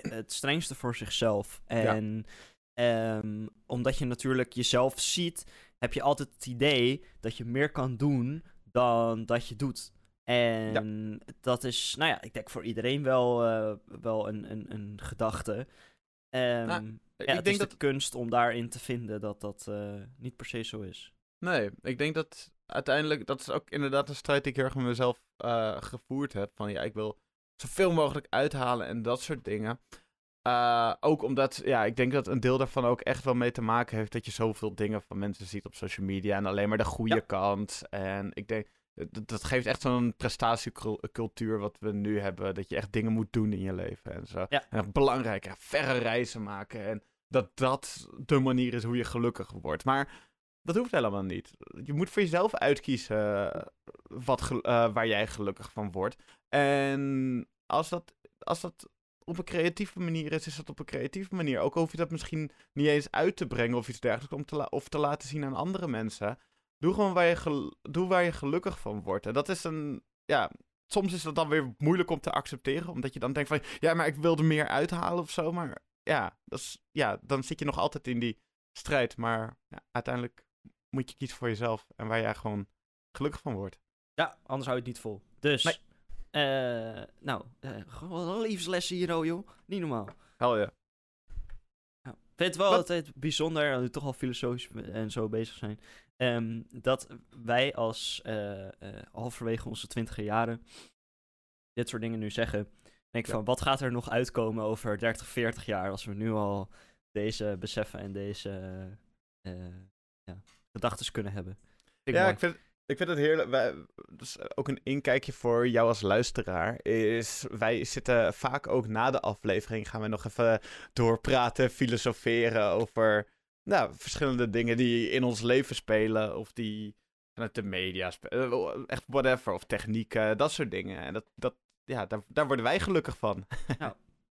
het 0.03 0.33
strengste 0.33 0.75
voor 0.75 0.97
zichzelf. 0.97 1.63
En 1.67 2.27
ehm, 2.75 3.47
omdat 3.67 3.99
je 3.99 4.05
natuurlijk 4.05 4.53
jezelf 4.53 5.01
ziet, 5.01 5.45
heb 5.79 5.93
je 5.93 6.03
altijd 6.03 6.29
het 6.35 6.47
idee 6.47 7.05
dat 7.21 7.37
je 7.37 7.45
meer 7.45 7.71
kan 7.71 7.97
doen 7.97 8.45
dan 8.65 9.27
dat 9.27 9.49
je 9.49 9.57
doet. 9.57 9.93
En 10.25 11.21
dat 11.41 11.65
is, 11.65 11.95
nou 11.99 12.11
ja, 12.11 12.23
ik 12.23 12.35
denk 12.35 12.51
voor 12.51 12.65
iedereen 12.65 13.03
wel, 13.03 13.47
uh, 13.47 13.75
wel 14.01 14.29
een, 14.29 14.51
een, 14.51 14.73
een 14.73 15.01
gedachte. 15.03 15.67
Um, 16.31 16.67
nou, 16.67 16.99
ja, 17.17 17.25
ik 17.25 17.27
het 17.27 17.27
denk 17.27 17.47
is 17.47 17.59
dat... 17.59 17.71
de 17.71 17.77
kunst 17.77 18.15
om 18.15 18.31
daarin 18.31 18.69
te 18.69 18.79
vinden 18.79 19.21
dat 19.21 19.41
dat 19.41 19.67
uh, 19.69 20.03
niet 20.17 20.37
per 20.37 20.47
se 20.47 20.63
zo 20.63 20.81
is. 20.81 21.13
Nee, 21.39 21.71
ik 21.83 21.99
denk 21.99 22.15
dat 22.15 22.53
uiteindelijk, 22.67 23.27
dat 23.27 23.41
is 23.41 23.51
ook 23.51 23.71
inderdaad 23.71 24.09
een 24.09 24.15
strijd 24.15 24.43
die 24.43 24.53
ik 24.53 24.59
heel 24.59 24.67
erg 24.67 24.75
met 24.75 24.85
mezelf 24.85 25.23
uh, 25.45 25.83
gevoerd 25.83 26.33
heb. 26.33 26.51
Van 26.55 26.71
ja, 26.71 26.83
ik 26.83 26.95
wil 26.95 27.19
zoveel 27.57 27.93
mogelijk 27.93 28.27
uithalen 28.31 28.87
en 28.87 29.03
dat 29.03 29.21
soort 29.21 29.45
dingen. 29.45 29.81
ook 31.01 31.23
omdat, 31.23 31.63
ja, 31.65 31.85
ik 31.85 31.97
denk 31.97 32.13
dat 32.13 32.27
een 32.27 32.41
deel 32.41 32.59
daarvan 32.59 32.85
ook 32.85 33.01
echt 33.01 33.25
wel 33.25 33.35
mee 33.35 33.51
te 33.51 33.63
maken 33.63 33.97
heeft 33.97 34.13
dat 34.13 34.25
je 34.25 34.31
zoveel 34.31 34.75
dingen 34.75 35.03
van 35.03 35.19
mensen 35.19 35.47
ziet 35.47 35.65
op 35.65 35.75
social 35.75 36.07
media 36.07 36.37
en 36.37 36.47
alleen 36.47 36.69
maar 36.69 36.79
de 36.79 36.85
goede 36.85 37.21
kant. 37.27 37.83
En 37.91 38.31
ik 38.33 38.49
denk, 38.49 38.69
dat, 38.95 39.29
dat 39.29 39.45
geeft 39.45 39.67
echt 39.67 39.83
zo'n 39.83 40.15
prestatiecultuur 40.17 41.59
wat 41.59 41.77
we 41.81 41.93
nu 41.93 42.21
hebben. 42.21 42.55
Dat 42.55 42.71
je 42.71 42.77
echt 42.77 42.93
dingen 42.93 43.13
moet 43.13 43.33
doen 43.33 43.53
in 43.53 43.61
je 43.61 43.73
leven 43.73 44.15
en 44.15 44.27
zo. 44.27 44.47
Ja. 44.49 44.65
En 44.71 44.93
belangrijk, 44.93 45.55
verre 45.59 45.99
reizen 45.99 46.43
maken. 46.43 46.87
En 46.87 47.03
dat 47.29 47.57
dat 47.57 48.09
de 48.27 48.39
manier 48.39 48.75
is 48.75 48.85
hoe 48.85 48.97
je 48.97 49.05
gelukkig 49.05 49.51
wordt. 49.51 49.85
Maar 49.85 50.33
dat 50.63 50.77
hoeft 50.77 50.91
helemaal 50.91 51.23
niet. 51.23 51.51
Je 51.85 51.93
moet 51.93 52.11
voor 52.11 52.23
jezelf 52.23 52.55
uitkiezen 52.55 53.53
eh, 53.53 53.63
wat 54.03 54.51
uh, 54.51 54.61
waar 54.93 55.07
jij 55.07 55.27
gelukkig 55.27 55.73
van 55.73 55.93
wordt. 55.93 56.17
En 56.49 57.49
als 57.67 57.89
dat, 57.89 58.15
als 58.39 58.61
dat 58.61 58.89
op 59.25 59.39
een 59.39 59.45
creatieve 59.45 60.01
manier 60.01 60.33
is, 60.33 60.47
is 60.47 60.57
dat 60.57 60.69
op 60.69 60.79
een 60.79 60.85
creatieve 60.85 61.35
manier. 61.35 61.59
Ook 61.59 61.75
hoef 61.75 61.91
je 61.91 61.97
dat 61.97 62.11
misschien 62.11 62.51
niet 62.73 62.87
eens 62.87 63.11
uit 63.11 63.37
te 63.37 63.47
brengen 63.47 63.77
of 63.77 63.89
iets 63.89 64.01
dergelijks. 64.01 64.35
Om 64.35 64.45
te 64.45 64.71
of 64.71 64.89
te 64.89 64.99
laten 64.99 65.29
zien 65.29 65.45
aan 65.45 65.55
andere 65.55 65.89
mensen. 65.89 66.39
Doe 66.79 66.95
gewoon 66.95 67.13
waar 67.13 67.27
je, 67.27 67.77
doe 67.83 68.09
waar 68.09 68.23
je 68.23 68.33
gelukkig 68.33 68.79
van 68.79 69.03
wordt. 69.03 69.27
En 69.27 69.33
dat 69.33 69.49
is 69.49 69.65
een. 69.65 70.03
Ja, 70.25 70.51
soms 70.87 71.13
is 71.13 71.23
dat 71.23 71.35
dan 71.35 71.49
weer 71.49 71.75
moeilijk 71.79 72.11
om 72.11 72.21
te 72.21 72.31
accepteren. 72.31 72.89
Omdat 72.89 73.15
je 73.15 73.21
dan 73.21 73.33
denkt 73.33 73.49
van. 73.49 73.61
Ja, 73.81 73.95
maar 73.95 74.07
ik 74.07 74.17
wil 74.17 74.37
er 74.37 74.45
meer 74.45 74.69
uithalen 74.69 75.23
of 75.23 75.31
zo. 75.31 75.53
Maar 75.53 75.83
ja, 76.03 76.39
dat 76.45 76.59
is, 76.59 76.79
ja 76.91 77.19
dan 77.23 77.43
zit 77.43 77.59
je 77.59 77.65
nog 77.65 77.79
altijd 77.79 78.07
in 78.09 78.19
die 78.19 78.39
strijd. 78.79 79.17
Maar 79.17 79.59
ja, 79.69 79.81
uiteindelijk 79.91 80.45
moet 80.91 81.11
je 81.11 81.17
kiezen 81.17 81.37
voor 81.37 81.49
jezelf. 81.49 81.87
En 81.97 82.07
waar 82.07 82.21
jij 82.21 82.35
gewoon 82.35 82.67
gelukkig 83.13 83.41
van 83.41 83.55
wordt. 83.55 83.79
Ja, 84.15 84.39
anders 84.43 84.67
hou 84.67 84.79
je 84.79 84.85
het 84.85 84.87
niet 84.87 85.01
vol. 85.01 85.23
Dus. 85.39 85.63
Nee. 85.63 85.79
Uh, 86.35 87.03
nou, 87.21 87.45
uh, 87.61 88.41
levenslessen 88.41 88.97
hier, 88.97 89.25
joh. 89.25 89.49
Niet 89.67 89.81
normaal. 89.81 90.09
Hel 90.37 90.59
ja. 90.59 90.71
ja. 92.03 92.11
Ik 92.11 92.37
vind 92.37 92.49
het 92.49 92.57
wel 92.57 92.73
altijd 92.73 93.15
bijzonder, 93.15 93.73
dat 93.73 93.81
we 93.81 93.91
toch 93.91 94.05
al 94.05 94.13
filosofisch 94.13 94.69
en 94.73 95.11
zo 95.11 95.29
bezig 95.29 95.57
zijn. 95.57 95.81
Ehm, 96.17 96.63
dat 96.71 97.07
wij 97.45 97.75
als 97.75 98.23
uh, 98.27 98.59
uh, 98.59 98.69
halverwege 99.13 99.69
onze 99.69 99.87
twintiger 99.87 100.25
jaren 100.25 100.67
dit 101.73 101.89
soort 101.89 102.03
dingen 102.03 102.19
nu 102.19 102.31
zeggen. 102.31 102.69
Denk 103.11 103.27
van, 103.27 103.45
wat 103.45 103.61
gaat 103.61 103.81
er 103.81 103.93
nog 103.93 104.11
uitkomen 104.11 104.65
over 104.65 104.99
30, 104.99 105.27
40 105.27 105.67
jaar 105.67 105.91
als 105.91 106.05
we 106.05 106.15
nu 106.15 106.33
al 106.33 106.69
deze 107.11 107.57
beseffen 107.59 108.01
en 108.01 108.13
deze 108.13 108.51
uh, 109.43 109.53
ja, 110.23 110.37
gedachten 110.73 111.13
kunnen 111.13 111.33
hebben? 111.33 111.59
Ik 112.03 112.15
ja, 112.15 112.29
ik 112.29 112.39
vind, 112.39 112.57
ik 112.87 112.97
vind 112.97 113.09
het 113.09 113.19
heerlijk. 113.19 113.51
Wij, 113.51 113.75
dus 114.11 114.57
ook 114.57 114.69
een 114.69 114.81
inkijkje 114.83 115.33
voor 115.33 115.69
jou 115.69 115.89
als 115.89 116.01
luisteraar. 116.01 116.79
Is 116.83 117.45
wij 117.51 117.85
zitten 117.85 118.35
vaak 118.35 118.67
ook 118.67 118.87
na 118.87 119.11
de 119.11 119.21
aflevering. 119.21 119.91
Gaan 119.91 120.01
we 120.01 120.09
nog 120.09 120.25
even 120.25 120.61
doorpraten, 120.93 121.71
filosoferen 121.71 122.71
over 122.71 123.27
nou, 123.65 123.93
verschillende 123.97 124.51
dingen 124.51 124.77
die 124.77 125.11
in 125.11 125.25
ons 125.25 125.41
leven 125.41 125.77
spelen. 125.77 126.39
Of 126.39 126.53
die 126.53 126.95
vanuit 127.35 127.55
de 127.55 127.63
media 127.63 128.11
spelen. 128.11 128.53
Eh, 128.53 128.83
echt 128.87 129.03
whatever. 129.07 129.53
Of 129.53 129.65
technieken, 129.65 130.37
dat 130.37 130.53
soort 130.53 130.71
dingen. 130.71 130.99
En 130.99 131.13
dat, 131.13 131.25
dat, 131.35 131.55
ja, 131.85 132.07
daar, 132.07 132.23
daar 132.29 132.47
worden 132.47 132.65
wij 132.65 132.81
gelukkig 132.81 133.19
van. 133.19 133.47
Nou. 133.79 133.93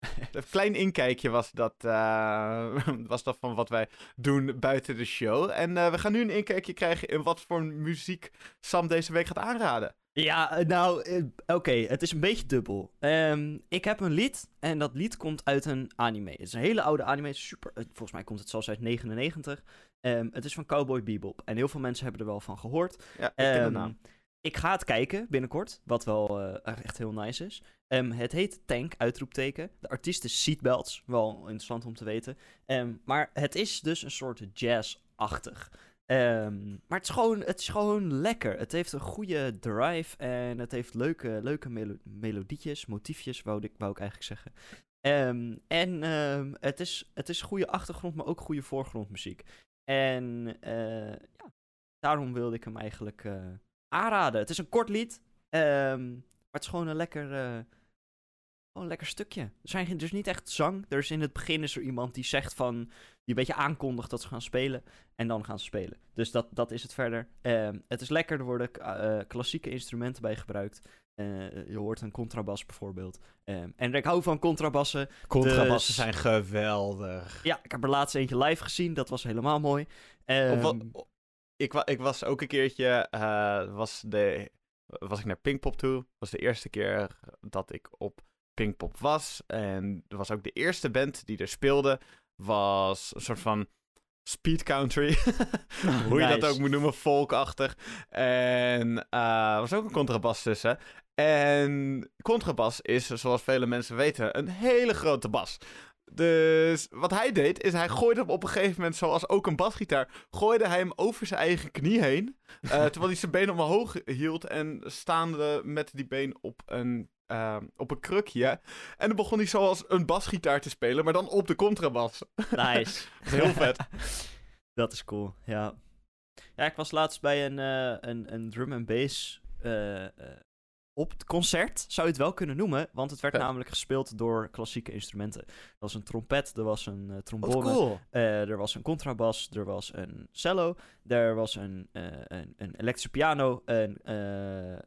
Een 0.33 0.49
klein 0.51 0.75
inkijkje 0.75 1.31
was 1.31 1.51
dat, 1.51 1.75
uh, 1.85 2.77
was 3.07 3.23
dat 3.23 3.37
van 3.41 3.55
wat 3.55 3.69
wij 3.69 3.89
doen 4.17 4.59
buiten 4.59 4.97
de 4.97 5.05
show. 5.05 5.51
En 5.51 5.71
uh, 5.71 5.91
we 5.91 5.99
gaan 5.99 6.13
nu 6.13 6.21
een 6.21 6.31
inkijkje 6.31 6.73
krijgen 6.73 7.09
in 7.09 7.23
wat 7.23 7.41
voor 7.41 7.65
muziek 7.65 8.31
Sam 8.61 8.87
deze 8.87 9.13
week 9.13 9.27
gaat 9.27 9.39
aanraden. 9.39 9.95
Ja, 10.15 10.57
eh, 10.57 10.67
nou, 10.67 11.03
eh, 11.03 11.25
oké, 11.47 11.73
het 11.73 12.03
is 12.03 12.13
een 12.13 12.21
beetje 12.21 12.47
dubbel. 12.47 12.93
Um, 13.01 13.63
ik 13.69 13.85
heb 13.85 14.01
een 14.01 14.13
lied 14.13 14.49
en 14.59 14.79
dat 14.79 14.95
lied 14.95 15.17
komt 15.17 15.45
uit 15.45 15.65
een 15.65 15.91
anime. 15.97 16.31
Het 16.31 16.41
is 16.41 16.53
een 16.53 16.61
hele 16.61 16.83
oude 16.83 17.03
anime, 17.03 17.33
super, 17.33 17.71
eh, 17.75 17.85
volgens 17.85 18.13
mij 18.13 18.25
komt 18.25 18.39
het 18.39 18.49
zelfs 18.49 18.69
uit 18.69 18.81
99. 18.81 19.63
Um, 20.01 20.31
het 20.33 20.45
is 20.45 20.55
van 20.55 20.67
Cowboy 20.67 21.03
Bebop 21.03 21.43
en 21.45 21.57
heel 21.57 21.69
veel 21.69 21.81
mensen 21.81 22.05
hebben 22.05 22.23
er 22.23 22.29
wel 22.29 22.41
van 22.41 22.59
gehoord. 22.59 23.05
Ja, 23.19 23.27
ik 23.27 23.33
ken 23.35 23.53
de 23.53 23.59
ehm, 23.59 23.73
naam. 23.73 23.99
Ik 24.41 24.57
ga 24.57 24.73
het 24.73 24.85
kijken 24.85 25.27
binnenkort, 25.31 25.81
wat 25.85 26.05
wel 26.05 26.41
uh, 26.41 26.57
echt 26.85 26.99
heel 26.99 27.13
nice 27.13 27.45
is. 27.45 27.63
Het 27.89 28.33
heet 28.33 28.61
Tank, 28.67 28.95
uitroepteken. 28.99 29.71
De 29.81 29.89
artiest 29.89 30.25
is 30.25 30.43
Seatbelts, 30.43 31.03
wel 31.07 31.39
interessant 31.39 31.85
om 31.85 31.95
te 31.95 32.05
weten. 32.05 32.39
Maar 33.05 33.31
het 33.33 33.55
is 33.55 33.81
dus 33.81 34.03
een 34.03 34.11
soort 34.11 34.43
jazz-achtig. 34.53 35.71
Ehm, 36.07 36.71
maar 36.71 36.99
het 36.99 37.09
is, 37.09 37.15
gewoon, 37.15 37.41
het 37.41 37.61
is 37.61 37.69
gewoon 37.69 38.13
lekker. 38.13 38.59
Het 38.59 38.73
heeft 38.73 38.93
een 38.93 39.01
goede 39.01 39.59
drive 39.59 40.17
en 40.17 40.59
het 40.59 40.73
heeft 40.73 40.95
leuke, 40.95 41.41
leuke 41.43 41.71
melo 41.71 41.97
melodietjes, 42.03 42.87
motiefjes, 42.87 43.43
wou 43.43 43.63
ik, 43.63 43.73
wou 43.79 43.91
ik 43.91 43.99
eigenlijk 43.99 44.29
zeggen. 44.29 44.53
Ehm, 45.01 45.57
en 45.67 46.03
ehm, 46.03 46.53
het, 46.61 46.81
is, 46.81 47.11
het 47.15 47.29
is 47.29 47.43
goede 47.43 47.67
achtergrond, 47.67 48.15
maar 48.15 48.27
ook 48.27 48.41
goede 48.41 48.63
voorgrondmuziek. 48.63 49.43
En 49.85 50.57
uh, 50.61 51.09
ja, 51.09 51.53
daarom 51.99 52.33
wilde 52.33 52.57
ik 52.57 52.65
hem 52.65 52.77
eigenlijk 52.77 53.25
uh, 53.25 53.45
aanraden. 53.89 54.41
Het 54.41 54.51
is 54.51 54.59
een 54.59 54.69
kort 54.69 54.89
lied, 54.89 55.21
maar 55.51 55.99
het 56.51 56.63
is 56.63 56.69
gewoon 56.69 56.87
een 56.87 56.97
lekker, 56.97 57.33
uh, 57.33 57.59
een 58.75 58.87
lekker 58.87 59.07
stukje. 59.07 59.41
Er 59.41 59.51
zijn 59.63 59.97
dus 59.97 60.13
niet 60.13 60.27
echt 60.27 60.49
zang. 60.49 60.87
Er 60.89 60.99
is 60.99 61.11
in 61.11 61.21
het 61.21 61.33
begin 61.33 61.63
is 61.63 61.77
er 61.77 61.83
iemand 61.83 62.15
die 62.15 62.25
zegt 62.25 62.55
van... 62.55 62.75
die 62.75 62.91
een 63.25 63.35
beetje 63.35 63.55
aankondigt 63.55 64.11
dat 64.11 64.23
ze 64.23 64.29
gaan 64.29 64.43
spelen. 64.43 64.83
En 65.15 65.29
dan 65.29 65.45
gaan 65.45 65.59
ze 65.59 65.65
spelen. 65.65 65.99
Dus 66.15 66.31
dat, 66.31 66.49
dat 66.51 66.71
is 66.71 66.83
het 66.83 66.95
verder. 66.95 67.29
Uh, 67.43 67.69
het 67.89 68.01
is 68.01 68.09
lekker. 68.09 68.39
Er 68.39 68.45
worden 68.45 68.71
uh, 68.81 69.19
klassieke 69.29 69.71
instrumenten 69.71 70.23
bij 70.23 70.37
gebruikt. 70.37 70.81
Uh, 71.21 71.69
je 71.69 71.79
hoort 71.79 72.01
een 72.01 72.11
contrabas 72.11 72.67
bijvoorbeeld. 72.67 73.19
Um, 73.45 73.73
en 73.77 73.95
ik 73.95 74.05
hou 74.05 74.23
van 74.23 74.39
contrabassen. 74.39 75.09
Contrabassen 75.27 75.95
dus... 75.95 75.95
zijn 75.95 76.15
geweldig. 76.15 77.45
Ja, 77.45 77.61
ik 77.63 77.71
heb 77.71 77.83
er 77.83 77.89
laatst 77.89 78.15
eentje 78.15 78.39
live 78.39 78.63
gezien. 78.63 78.95
Dat 78.95 79.09
was 79.09 79.23
helemaal 79.23 79.61
mooi. 79.61 79.87
Wat, 80.61 80.77
ik, 81.57 81.73
ik, 81.75 81.99
was 81.99 82.25
ook 82.25 82.41
een 82.41 82.47
keertje... 82.47 83.09
was, 83.73 84.03
de, 84.07 84.51
was 84.87 85.19
ik 85.19 85.25
naar 85.25 85.37
Pinkpop 85.37 85.77
toe. 85.77 85.95
Dat 85.95 86.05
was 86.19 86.31
de 86.31 86.39
eerste 86.39 86.69
keer 86.69 87.19
dat 87.41 87.73
ik 87.73 87.89
op 87.99 88.23
Pinkpop 88.55 88.99
was. 88.99 89.43
En 89.47 90.05
er 90.09 90.17
was 90.17 90.31
ook 90.31 90.43
de 90.43 90.51
eerste 90.51 90.91
band 90.91 91.27
die 91.27 91.39
er 91.39 91.49
speelde. 91.49 92.01
Was 92.43 93.13
een 93.15 93.21
soort 93.21 93.39
van 93.39 93.67
speed 94.29 94.63
country. 94.63 95.17
Hoe 96.09 96.21
je 96.21 96.39
dat 96.39 96.51
ook 96.51 96.59
moet 96.59 96.71
noemen, 96.71 96.93
folkachtig. 96.93 97.77
En 98.09 99.07
er 99.11 99.55
uh, 99.55 99.59
was 99.59 99.73
ook 99.73 99.85
een 99.85 99.93
contrabas 99.93 100.43
tussen. 100.43 100.79
En 101.15 102.11
contrabas 102.23 102.81
is, 102.81 103.07
zoals 103.07 103.43
vele 103.43 103.67
mensen 103.67 103.97
weten, 103.97 104.39
een 104.39 104.49
hele 104.49 104.95
grote 104.95 105.29
bas. 105.29 105.59
Dus 106.13 106.87
wat 106.91 107.11
hij 107.11 107.33
deed, 107.33 107.63
is 107.63 107.73
hij 107.73 107.89
gooide 107.89 108.21
hem 108.21 108.31
op 108.31 108.43
een 108.43 108.49
gegeven 108.49 108.75
moment, 108.77 108.97
zoals 108.97 109.29
ook 109.29 109.47
een 109.47 109.57
basgitaar, 109.57 110.27
gooide 110.31 110.69
hij 110.69 110.79
hem 110.79 110.93
over 110.97 111.27
zijn 111.27 111.41
eigen 111.41 111.71
knie 111.71 112.03
heen. 112.03 112.37
Uh, 112.61 112.71
terwijl 112.71 113.07
hij 113.07 113.15
zijn 113.15 113.31
been 113.31 113.51
omhoog 113.51 113.97
hield 114.05 114.45
en 114.45 114.81
staande 114.85 115.61
met 115.65 115.91
die 115.95 116.07
been 116.07 116.37
op 116.41 116.63
een 116.67 117.11
uh, 117.29 117.57
op 117.77 117.91
een 117.91 118.01
krukje. 118.01 118.61
En 118.97 119.07
dan 119.07 119.17
begon 119.17 119.39
hij 119.39 119.47
zoals 119.47 119.85
een 119.89 120.07
basgitaar 120.07 120.61
te 120.61 120.69
spelen, 120.69 121.05
maar 121.05 121.13
dan 121.13 121.29
op 121.29 121.47
de 121.47 121.55
contrabas. 121.55 122.23
Nice. 122.51 123.07
Heel 123.37 123.49
vet. 123.49 123.79
Dat 124.75 124.93
is 124.93 125.05
cool, 125.05 125.35
ja. 125.45 125.75
Ja, 126.57 126.65
ik 126.65 126.77
was 126.77 126.91
laatst 126.91 127.21
bij 127.21 127.47
een, 127.47 127.59
uh, 127.59 127.97
een, 128.01 128.35
een 128.35 128.51
drum 128.51 128.73
and 128.73 128.87
bass 128.87 129.41
uh, 129.63 130.05
op 130.95 131.11
het 131.11 131.25
concert, 131.25 131.85
zou 131.89 132.07
je 132.07 132.13
het 132.13 132.23
wel 132.23 132.33
kunnen 132.33 132.57
noemen. 132.57 132.89
Want 132.93 133.11
het 133.11 133.21
werd 133.21 133.39
namelijk 133.39 133.69
gespeeld 133.69 134.19
door 134.19 134.49
klassieke 134.49 134.93
instrumenten. 134.93 135.41
Er 135.47 135.55
was 135.79 135.95
een 135.95 136.03
trompet, 136.03 136.57
er 136.57 136.65
was 136.65 136.87
een 136.87 137.09
uh, 137.11 137.17
trombone, 137.17 137.73
cool. 137.73 138.01
uh, 138.11 138.49
er 138.49 138.57
was 138.57 138.75
een 138.75 138.83
contrabas, 138.83 139.51
er 139.53 139.65
was 139.65 139.95
een 139.95 140.29
cello, 140.33 140.77
er 141.07 141.35
was 141.35 141.57
een, 141.57 141.89
uh, 141.93 142.03
een, 142.25 142.55
een, 142.57 142.75
elektrische 142.77 143.09
piano, 143.09 143.63
een, 143.65 143.99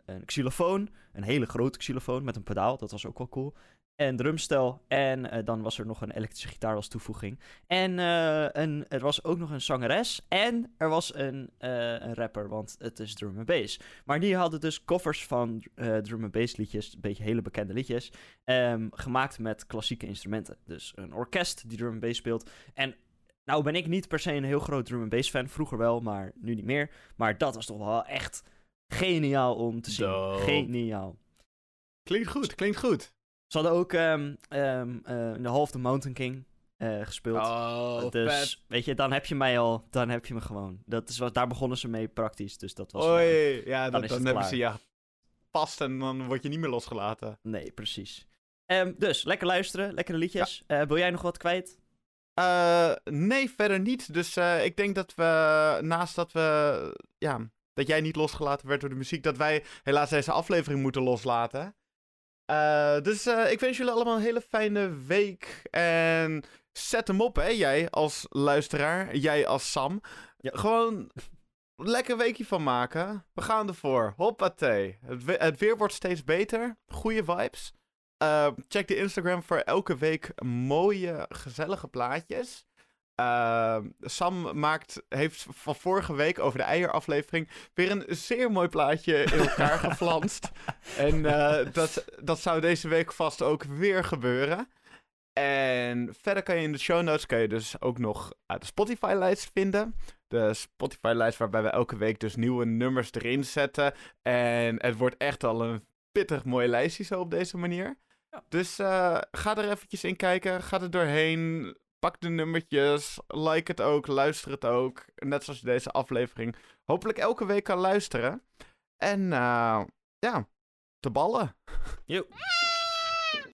een 0.06 0.26
xylofoon, 0.26 0.90
een 1.14 1.24
hele 1.24 1.46
grote 1.46 1.78
xylofoon 1.78 2.24
met 2.24 2.36
een 2.36 2.44
pedaal, 2.44 2.78
dat 2.78 2.92
was 2.92 3.06
ook 3.06 3.18
wel 3.18 3.30
cool 3.30 3.54
en 3.98 4.16
drumstel. 4.16 4.82
En 4.88 5.26
uh, 5.26 5.46
dan 5.46 5.62
was 5.62 5.80
er 5.80 5.86
nog 5.86 6.02
een 6.02 6.12
elektrische 6.12 6.48
gitaar 6.48 6.76
als 6.76 6.88
toevoeging. 6.88 7.40
En 7.68 7.92
uh, 7.98 8.48
een, 8.52 8.86
er 8.88 9.00
was 9.00 9.24
ook 9.24 9.38
nog 9.38 9.50
een 9.50 9.62
zangeres. 9.62 10.26
En 10.28 10.74
er 10.78 10.90
was 10.90 11.16
een, 11.16 11.50
uh, 11.60 11.92
een 12.00 12.14
rapper, 12.14 12.50
want 12.50 12.76
het 12.80 13.00
is 13.00 13.14
drum 13.14 13.38
and 13.38 13.46
bass. 13.46 13.80
Maar 14.06 14.20
die 14.20 14.36
hadden 14.36 14.60
dus 14.60 14.84
covers 14.84 15.26
van 15.26 15.64
drum 16.02 16.24
and 16.24 16.32
bass 16.32 16.56
liedjes, 16.56 16.94
een 16.94 17.02
beetje 17.02 17.24
hele 17.24 17.42
bekende 17.42 17.74
liedjes, 17.74 18.12
um, 18.46 18.90
gemaakt 18.92 19.40
met 19.40 19.66
klassieke 19.66 20.08
instrumenten. 20.08 20.58
Dus 20.66 20.92
een 20.96 21.14
orkest 21.14 21.70
die 21.70 21.78
drum 21.78 21.92
and 21.92 22.00
bass 22.00 22.18
speelt. 22.18 22.50
En 22.74 22.96
nou 23.44 23.64
ben 23.64 23.76
ik 23.76 23.88
niet 23.88 24.08
per 24.08 24.20
se 24.20 24.34
een 24.34 24.44
heel 24.44 24.60
groot 24.60 24.86
drum 24.86 25.02
and 25.02 25.10
bass 25.10 25.30
fan. 25.30 25.50
Vroeger 25.50 25.78
wel, 25.78 26.00
maar 26.00 26.32
nu 26.36 26.56
niet 26.56 26.66
meer. 26.66 26.92
Maar 27.16 27.38
dat 27.38 27.56
was 27.56 27.66
toch 27.66 27.78
wel 27.78 28.06
echt 28.06 28.44
geniaal 28.94 29.56
om 29.56 29.82
te 29.82 29.92
zien. 29.92 30.08
Dope. 30.08 30.44
Geniaal. 30.44 31.18
Klinkt 32.04 32.28
goed, 32.28 32.56
klinkt 32.56 32.78
goed. 32.78 33.16
Ze 33.48 33.58
hadden 33.58 33.72
ook 33.72 33.94
um, 33.94 34.38
um, 34.50 35.02
uh, 35.10 35.34
in 35.36 35.44
de 35.44 35.50
Half 35.50 35.72
the 35.72 35.80
Mountain 35.80 36.14
King 36.16 36.46
uh, 36.78 37.06
gespeeld. 37.06 37.38
Oh, 37.38 38.10
dus 38.10 38.40
vet. 38.40 38.62
weet 38.68 38.86
je, 38.86 38.96
dan 38.96 39.12
heb 39.12 39.26
je 39.26 39.36
mij 39.36 39.60
al, 39.60 39.88
dan 39.90 40.10
heb 40.10 40.26
je 40.26 40.34
me 40.34 40.42
gewoon. 40.42 40.80
Dat 40.86 41.10
is 41.10 41.18
wat, 41.18 41.34
daar 41.34 41.48
begonnen 41.48 41.78
ze 41.78 41.88
mee 41.88 42.08
praktisch, 42.08 42.58
dus 42.58 42.74
dat 42.74 42.92
was. 42.92 43.06
Oei, 43.06 43.58
uh, 43.58 43.66
ja, 43.66 43.90
dan, 43.90 44.02
dat, 44.02 44.10
dan 44.10 44.26
hebben 44.26 44.46
ze 44.46 44.56
ja 44.56 44.80
past 45.52 45.82
en 45.82 46.00
dan 46.00 46.26
word 46.26 46.44
je 46.44 46.50
niet 46.50 46.60
meer 46.60 46.70
losgelaten. 46.70 47.40
Nee, 47.42 47.72
precies. 47.72 48.28
Um, 48.66 48.96
dus 48.98 49.24
lekker 49.24 49.48
luisteren, 49.48 49.94
lekkere 49.94 50.18
liedjes. 50.18 50.64
Ja. 50.68 50.86
wil 50.86 50.98
jij 50.98 51.10
nog 51.10 51.22
wat 51.22 51.38
kwijt? 51.38 51.80
Uh, 52.40 52.92
nee, 53.04 53.50
verder 53.50 53.80
niet. 53.80 54.14
Dus 54.14 54.38
uh, 54.38 54.66
ik 54.66 54.78
denk 54.78 54.96
dat 54.96 55.16
we, 55.16 55.80
naast 55.82 56.16
dat 56.16 56.32
we, 56.32 57.00
ja, 57.18 57.50
dat 57.74 57.88
jij 57.88 58.02
niet 58.02 58.16
losgelaten 58.16 58.68
werd 58.68 58.82
door 58.82 58.90
de 58.90 58.96
muziek, 58.96 59.24
dat 59.24 59.38
wij 59.38 59.64
helaas 59.84 60.10
deze 60.10 60.32
aflevering 60.32 60.82
moeten 60.82 61.02
loslaten. 61.02 61.76
Uh, 62.52 63.02
dus 63.02 63.28
uh, 63.28 63.52
ik 63.52 63.60
wens 63.60 63.78
jullie 63.78 63.92
allemaal 63.92 64.16
een 64.16 64.22
hele 64.22 64.42
fijne 64.42 64.98
week. 65.06 65.62
En 65.72 66.44
zet 66.72 67.08
hem 67.08 67.22
op, 67.22 67.36
hè, 67.36 67.48
jij 67.48 67.90
als 67.90 68.26
luisteraar. 68.30 69.16
Jij 69.16 69.48
als 69.48 69.72
Sam. 69.72 70.02
Ja. 70.38 70.52
Gewoon 70.54 71.12
lekker 71.76 72.18
weekje 72.18 72.46
van 72.46 72.64
maken. 72.64 73.26
We 73.34 73.42
gaan 73.42 73.68
ervoor. 73.68 74.14
Hoppatee. 74.16 74.98
Het, 75.06 75.24
we 75.24 75.34
het 75.34 75.60
weer 75.60 75.78
wordt 75.78 75.94
steeds 75.94 76.24
beter. 76.24 76.78
Goeie 76.88 77.24
vibes. 77.24 77.74
Uh, 78.24 78.48
check 78.68 78.88
de 78.88 78.96
Instagram 78.96 79.44
voor 79.44 79.58
elke 79.58 79.98
week 79.98 80.44
mooie, 80.44 81.26
gezellige 81.30 81.88
plaatjes. 81.88 82.67
Uh, 83.22 83.78
Sam 84.02 84.60
maakt, 84.60 85.02
heeft 85.10 85.46
van 85.50 85.76
vorige 85.76 86.16
week 86.16 86.40
over 86.40 86.58
de 86.58 86.66
eieraflevering 86.66 87.50
weer 87.74 87.92
een 87.92 88.06
zeer 88.08 88.52
mooi 88.52 88.68
plaatje 88.68 89.24
in 89.24 89.40
elkaar 89.40 89.78
geflanst. 89.90 90.52
En 90.98 91.16
uh, 91.16 91.58
dat, 91.74 92.06
dat 92.24 92.40
zou 92.40 92.62
deze 92.62 92.88
week 92.88 93.14
vast 93.14 93.42
ook 93.42 93.64
weer 93.64 94.04
gebeuren. 94.04 94.68
En 95.34 96.16
verder 96.22 96.44
kan 96.44 96.56
je 96.56 96.62
in 96.62 96.72
de 96.72 96.78
show 96.78 97.02
notes 97.02 97.26
kan 97.26 97.40
je 97.40 97.48
dus 97.48 97.82
ook 97.82 97.98
nog 97.98 98.34
de 98.46 98.66
Spotify-lijst 98.66 99.50
vinden. 99.54 99.96
De 100.28 100.54
Spotify-lijst 100.54 101.38
waarbij 101.38 101.62
we 101.62 101.70
elke 101.70 101.98
week 101.98 102.20
dus 102.20 102.36
nieuwe 102.36 102.66
nummers 102.66 103.14
erin 103.14 103.46
zetten. 103.46 103.94
En 104.22 104.84
het 104.84 104.98
wordt 104.98 105.18
echt 105.18 105.44
al 105.44 105.64
een 105.64 105.86
pittig 106.12 106.44
mooi 106.44 106.68
lijstje 106.68 107.04
zo 107.04 107.20
op 107.20 107.32
deze 107.32 107.58
manier. 107.58 107.98
Ja. 108.30 108.44
Dus 108.50 108.80
uh, 108.80 109.18
ga 109.32 109.58
er 109.58 109.72
eventjes 109.72 110.04
in 110.04 110.16
kijken, 110.16 110.64
ga 110.64 110.82
er 110.82 110.92
doorheen 110.92 111.76
pak 112.08 112.22
de 112.22 112.30
nummertjes, 112.30 113.20
like 113.28 113.72
het 113.72 113.82
ook, 113.82 114.08
luister 114.08 114.52
het 114.52 114.66
ook. 114.66 115.06
Net 115.16 115.44
zoals 115.44 115.60
je 115.60 115.66
deze 115.66 115.92
aflevering 115.92 116.56
hopelijk 116.84 117.18
elke 117.18 117.46
week 117.46 117.64
kan 117.64 117.78
luisteren. 117.78 118.44
En 118.98 119.22
uh, 119.22 119.84
ja, 120.20 120.48
te 121.00 121.10
ballen. 121.12 121.56
Yo. 122.06 122.28